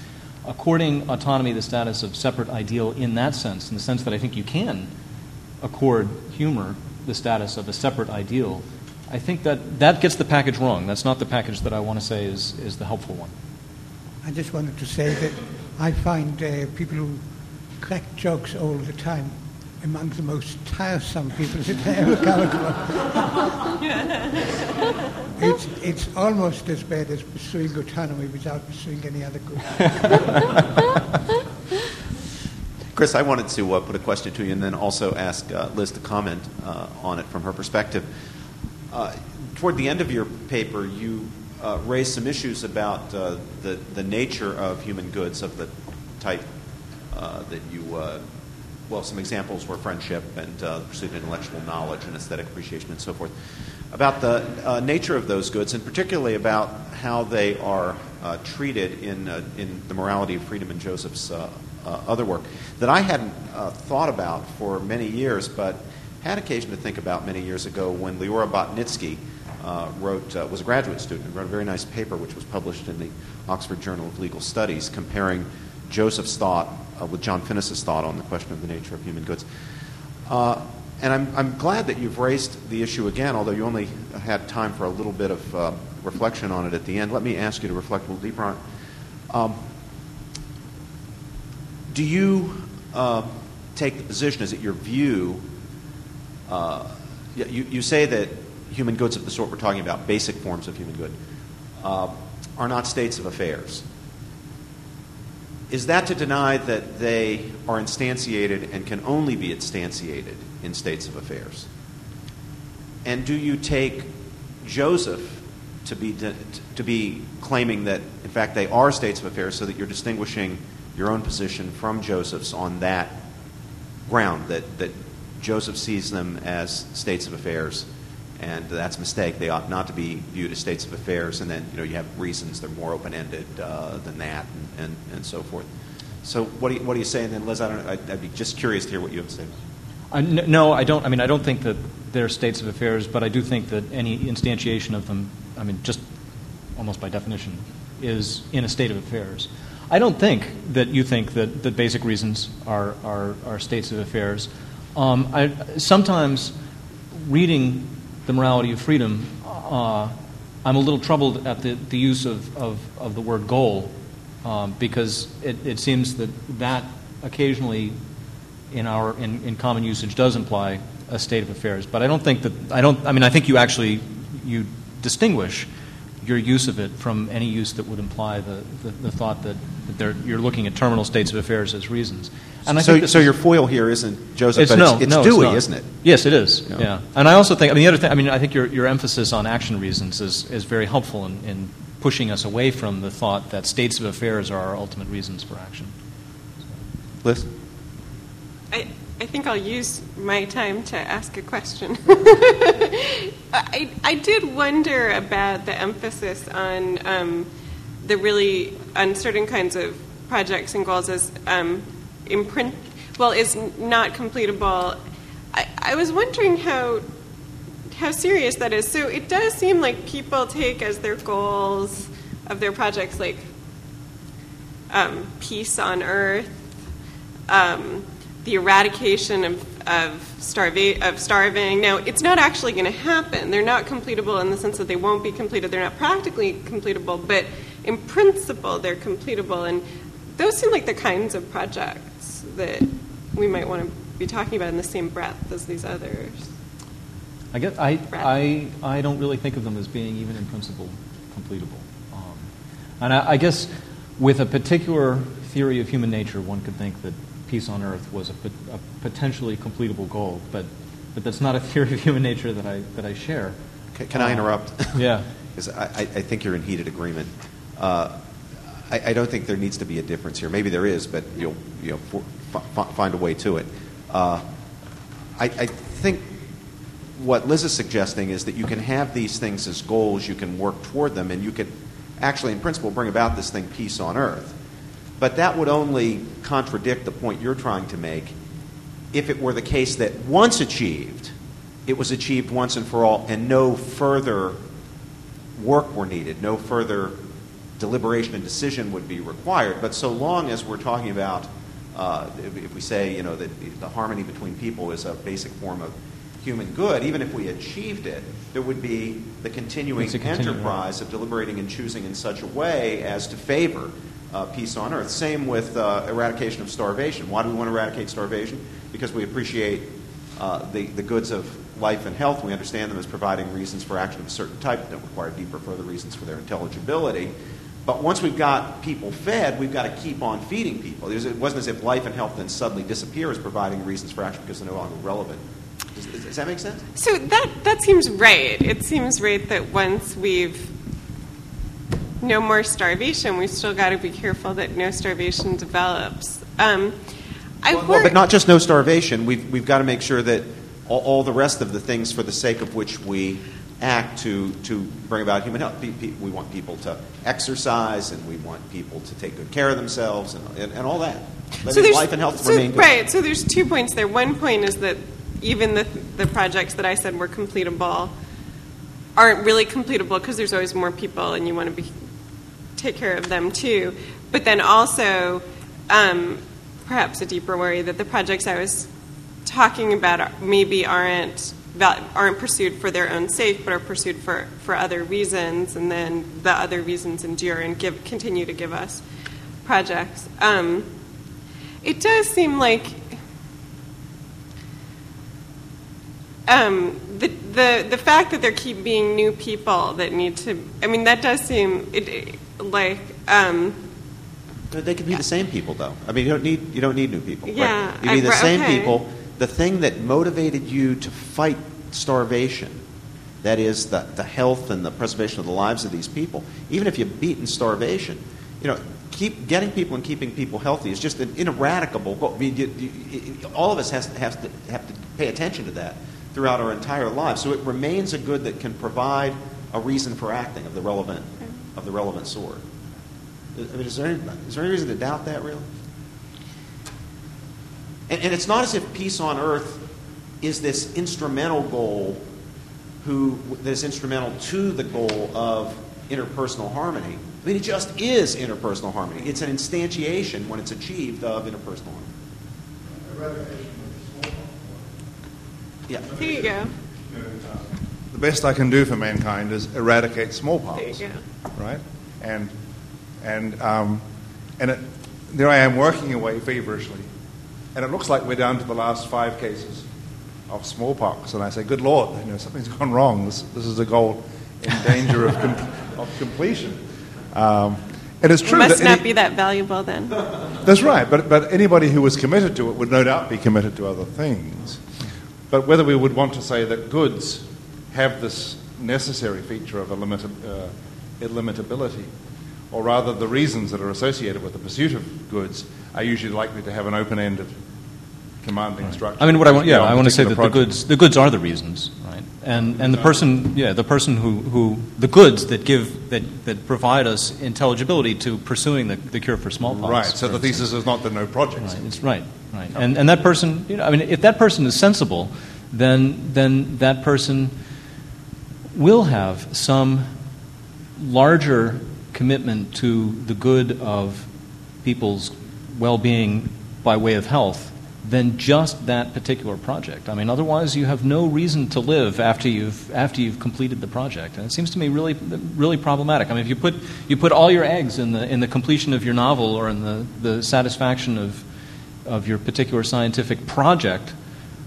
[0.45, 4.18] According autonomy the status of separate ideal in that sense, in the sense that I
[4.18, 4.88] think you can
[5.64, 8.61] accord humor the status of a separate ideal,
[9.14, 10.88] I think that that gets the package wrong.
[10.88, 13.30] That's not the package that I want to say is, is the helpful one.
[14.26, 15.31] I just wanted to say that
[15.80, 17.19] I find uh, people who
[17.80, 19.30] crack jokes all the time
[19.84, 22.90] among the most tiresome people that I ever come across.
[25.44, 29.61] it's, it's almost as bad as pursuing autonomy without pursuing any other good.
[32.95, 35.69] Chris, I wanted to uh, put a question to you and then also ask uh,
[35.76, 38.03] Liz to comment uh, on it from her perspective.
[38.93, 39.11] Uh,
[39.55, 41.27] toward the end of your paper, you
[41.63, 45.67] uh, raised some issues about uh, the, the nature of human goods of the
[46.19, 46.43] type
[47.15, 48.19] uh, that you, uh,
[48.91, 52.91] well, some examples were friendship and uh, the pursuit of intellectual knowledge and aesthetic appreciation
[52.91, 53.31] and so forth.
[53.93, 57.95] About the nature of those goods, and particularly about how they are
[58.43, 61.31] treated in, in the morality of freedom and Joseph's
[61.85, 62.41] other work,
[62.79, 63.31] that I hadn't
[63.87, 65.75] thought about for many years, but
[66.23, 69.17] had occasion to think about many years ago when Leora Batnitzky
[69.63, 72.45] uh, wrote, uh, was a graduate student, and wrote a very nice paper which was
[72.45, 73.09] published in the
[73.49, 75.45] Oxford Journal of Legal Studies comparing
[75.89, 76.69] Joseph's thought
[77.01, 79.43] uh, with John Finnis's thought on the question of the nature of human goods.
[80.29, 80.61] Uh,
[81.01, 83.89] and I'm, I'm glad that you've raised the issue again, although you only
[84.21, 85.71] had time for a little bit of uh,
[86.03, 87.11] reflection on it at the end.
[87.11, 89.35] Let me ask you to reflect a little deeper on it.
[89.35, 89.55] Um,
[91.93, 92.53] do you
[92.93, 93.23] uh,
[93.75, 95.41] take the position, is it your view
[96.53, 96.88] uh,
[97.35, 98.30] you, you say that
[98.71, 101.11] human goods of the sort we're talking about, basic forms of human good,
[101.84, 102.13] uh,
[102.59, 103.84] are not states of affairs.
[105.71, 111.07] Is that to deny that they are instantiated and can only be instantiated in states
[111.07, 111.65] of affairs?
[113.03, 114.03] And do you take
[114.67, 115.41] Joseph
[115.85, 116.15] to be,
[116.75, 120.59] to be claiming that, in fact, they are states of affairs so that you're distinguishing
[120.95, 123.09] your own position from Joseph's on that
[124.09, 124.91] ground, that, that
[125.43, 127.85] Joseph sees them as states of affairs,
[128.39, 129.37] and that's a mistake.
[129.37, 131.95] They ought not to be viewed as states of affairs, and then you know you
[131.95, 134.45] have reasons they're more open-ended uh, than that,
[134.77, 135.65] and, and, and, so forth.
[136.23, 137.25] So what do you, what do you say?
[137.25, 139.27] And then Liz, I don't, I'd, I'd be just curious to hear what you have
[139.27, 139.45] to say.
[140.11, 141.05] Uh, no, I don't.
[141.05, 141.75] I mean, I don't think that
[142.13, 145.79] they're states of affairs, but I do think that any instantiation of them, I mean,
[145.83, 145.99] just
[146.77, 147.57] almost by definition,
[148.01, 149.49] is in a state of affairs.
[149.91, 153.99] I don't think that you think that, that basic reasons are, are, are states of
[153.99, 154.47] affairs.
[154.95, 155.47] Um, I,
[155.77, 156.53] sometimes
[157.27, 157.87] reading
[158.27, 160.07] The Morality of Freedom, uh,
[160.63, 163.89] I'm a little troubled at the, the use of, of, of the word goal
[164.45, 166.29] um, because it, it seems that
[166.59, 166.83] that
[167.23, 167.91] occasionally
[168.71, 170.79] in our in, in common usage does imply
[171.09, 171.85] a state of affairs.
[171.85, 173.03] But I don't think that I don't.
[173.05, 173.99] I mean, I think you actually
[174.45, 174.65] you
[175.01, 175.67] distinguish
[176.25, 179.55] your use of it from any use that would imply the, the, the thought that,
[179.55, 179.72] that
[180.26, 182.31] you're looking at terminal states of affairs as reasons.
[182.65, 185.47] And so, so your foil here isn't Joseph, it's, but no, it's, it's no, Dewey,
[185.47, 185.84] it's isn't it?
[186.03, 186.69] Yes, it is.
[186.69, 186.80] Yeah.
[186.80, 187.01] yeah.
[187.15, 188.88] And I also think, I mean, the other thing, I mean, I think your, your
[188.88, 191.69] emphasis on action reasons is, is very helpful in, in
[191.99, 195.55] pushing us away from the thought that states of affairs are our ultimate reasons for
[195.55, 195.88] action.
[196.60, 196.65] So.
[197.23, 197.45] Liz?
[198.72, 198.88] I,
[199.22, 201.97] I think I'll use my time to ask a question.
[203.53, 207.45] I, I did wonder about the emphasis on um,
[208.05, 209.99] the really uncertain kinds of
[210.30, 211.84] projects and goals as um,
[212.25, 212.73] imprint,
[213.19, 214.97] well, is not completable.
[215.53, 217.01] I, I was wondering how
[217.95, 218.88] how serious that is.
[218.88, 222.09] So it does seem like people take as their goals
[222.47, 223.38] of their projects like
[224.91, 226.49] um, peace on earth,
[227.49, 228.05] um,
[228.43, 231.81] the eradication of, of, starva- of starving.
[231.81, 233.51] Now, it's not actually going to happen.
[233.51, 235.71] They're not completable in the sense that they won't be completed.
[235.71, 237.45] They're not practically completable, but
[237.84, 239.68] in principle, they're completable.
[239.68, 239.84] And
[240.38, 242.81] those seem like the kinds of projects that
[243.35, 246.49] we might want to be talking about in the same breath as these others.
[247.53, 250.89] I guess I, I, I don't really think of them as being even in principle
[251.38, 251.80] completable.
[252.11, 252.38] Um,
[252.99, 253.68] and I, I, guess
[254.19, 255.18] with a particular
[255.51, 257.14] theory of human nature, one could think that
[257.47, 258.34] peace on earth was a,
[258.72, 260.65] a potentially completable goal, but,
[261.14, 263.53] but that's not a theory of human nature that I, that I share.
[263.95, 264.72] Can, can I uh, interrupt?
[264.95, 265.23] yeah.
[265.53, 267.30] Because I, I think you're in heated agreement.
[267.77, 268.17] Uh,
[268.91, 270.49] I, I, don't think there needs to be a difference here.
[270.49, 272.23] Maybe there is, but you'll, you know, for,
[272.55, 273.65] f- find a way to it.
[274.09, 274.41] Uh,
[275.39, 276.21] I, I think
[277.19, 280.59] what Liz is suggesting is that you can have these things as goals, you can
[280.59, 281.67] work toward them, and you could
[282.21, 284.53] actually, in principle, bring about this thing, peace on earth.
[285.19, 288.25] But that would only contradict the point you're trying to make
[289.13, 291.31] if it were the case that once achieved,
[291.85, 294.53] it was achieved once and for all, and no further
[295.61, 297.11] work were needed, no further
[297.79, 299.81] deliberation and decision would be required.
[299.81, 301.47] But so long as we're talking about,
[301.95, 305.81] uh, if we say, you know, that the harmony between people is a basic form
[305.81, 305.93] of
[306.43, 308.23] human good, even if we achieved it,
[308.53, 313.27] there would be the continuing enterprise of deliberating and choosing in such a way as
[313.27, 313.91] to favor
[314.33, 315.09] uh, peace on earth.
[315.09, 317.29] Same with uh, eradication of starvation.
[317.29, 318.65] Why do we want to eradicate starvation?
[318.91, 319.81] Because we appreciate
[320.39, 321.45] uh, the, the goods of
[321.79, 322.43] life and health.
[322.43, 325.29] We understand them as providing reasons for action of a certain type that don't require
[325.31, 327.31] deeper further reasons for their intelligibility.
[327.85, 331.11] But once we've got people fed, we've got to keep on feeding people.
[331.11, 334.41] It wasn't as if life and health then suddenly disappear as providing reasons for action
[334.43, 335.39] because they're no longer relevant
[335.95, 336.84] does, does, that make sense?
[336.95, 338.61] So that that seems right.
[338.61, 340.69] It seems right that once we've
[342.22, 346.43] no more starvation, we still got to be careful that no starvation develops.
[346.57, 346.93] Um,
[347.61, 349.26] I well, well, but not just no starvation.
[349.26, 350.43] We've we've got to make sure that
[350.88, 353.39] all, all, the rest of the things for the sake of which we
[353.81, 355.81] act to to bring about human health.
[355.81, 360.33] We want people to exercise, and we want people to take good care of themselves,
[360.33, 361.21] and, and, and all that.
[361.69, 362.79] so life and health so, remain good.
[362.79, 363.09] Right.
[363.09, 364.07] So there's two points there.
[364.07, 364.97] One point is that
[365.41, 368.09] even the, the projects that I said were completable
[369.15, 371.87] aren't really completable because there's always more people and you want to be
[372.77, 373.95] take care of them too.
[374.31, 375.41] But then also,
[375.89, 376.39] um,
[376.85, 378.87] perhaps a deeper worry that the projects I was
[379.45, 384.75] talking about maybe aren't aren't pursued for their own sake, but are pursued for, for
[384.75, 389.01] other reasons, and then the other reasons endure and give continue to give us
[389.65, 390.29] projects.
[390.39, 390.83] Um,
[391.83, 392.85] it does seem like
[396.47, 400.87] um, the, the the fact that there keep being new people that need to, I
[400.87, 402.99] mean, that does seem it, like.
[403.27, 403.73] Um,
[404.71, 405.93] they could be the same people, though.
[406.07, 407.49] I mean, you don't need you don't need new people.
[407.49, 408.03] Yeah, right?
[408.03, 408.79] you need the I, same okay.
[408.79, 409.07] people.
[409.38, 411.57] The thing that motivated you to fight
[411.91, 412.80] starvation,
[413.43, 416.43] that is the the health and the preservation of the lives of these people.
[416.69, 418.22] Even if you've beaten starvation,
[418.61, 418.80] you know,
[419.11, 422.34] keep getting people and keeping people healthy is just an ineradicable goal.
[422.34, 425.72] I mean, you, you, all of us has, has to have to pay attention to
[425.72, 425.95] that
[426.34, 427.41] throughout our entire lives.
[427.41, 429.34] So it remains a good that can provide
[429.73, 431.23] a reason for acting of the relevant
[431.76, 432.57] of the relevant sort.
[433.57, 435.61] I mean, is there any, is there any reason to doubt that really?
[438.09, 439.80] And, and it's not as if peace on earth
[440.41, 442.19] is this instrumental goal
[443.05, 445.75] who that is instrumental to the goal of
[446.09, 447.17] interpersonal harmony.
[447.43, 449.27] I mean, it just is interpersonal harmony.
[449.27, 451.93] It's an instantiation, when it's achieved, of interpersonal
[453.17, 453.43] harmony.
[455.89, 456.01] Yeah.
[456.17, 456.65] Here you go.
[458.13, 460.80] The best I can do for mankind is eradicate smallpox.
[460.80, 461.63] There you go.
[461.63, 461.80] right?
[462.21, 462.49] And
[463.23, 464.01] and um,
[464.59, 464.80] and it,
[465.34, 466.99] there I am working away feverishly,
[467.75, 469.83] and it looks like we're down to the last five cases
[470.49, 471.33] of smallpox.
[471.33, 473.25] And I say, "Good Lord, you know something's gone wrong.
[473.25, 474.23] This this is a goal
[474.63, 475.67] in danger of com-
[475.99, 476.77] of completion."
[477.33, 477.77] Um,
[478.21, 480.07] and it's It must not any- be that valuable then.
[480.63, 483.75] that's right, but, but anybody who was committed to it would no doubt be committed
[483.77, 484.79] to other things.
[485.51, 487.45] But whether we would want to say that goods
[487.93, 490.69] have this necessary feature of illimit- uh,
[491.19, 492.05] illimitability,
[492.71, 496.61] or rather the reasons that are associated with the pursuit of goods are usually likely
[496.61, 497.47] to have an open-ended
[498.43, 499.21] commanding structure.
[499.21, 500.95] I mean, what I want, yeah, I want to say that particular the goods, the
[500.95, 502.23] goods are the reasons, right?
[502.43, 506.67] And and the person, yeah, the person who, who the goods that give that, that
[506.67, 509.89] provide us intelligibility to pursuing the, the cure for smallpox.
[509.89, 510.69] Right, so for the instance.
[510.69, 511.75] thesis is not that no projects.
[511.75, 512.71] Right, it's right, right.
[512.75, 515.29] And, and that person, you know, I mean, if that person is sensible,
[515.73, 517.49] then, then that person
[518.75, 520.05] will have some
[521.01, 521.79] larger
[522.13, 524.25] commitment to the good of
[524.83, 525.31] people's
[525.79, 526.49] well being
[526.83, 527.71] by way of health
[528.07, 530.09] than just that particular project.
[530.09, 533.88] I mean, otherwise, you have no reason to live after you've, after you've completed the
[533.88, 534.35] project.
[534.38, 535.13] And it seems to me really,
[535.55, 536.30] really problematic.
[536.30, 536.75] I mean, if you put,
[537.07, 539.84] you put all your eggs in the, in the completion of your novel or in
[539.84, 541.43] the, the satisfaction of,
[542.05, 544.13] of your particular scientific project,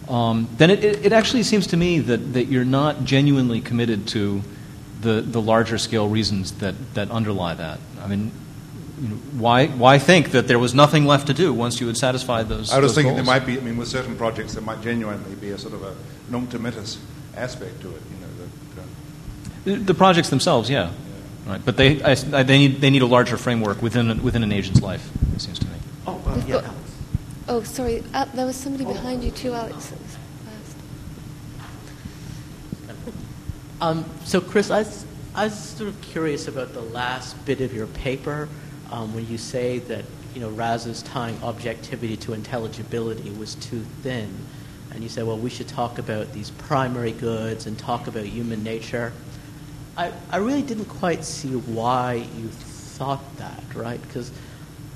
[0.08, 4.08] um, then it, it, it actually seems to me that, that you're not genuinely committed
[4.08, 4.42] to
[5.02, 7.80] the, the larger scale reasons that, that underlie that.
[8.00, 8.32] I mean,
[9.00, 11.96] you know, why, why think that there was nothing left to do once you had
[11.96, 13.26] satisfied those I was those thinking goals?
[13.26, 15.82] there might be, I mean, with certain projects, there might genuinely be a sort of
[15.82, 15.94] a
[16.30, 16.98] nunc dimittis
[17.36, 18.84] aspect to it, you know, that, uh,
[19.64, 20.92] The, the projects themselves, yeah.
[21.46, 21.62] Right.
[21.64, 24.80] But they, I, I- they, need, they need a larger framework within, within an agent's
[24.80, 25.76] life, it seems to me.
[26.06, 26.80] Oh, uh, yeah, got- Alex.
[27.48, 28.02] Oh, sorry.
[28.14, 29.86] Uh, there was somebody behind you too, Alex.
[29.86, 29.98] that.
[33.80, 35.04] Um, so, Chris, I was,
[35.34, 38.48] I was sort of curious about the last bit of your paper
[38.90, 40.04] um, when you say that
[40.34, 44.32] you know Raz's tying objectivity to intelligibility was too thin,
[44.92, 48.62] and you say, well, we should talk about these primary goods and talk about human
[48.62, 49.12] nature.
[49.96, 54.00] I, I really didn't quite see why you thought that, right?
[54.02, 54.30] Because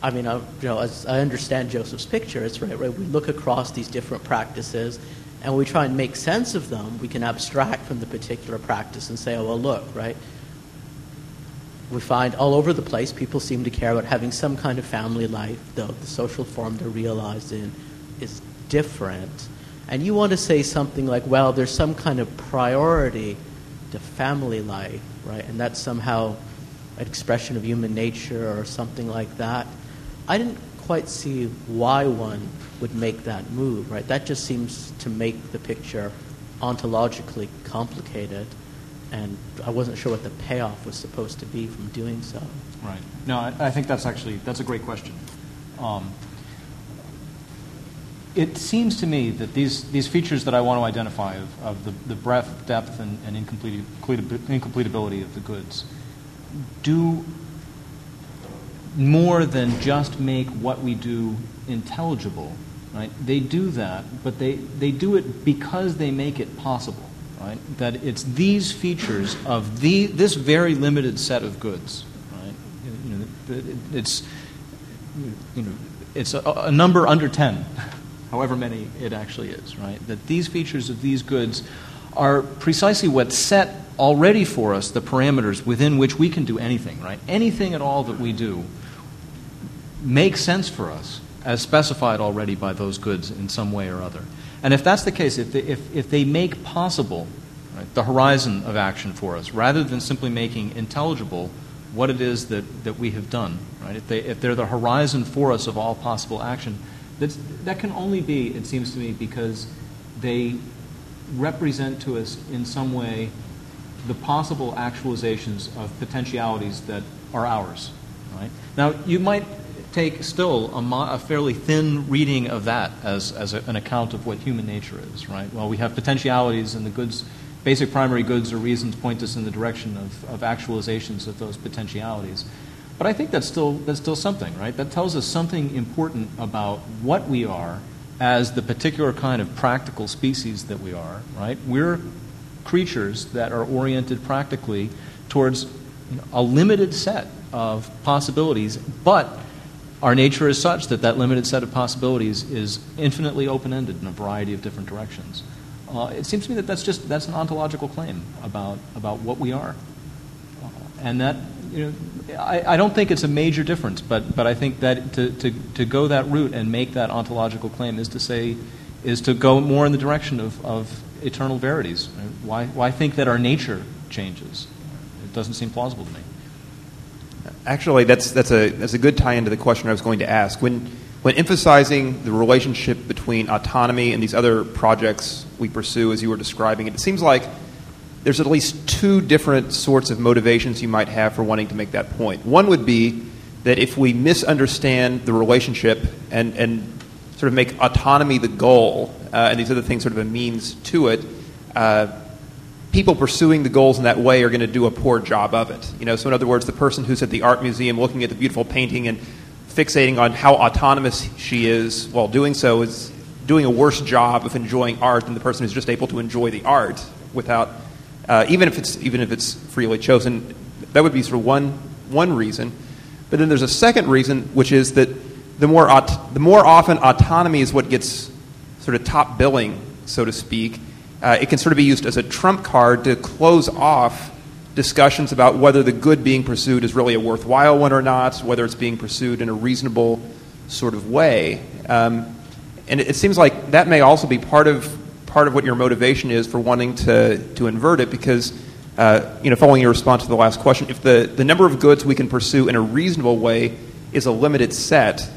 [0.02, 2.92] I mean, I, you know, as I understand Joseph's picture, it's right, right.
[2.92, 4.98] We look across these different practices,
[5.42, 6.98] and we try and make sense of them.
[6.98, 10.16] We can abstract from the particular practice and say, oh, well, look, right.
[11.90, 14.84] We find all over the place people seem to care about having some kind of
[14.84, 17.72] family life, though the social form they're realized in
[18.20, 19.48] is different.
[19.88, 23.36] And you want to say something like, well, there's some kind of priority
[23.90, 25.44] to family life, right?
[25.44, 26.36] And that's somehow
[26.96, 29.66] an expression of human nature or something like that.
[30.28, 32.48] I didn't quite see why one
[32.80, 34.06] would make that move, right?
[34.06, 36.12] That just seems to make the picture
[36.60, 38.46] ontologically complicated,
[39.12, 42.42] and I wasn't sure what the payoff was supposed to be from doing so.
[42.82, 43.00] Right.
[43.26, 45.14] No, I, I think that's actually that's a great question.
[45.78, 46.12] Um,
[48.34, 51.84] it seems to me that these, these features that I want to identify of, of
[51.84, 55.84] the, the breadth, depth, and, and incomplete, incompletability of the goods
[56.82, 57.24] do
[58.96, 61.36] more than just make what we do
[61.68, 62.52] intelligible.
[62.94, 63.10] Right?
[63.24, 67.09] They do that, but they, they do it because they make it possible.
[67.40, 67.58] Right?
[67.78, 72.04] That it's these features of the, this very limited set of goods.
[72.32, 72.54] Right?
[73.06, 73.26] You know,
[73.94, 74.22] it's,
[75.56, 75.72] you know,
[76.14, 77.64] it's a, a number under 10,
[78.30, 79.76] however many it actually is.
[79.76, 80.04] Right?
[80.06, 81.62] That these features of these goods
[82.14, 87.00] are precisely what set already for us the parameters within which we can do anything.
[87.00, 87.18] Right?
[87.26, 88.64] Anything at all that we do
[90.02, 94.22] makes sense for us as specified already by those goods in some way or other.
[94.62, 97.26] And if that's the case, if they, if, if they make possible
[97.74, 101.50] right, the horizon of action for us, rather than simply making intelligible
[101.92, 103.96] what it is that, that we have done, right?
[103.96, 106.78] If, they, if they're the horizon for us of all possible action,
[107.18, 109.66] that's, that can only be, it seems to me, because
[110.20, 110.56] they
[111.34, 113.30] represent to us in some way
[114.06, 117.02] the possible actualizations of potentialities that
[117.34, 117.90] are ours.
[118.36, 118.50] Right?
[118.76, 119.44] Now, you might
[119.92, 124.14] take still a, mo- a fairly thin reading of that as, as a, an account
[124.14, 125.28] of what human nature is.
[125.28, 125.52] Right?
[125.52, 127.24] Well, we have potentialities, and the goods,
[127.64, 131.56] basic primary goods or reasons point us in the direction of, of actualizations of those
[131.56, 132.44] potentialities.
[132.98, 134.76] But I think that's still, that's still something, right?
[134.76, 137.80] That tells us something important about what we are
[138.20, 141.56] as the particular kind of practical species that we are, right?
[141.66, 142.00] We're
[142.64, 144.90] creatures that are oriented practically
[145.30, 145.66] towards
[146.32, 149.38] a limited set of possibilities, but
[150.02, 154.10] our nature is such that that limited set of possibilities is infinitely open-ended in a
[154.10, 155.42] variety of different directions.
[155.88, 159.38] Uh, it seems to me that that's just that's an ontological claim about about what
[159.38, 159.74] we are,
[160.62, 160.68] uh,
[161.00, 161.36] and that
[161.72, 161.92] you know
[162.38, 165.52] I, I don't think it's a major difference, but but I think that to, to,
[165.74, 168.56] to go that route and make that ontological claim is to say
[169.02, 172.06] is to go more in the direction of, of eternal verities.
[172.44, 174.68] Why why think that our nature changes?
[175.24, 176.20] It doesn't seem plausible to me.
[177.66, 180.28] Actually, that's, that's, a, that's a good tie into the question I was going to
[180.28, 180.60] ask.
[180.60, 180.86] When,
[181.22, 186.36] when emphasizing the relationship between autonomy and these other projects we pursue, as you were
[186.36, 187.44] describing it, it seems like
[188.24, 191.92] there's at least two different sorts of motivations you might have for wanting to make
[191.92, 192.44] that point.
[192.44, 193.22] One would be
[193.64, 195.98] that if we misunderstand the relationship
[196.30, 197.02] and, and
[197.36, 200.74] sort of make autonomy the goal, uh, and these other things sort of a means
[200.74, 201.24] to it,
[201.76, 202.08] uh,
[202.92, 205.70] people pursuing the goals in that way are going to do a poor job of
[205.70, 205.92] it.
[205.98, 208.30] You know, so in other words, the person who's at the art museum looking at
[208.30, 209.18] the beautiful painting and
[209.68, 213.12] fixating on how autonomous she is while doing so is
[213.46, 216.50] doing a worse job of enjoying art than the person who's just able to enjoy
[216.50, 217.70] the art without,
[218.28, 220.54] uh, even if it's even if it's freely chosen.
[220.92, 221.70] That would be sort of one
[222.10, 222.72] one reason.
[223.30, 225.08] But then there's a second reason, which is that
[225.60, 228.30] the more aut- the more often autonomy is what gets
[228.80, 230.80] sort of top billing, so to speak
[231.22, 234.34] uh, it can sort of be used as a trump card to close off
[234.74, 238.64] discussions about whether the good being pursued is really a worthwhile one or not, whether
[238.64, 240.20] it's being pursued in a reasonable
[240.68, 241.62] sort of way.
[241.88, 242.36] Um,
[242.88, 245.76] and it, it seems like that may also be part of part of what your
[245.76, 248.52] motivation is for wanting to, to invert it because
[248.98, 251.78] uh, you know following your response to the last question if the, the number of
[251.78, 253.76] goods we can pursue in a reasonable way
[254.12, 255.30] is a limited set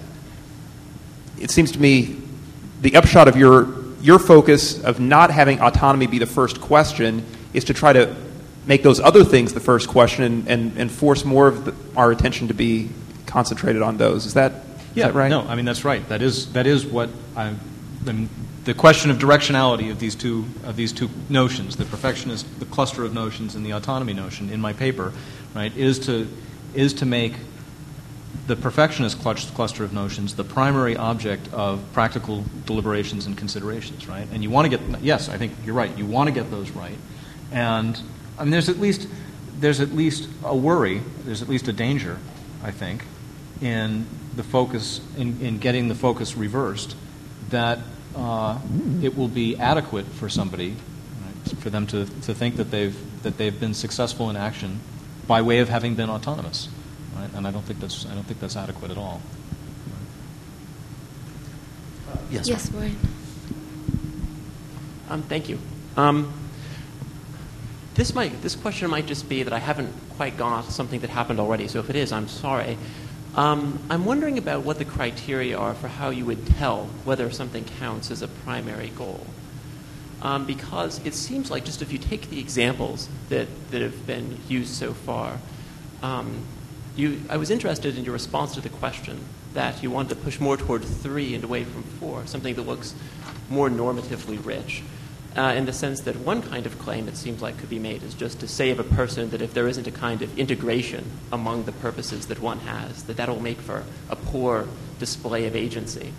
[1.40, 2.20] it seems to me
[2.82, 7.64] the upshot of your your focus of not having autonomy be the first question is
[7.64, 8.16] to try to
[8.66, 12.12] make those other things the first question and, and, and force more of the, our
[12.12, 12.90] attention to be
[13.26, 14.26] concentrated on those.
[14.26, 14.52] Is that,
[14.94, 15.30] yeah, is that right?
[15.30, 16.08] No, I mean, that's right.
[16.10, 17.56] That is, that is what I,
[18.06, 18.30] I mean,
[18.66, 23.04] the question of directionality of these two of these two notions, the perfectionist, the cluster
[23.04, 25.12] of notions, and the autonomy notion in my paper,
[25.54, 26.28] right, is to
[26.74, 27.34] is to make
[28.48, 34.28] the perfectionist cluster of notions the primary object of practical deliberations and considerations, right?
[34.34, 35.96] And you want to get yes, I think you're right.
[35.98, 36.98] You want to get those right,
[37.52, 38.00] and
[38.38, 39.08] I mean, there's at least
[39.60, 42.18] there's at least a worry, there's at least a danger,
[42.64, 43.06] I think,
[43.62, 44.06] in
[44.36, 46.96] the focus in, in getting the focus reversed
[47.50, 47.80] that
[48.16, 48.60] uh,
[49.02, 53.38] it will be adequate for somebody right, for them to, to think that they've that
[53.38, 54.80] they've been successful in action
[55.28, 56.68] by way of having been autonomous
[57.16, 57.30] right?
[57.34, 59.22] And I don't think that's I don't think that's adequate at all.
[62.12, 62.48] Uh, yes.
[62.48, 62.98] Yes, Warren.
[65.10, 65.60] Um, thank you.
[65.98, 66.34] Um,
[67.96, 71.10] this might this question might just be that I haven't quite gone off something that
[71.10, 71.68] happened already.
[71.68, 72.78] So if it is, I'm sorry.
[73.36, 77.66] Um, I'm wondering about what the criteria are for how you would tell whether something
[77.80, 79.26] counts as a primary goal.
[80.22, 84.38] Um, because it seems like just if you take the examples that, that have been
[84.48, 85.40] used so far,
[86.02, 86.46] um,
[86.96, 89.20] you, I was interested in your response to the question
[89.54, 92.94] that you wanted to push more toward three and away from four, something that looks
[93.50, 94.84] more normatively rich.
[95.36, 98.04] Uh, in the sense that one kind of claim it seems like could be made
[98.04, 101.10] is just to say of a person that if there isn't a kind of integration
[101.32, 104.68] among the purposes that one has, that that will make for a poor
[105.00, 106.14] display of agency.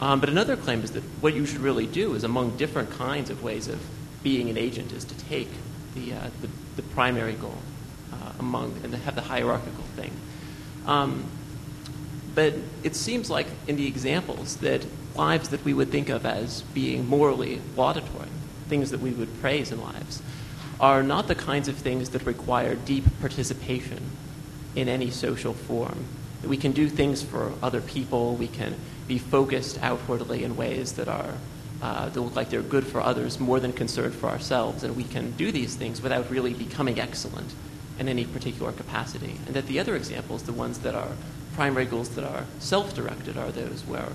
[0.00, 3.28] Um, but another claim is that what you should really do is among different kinds
[3.28, 3.80] of ways of
[4.22, 5.50] being an agent is to take
[5.94, 7.58] the, uh, the, the primary goal
[8.12, 10.12] uh, among and have the hierarchical thing.
[10.86, 11.24] Um,
[12.34, 12.54] but
[12.84, 14.86] it seems like in the examples that
[15.16, 18.28] lives that we would think of as being morally laudatory,
[18.68, 20.22] things that we would praise in lives,
[20.78, 24.00] are not the kinds of things that require deep participation
[24.76, 26.04] in any social form.
[26.44, 28.76] We can do things for other people, we can
[29.08, 31.34] be focused outwardly in ways that are
[31.80, 35.04] uh, that look like they're good for others more than concerned for ourselves, and we
[35.04, 37.52] can do these things without really becoming excellent
[37.98, 39.38] in any particular capacity.
[39.46, 41.10] And that the other examples, the ones that are
[41.54, 44.08] primary goals that are self-directed, are those where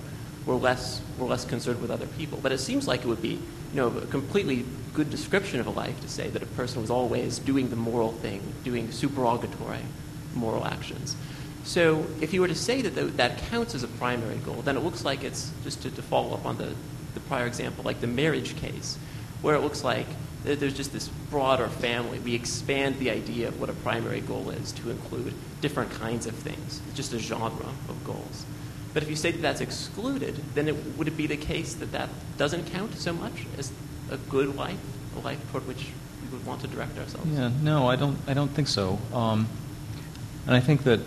[0.46, 2.40] we're less, we're less concerned with other people.
[2.42, 3.40] But it seems like it would be
[3.74, 6.92] you know, a completely good description of a life to say that a person was
[6.92, 9.80] always doing the moral thing, doing supererogatory
[10.36, 11.16] moral actions.
[11.64, 14.84] So if you were to say that that counts as a primary goal, then it
[14.84, 16.74] looks like it's, just to, to follow up on the,
[17.14, 18.98] the prior example, like the marriage case,
[19.42, 20.08] where it looks like
[20.44, 22.20] there's just this broader family.
[22.20, 26.36] We expand the idea of what a primary goal is to include different kinds of
[26.36, 28.46] things, it's just a genre of goals.
[28.94, 31.92] But if you say that that's excluded, then it, would it be the case that
[31.94, 33.72] that doesn't count so much as
[34.12, 34.78] a good life,
[35.18, 35.88] a life toward which
[36.22, 37.26] we would want to direct ourselves?
[37.32, 38.18] Yeah, no, I don't.
[38.28, 39.00] I don't think so.
[39.14, 39.48] Um,
[40.46, 41.00] And I think that,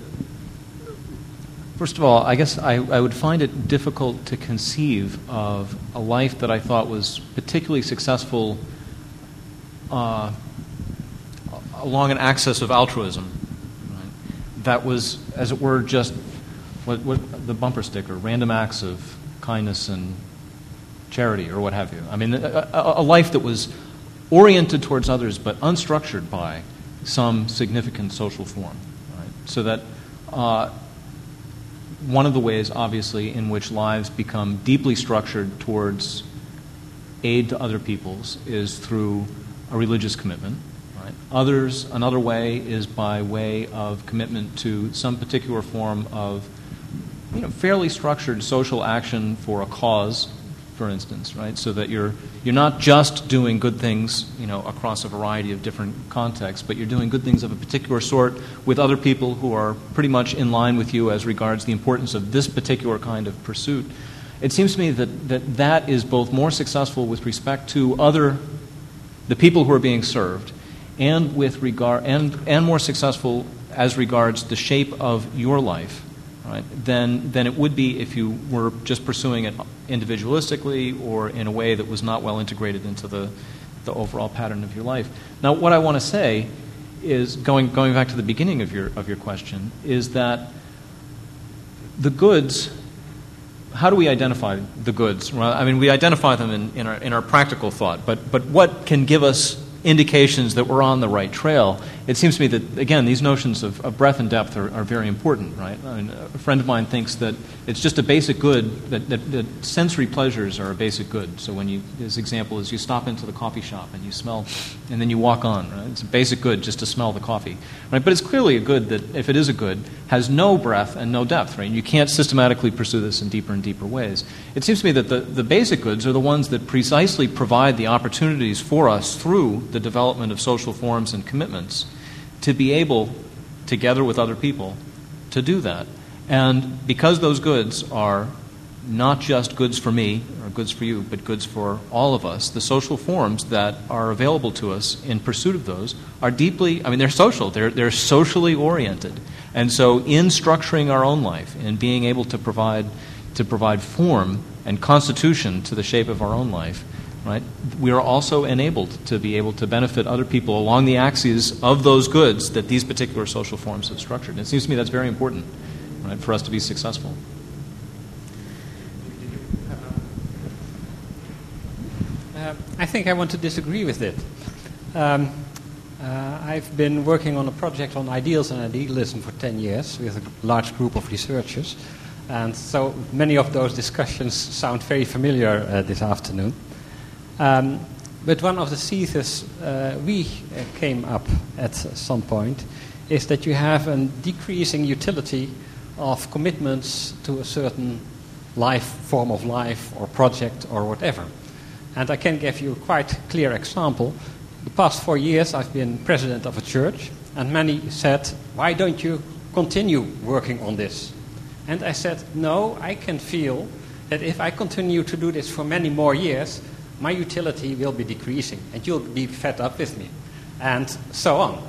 [1.77, 6.01] first of all, I guess I, I would find it difficult to conceive of a
[6.01, 8.57] life that I thought was particularly successful
[9.91, 10.33] uh,
[11.75, 13.31] along an axis of altruism.
[13.91, 14.65] Right?
[14.65, 16.15] That was, as it were, just
[16.85, 20.15] what, what the bumper sticker, random acts of kindness and
[21.11, 22.03] charity or what have you.
[22.11, 23.73] I mean, a, a, life that was
[24.31, 26.63] oriented towards others but unstructured by
[27.05, 28.77] some significant social form.
[29.17, 29.29] Right?
[29.47, 29.83] So that
[30.33, 30.71] uh,
[32.07, 36.23] one of the ways, obviously, in which lives become deeply structured towards
[37.25, 39.27] aid to other peoples is through
[39.71, 40.59] a religious commitment.
[41.03, 41.15] Right?
[41.31, 46.49] Others, another way is by way of commitment to some particular form of
[47.35, 50.29] you know, fairly structured social action for a cause
[50.77, 51.57] for instance, right?
[51.57, 52.15] So that you're
[52.45, 56.77] you're not just doing good things, you know, across a variety of different contexts, but
[56.77, 58.35] you're doing good things of a particular sort
[58.67, 62.15] with other people who are pretty much in line with you as regards the importance
[62.15, 63.87] of this particular kind of pursuit.
[64.43, 68.37] It seems to me that that, that is both more successful with respect to other
[69.29, 70.53] the people who are being served
[70.99, 76.03] and with regard and and more successful as regards the shape of your life
[76.47, 79.55] right, than, than it would be if you were just pursuing it
[79.89, 83.29] individualistically or in a way that was not well integrated into the,
[83.85, 85.09] the overall pattern of your life.
[85.43, 86.49] Now, what I want to say
[87.03, 90.51] is, going, going back to the beginning of your, of your question, is that
[91.99, 92.71] the goods,
[93.77, 95.33] how do we identify the goods?
[95.33, 98.45] Well, I mean, we identify them in, in, our, in our practical thought, but, but
[98.47, 101.81] what can give us indications that we're on the right trail.
[102.07, 104.85] It seems to me that, again, these notions of, of breadth and depth are, are,
[104.85, 105.77] very important, right?
[105.85, 107.35] I mean, a friend of mine thinks that
[107.67, 111.41] it's just a basic good, that, that, that, sensory pleasures are a basic good.
[111.41, 114.47] So when you, his example is you stop into the coffee shop and you smell,
[114.89, 115.89] and then you walk on, right?
[115.91, 117.59] It's a basic good just to smell the coffee,
[117.91, 118.05] right?
[118.05, 121.11] But it's clearly a good that, if it is a good, has no breadth and
[121.11, 121.69] no depth, right?
[121.69, 124.23] You can't systematically pursue this in deeper and deeper ways.
[124.55, 127.77] It seems to me that the, the basic goods are the ones that precisely provide
[127.77, 131.87] the opportunities for us through the development of social forms and commitments
[132.43, 133.11] to be able,
[133.67, 134.77] together with other people,
[135.31, 135.87] to do that.
[136.29, 138.29] And because those goods are
[138.87, 142.51] not just goods for me or goods for you, but goods for all of us,
[142.51, 146.91] the social forms that are available to us in pursuit of those are deeply, I
[146.91, 149.21] mean, they're social, they're, they're socially oriented.
[149.55, 152.87] And so, in structuring our own life, in being able to provide,
[153.35, 156.85] to provide form and constitution to the shape of our own life,
[157.27, 157.43] right,
[157.81, 161.83] we are also enabled to be able to benefit other people along the axes of
[161.83, 164.37] those goods that these particular social forms have structured.
[164.37, 165.45] And it seems to me that's very important
[166.05, 167.13] right, for us to be successful.
[172.37, 174.15] Uh, I think I want to disagree with it.
[174.95, 175.33] Um,
[176.01, 180.17] uh, I've been working on a project on ideals and idealism for 10 years with
[180.17, 181.77] a large group of researchers.
[182.29, 186.53] And so many of those discussions sound very familiar uh, this afternoon.
[187.39, 187.81] Um,
[188.25, 190.27] but one of the theses uh, we
[190.81, 191.27] came up
[191.59, 192.65] at some point
[193.09, 195.51] is that you have a decreasing utility
[195.99, 198.01] of commitments to a certain
[198.57, 201.25] life, form of life, or project, or whatever.
[201.95, 204.13] And I can give you a quite clear example.
[204.65, 209.03] The past four years, I've been president of a church, and many said, Why don't
[209.03, 209.23] you
[209.55, 211.13] continue working on this?
[211.69, 213.69] And I said, No, I can feel
[214.09, 216.61] that if I continue to do this for many more years,
[217.01, 220.09] my utility will be decreasing and you'll be fed up with me,
[220.61, 221.63] and so on.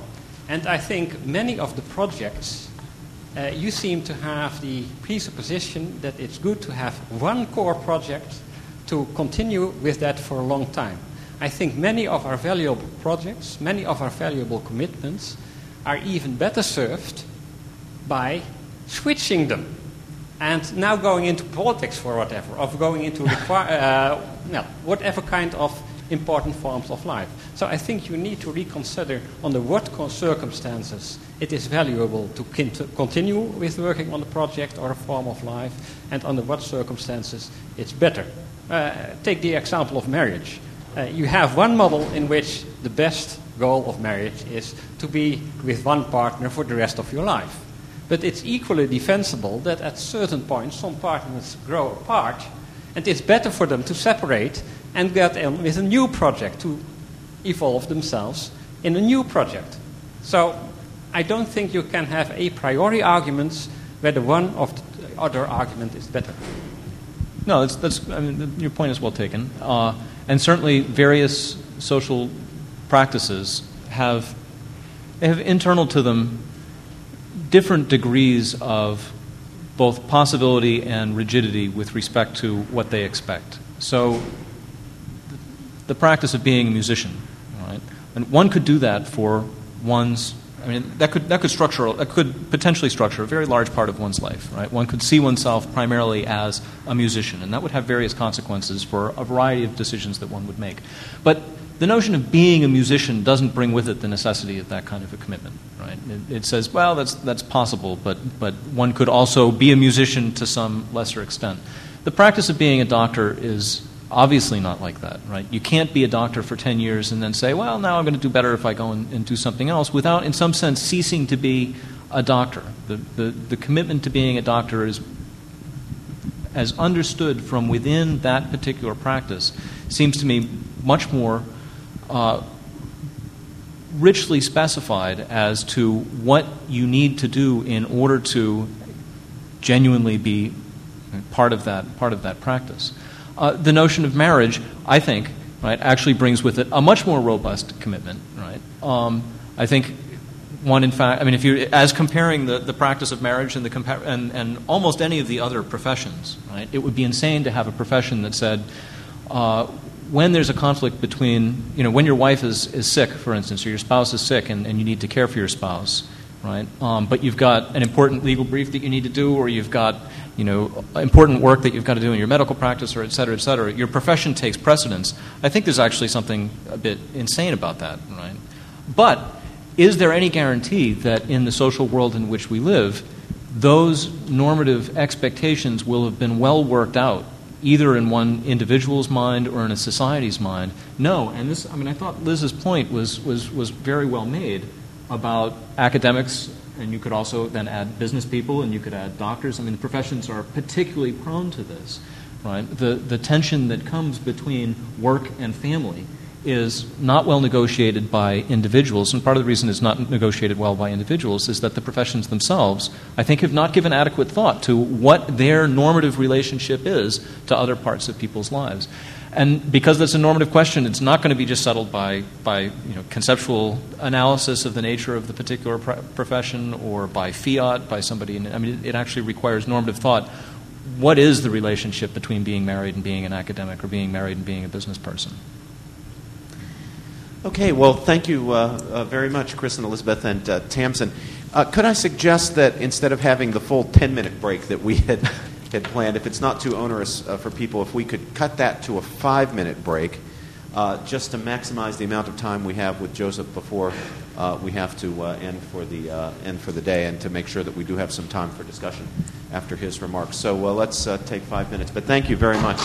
[0.48, 2.68] And I think many of the projects,
[3.36, 8.40] uh, you seem to have the presupposition that it's good to have one core project
[8.86, 10.98] to continue with that for a long time.
[11.40, 15.36] I think many of our valuable projects, many of our valuable commitments,
[15.84, 17.22] are even better served
[18.08, 18.42] by
[18.86, 19.78] switching them
[20.40, 24.16] and now going into politics for whatever, of going into uh,
[24.84, 27.28] whatever kind of important forms of life.
[27.54, 32.44] So I think you need to reconsider under what circumstances it is valuable to
[32.96, 35.72] continue with working on a project or a form of life,
[36.10, 38.24] and under what circumstances it's better.
[38.70, 38.92] Uh,
[39.22, 40.60] take the example of marriage.
[40.96, 45.42] Uh, you have one model in which the best goal of marriage is to be
[45.64, 47.67] with one partner for the rest of your life.
[48.08, 52.42] But it's equally defensible that at certain points some partners grow apart,
[52.96, 54.62] and it's better for them to separate
[54.94, 56.78] and get on with a new project to
[57.44, 58.50] evolve themselves
[58.82, 59.76] in a new project.
[60.22, 60.58] So
[61.12, 63.68] I don't think you can have a priori arguments
[64.00, 66.32] whether one of the other argument is better.
[67.46, 69.50] No, that's, that's I mean, your point is well taken.
[69.60, 69.94] Uh,
[70.28, 72.30] and certainly various social
[72.88, 74.34] practices have,
[75.20, 76.38] have internal to them
[77.50, 79.12] different degrees of
[79.76, 83.58] both possibility and rigidity with respect to what they expect.
[83.78, 84.22] So,
[85.86, 87.16] the practice of being a musician,
[87.60, 87.80] right?
[88.14, 89.44] And one could do that for
[89.82, 90.34] one's.
[90.62, 93.88] I mean, that could that could structure that could potentially structure a very large part
[93.88, 94.70] of one's life, right?
[94.70, 99.10] One could see oneself primarily as a musician, and that would have various consequences for
[99.10, 100.78] a variety of decisions that one would make.
[101.22, 101.40] But
[101.78, 105.04] the notion of being a musician doesn't bring with it the necessity of that kind
[105.04, 105.98] of a commitment, right?
[106.08, 110.32] It, it, says, well, that's, that's possible, but, but one could also be a musician
[110.34, 111.60] to some lesser extent.
[112.04, 115.46] The practice of being a doctor is obviously not like that, right?
[115.50, 118.14] You can't be a doctor for 10 years and then say, well, now I'm going
[118.14, 120.80] to do better if I go and, and do something else without, in some sense,
[120.82, 121.76] ceasing to be
[122.10, 122.62] a doctor.
[122.88, 125.00] The, the, the commitment to being a doctor is
[126.54, 129.52] as understood from within that particular practice
[129.88, 130.48] seems to me
[130.82, 131.44] much more
[132.10, 132.42] uh,
[133.96, 138.68] richly specified as to what you need to do in order to
[139.60, 140.52] genuinely be
[141.30, 142.92] part of that part of that practice.
[143.36, 145.30] Uh, the notion of marriage, I think,
[145.62, 148.20] right, actually brings with it a much more robust commitment.
[148.36, 149.22] Right, um,
[149.56, 149.94] I think
[150.62, 153.64] one, in fact, I mean, if you as comparing the, the practice of marriage and
[153.64, 157.44] the compa- and, and almost any of the other professions, right, it would be insane
[157.44, 158.62] to have a profession that said.
[159.30, 159.66] Uh,
[160.10, 163.66] when there's a conflict between, you know, when your wife is, is sick, for instance,
[163.66, 166.08] or your spouse is sick and, and you need to care for your spouse,
[166.42, 166.66] right?
[166.80, 169.70] Um, but you've got an important legal brief that you need to do, or you've
[169.70, 169.96] got,
[170.36, 173.12] you know, important work that you've got to do in your medical practice, or et
[173.12, 173.72] cetera, et cetera.
[173.72, 175.18] Your profession takes precedence.
[175.42, 178.36] I think there's actually something a bit insane about that, right?
[178.94, 179.22] But
[179.76, 183.02] is there any guarantee that in the social world in which we live,
[183.54, 187.24] those normative expectations will have been well worked out
[187.62, 190.72] either in one individual's mind or in a society's mind.
[190.98, 194.64] No, and this, I mean, I thought Liz's point was, was, was very well made
[195.10, 199.58] about academics, and you could also then add business people and you could add doctors.
[199.58, 202.00] I mean, the professions are particularly prone to this,
[202.44, 202.62] right?
[202.62, 206.06] The, the tension that comes between work and family
[206.48, 210.74] is not well negotiated by individuals, and part of the reason it's not negotiated well
[210.74, 214.76] by individuals is that the professions themselves, I think, have not given adequate thought to
[214.76, 218.88] what their normative relationship is to other parts of people's lives.
[219.32, 222.60] And because that's a normative question, it's not going to be just settled by, by
[222.60, 228.00] you know, conceptual analysis of the nature of the particular profession or by fiat, by
[228.00, 228.36] somebody.
[228.36, 230.28] I mean, it actually requires normative thought.
[230.96, 234.46] What is the relationship between being married and being an academic or being married and
[234.46, 235.32] being a business person?
[237.44, 241.12] Okay, well, thank you uh, uh, very much, Chris and Elizabeth and uh, Tamsin.
[241.54, 244.96] Uh, could I suggest that instead of having the full 10 minute break that we
[245.06, 245.20] had,
[245.70, 248.82] had planned, if it's not too onerous uh, for people, if we could cut that
[248.82, 250.18] to a five minute break
[250.74, 253.92] uh, just to maximize the amount of time we have with Joseph before
[254.60, 256.10] we have to end, for the,
[256.44, 258.64] end for the day and to make sure that we do have some time for
[258.64, 259.06] discussion
[259.52, 260.36] after his remarks.
[260.36, 261.92] So let's take five minutes.
[261.92, 262.78] But thank you very much.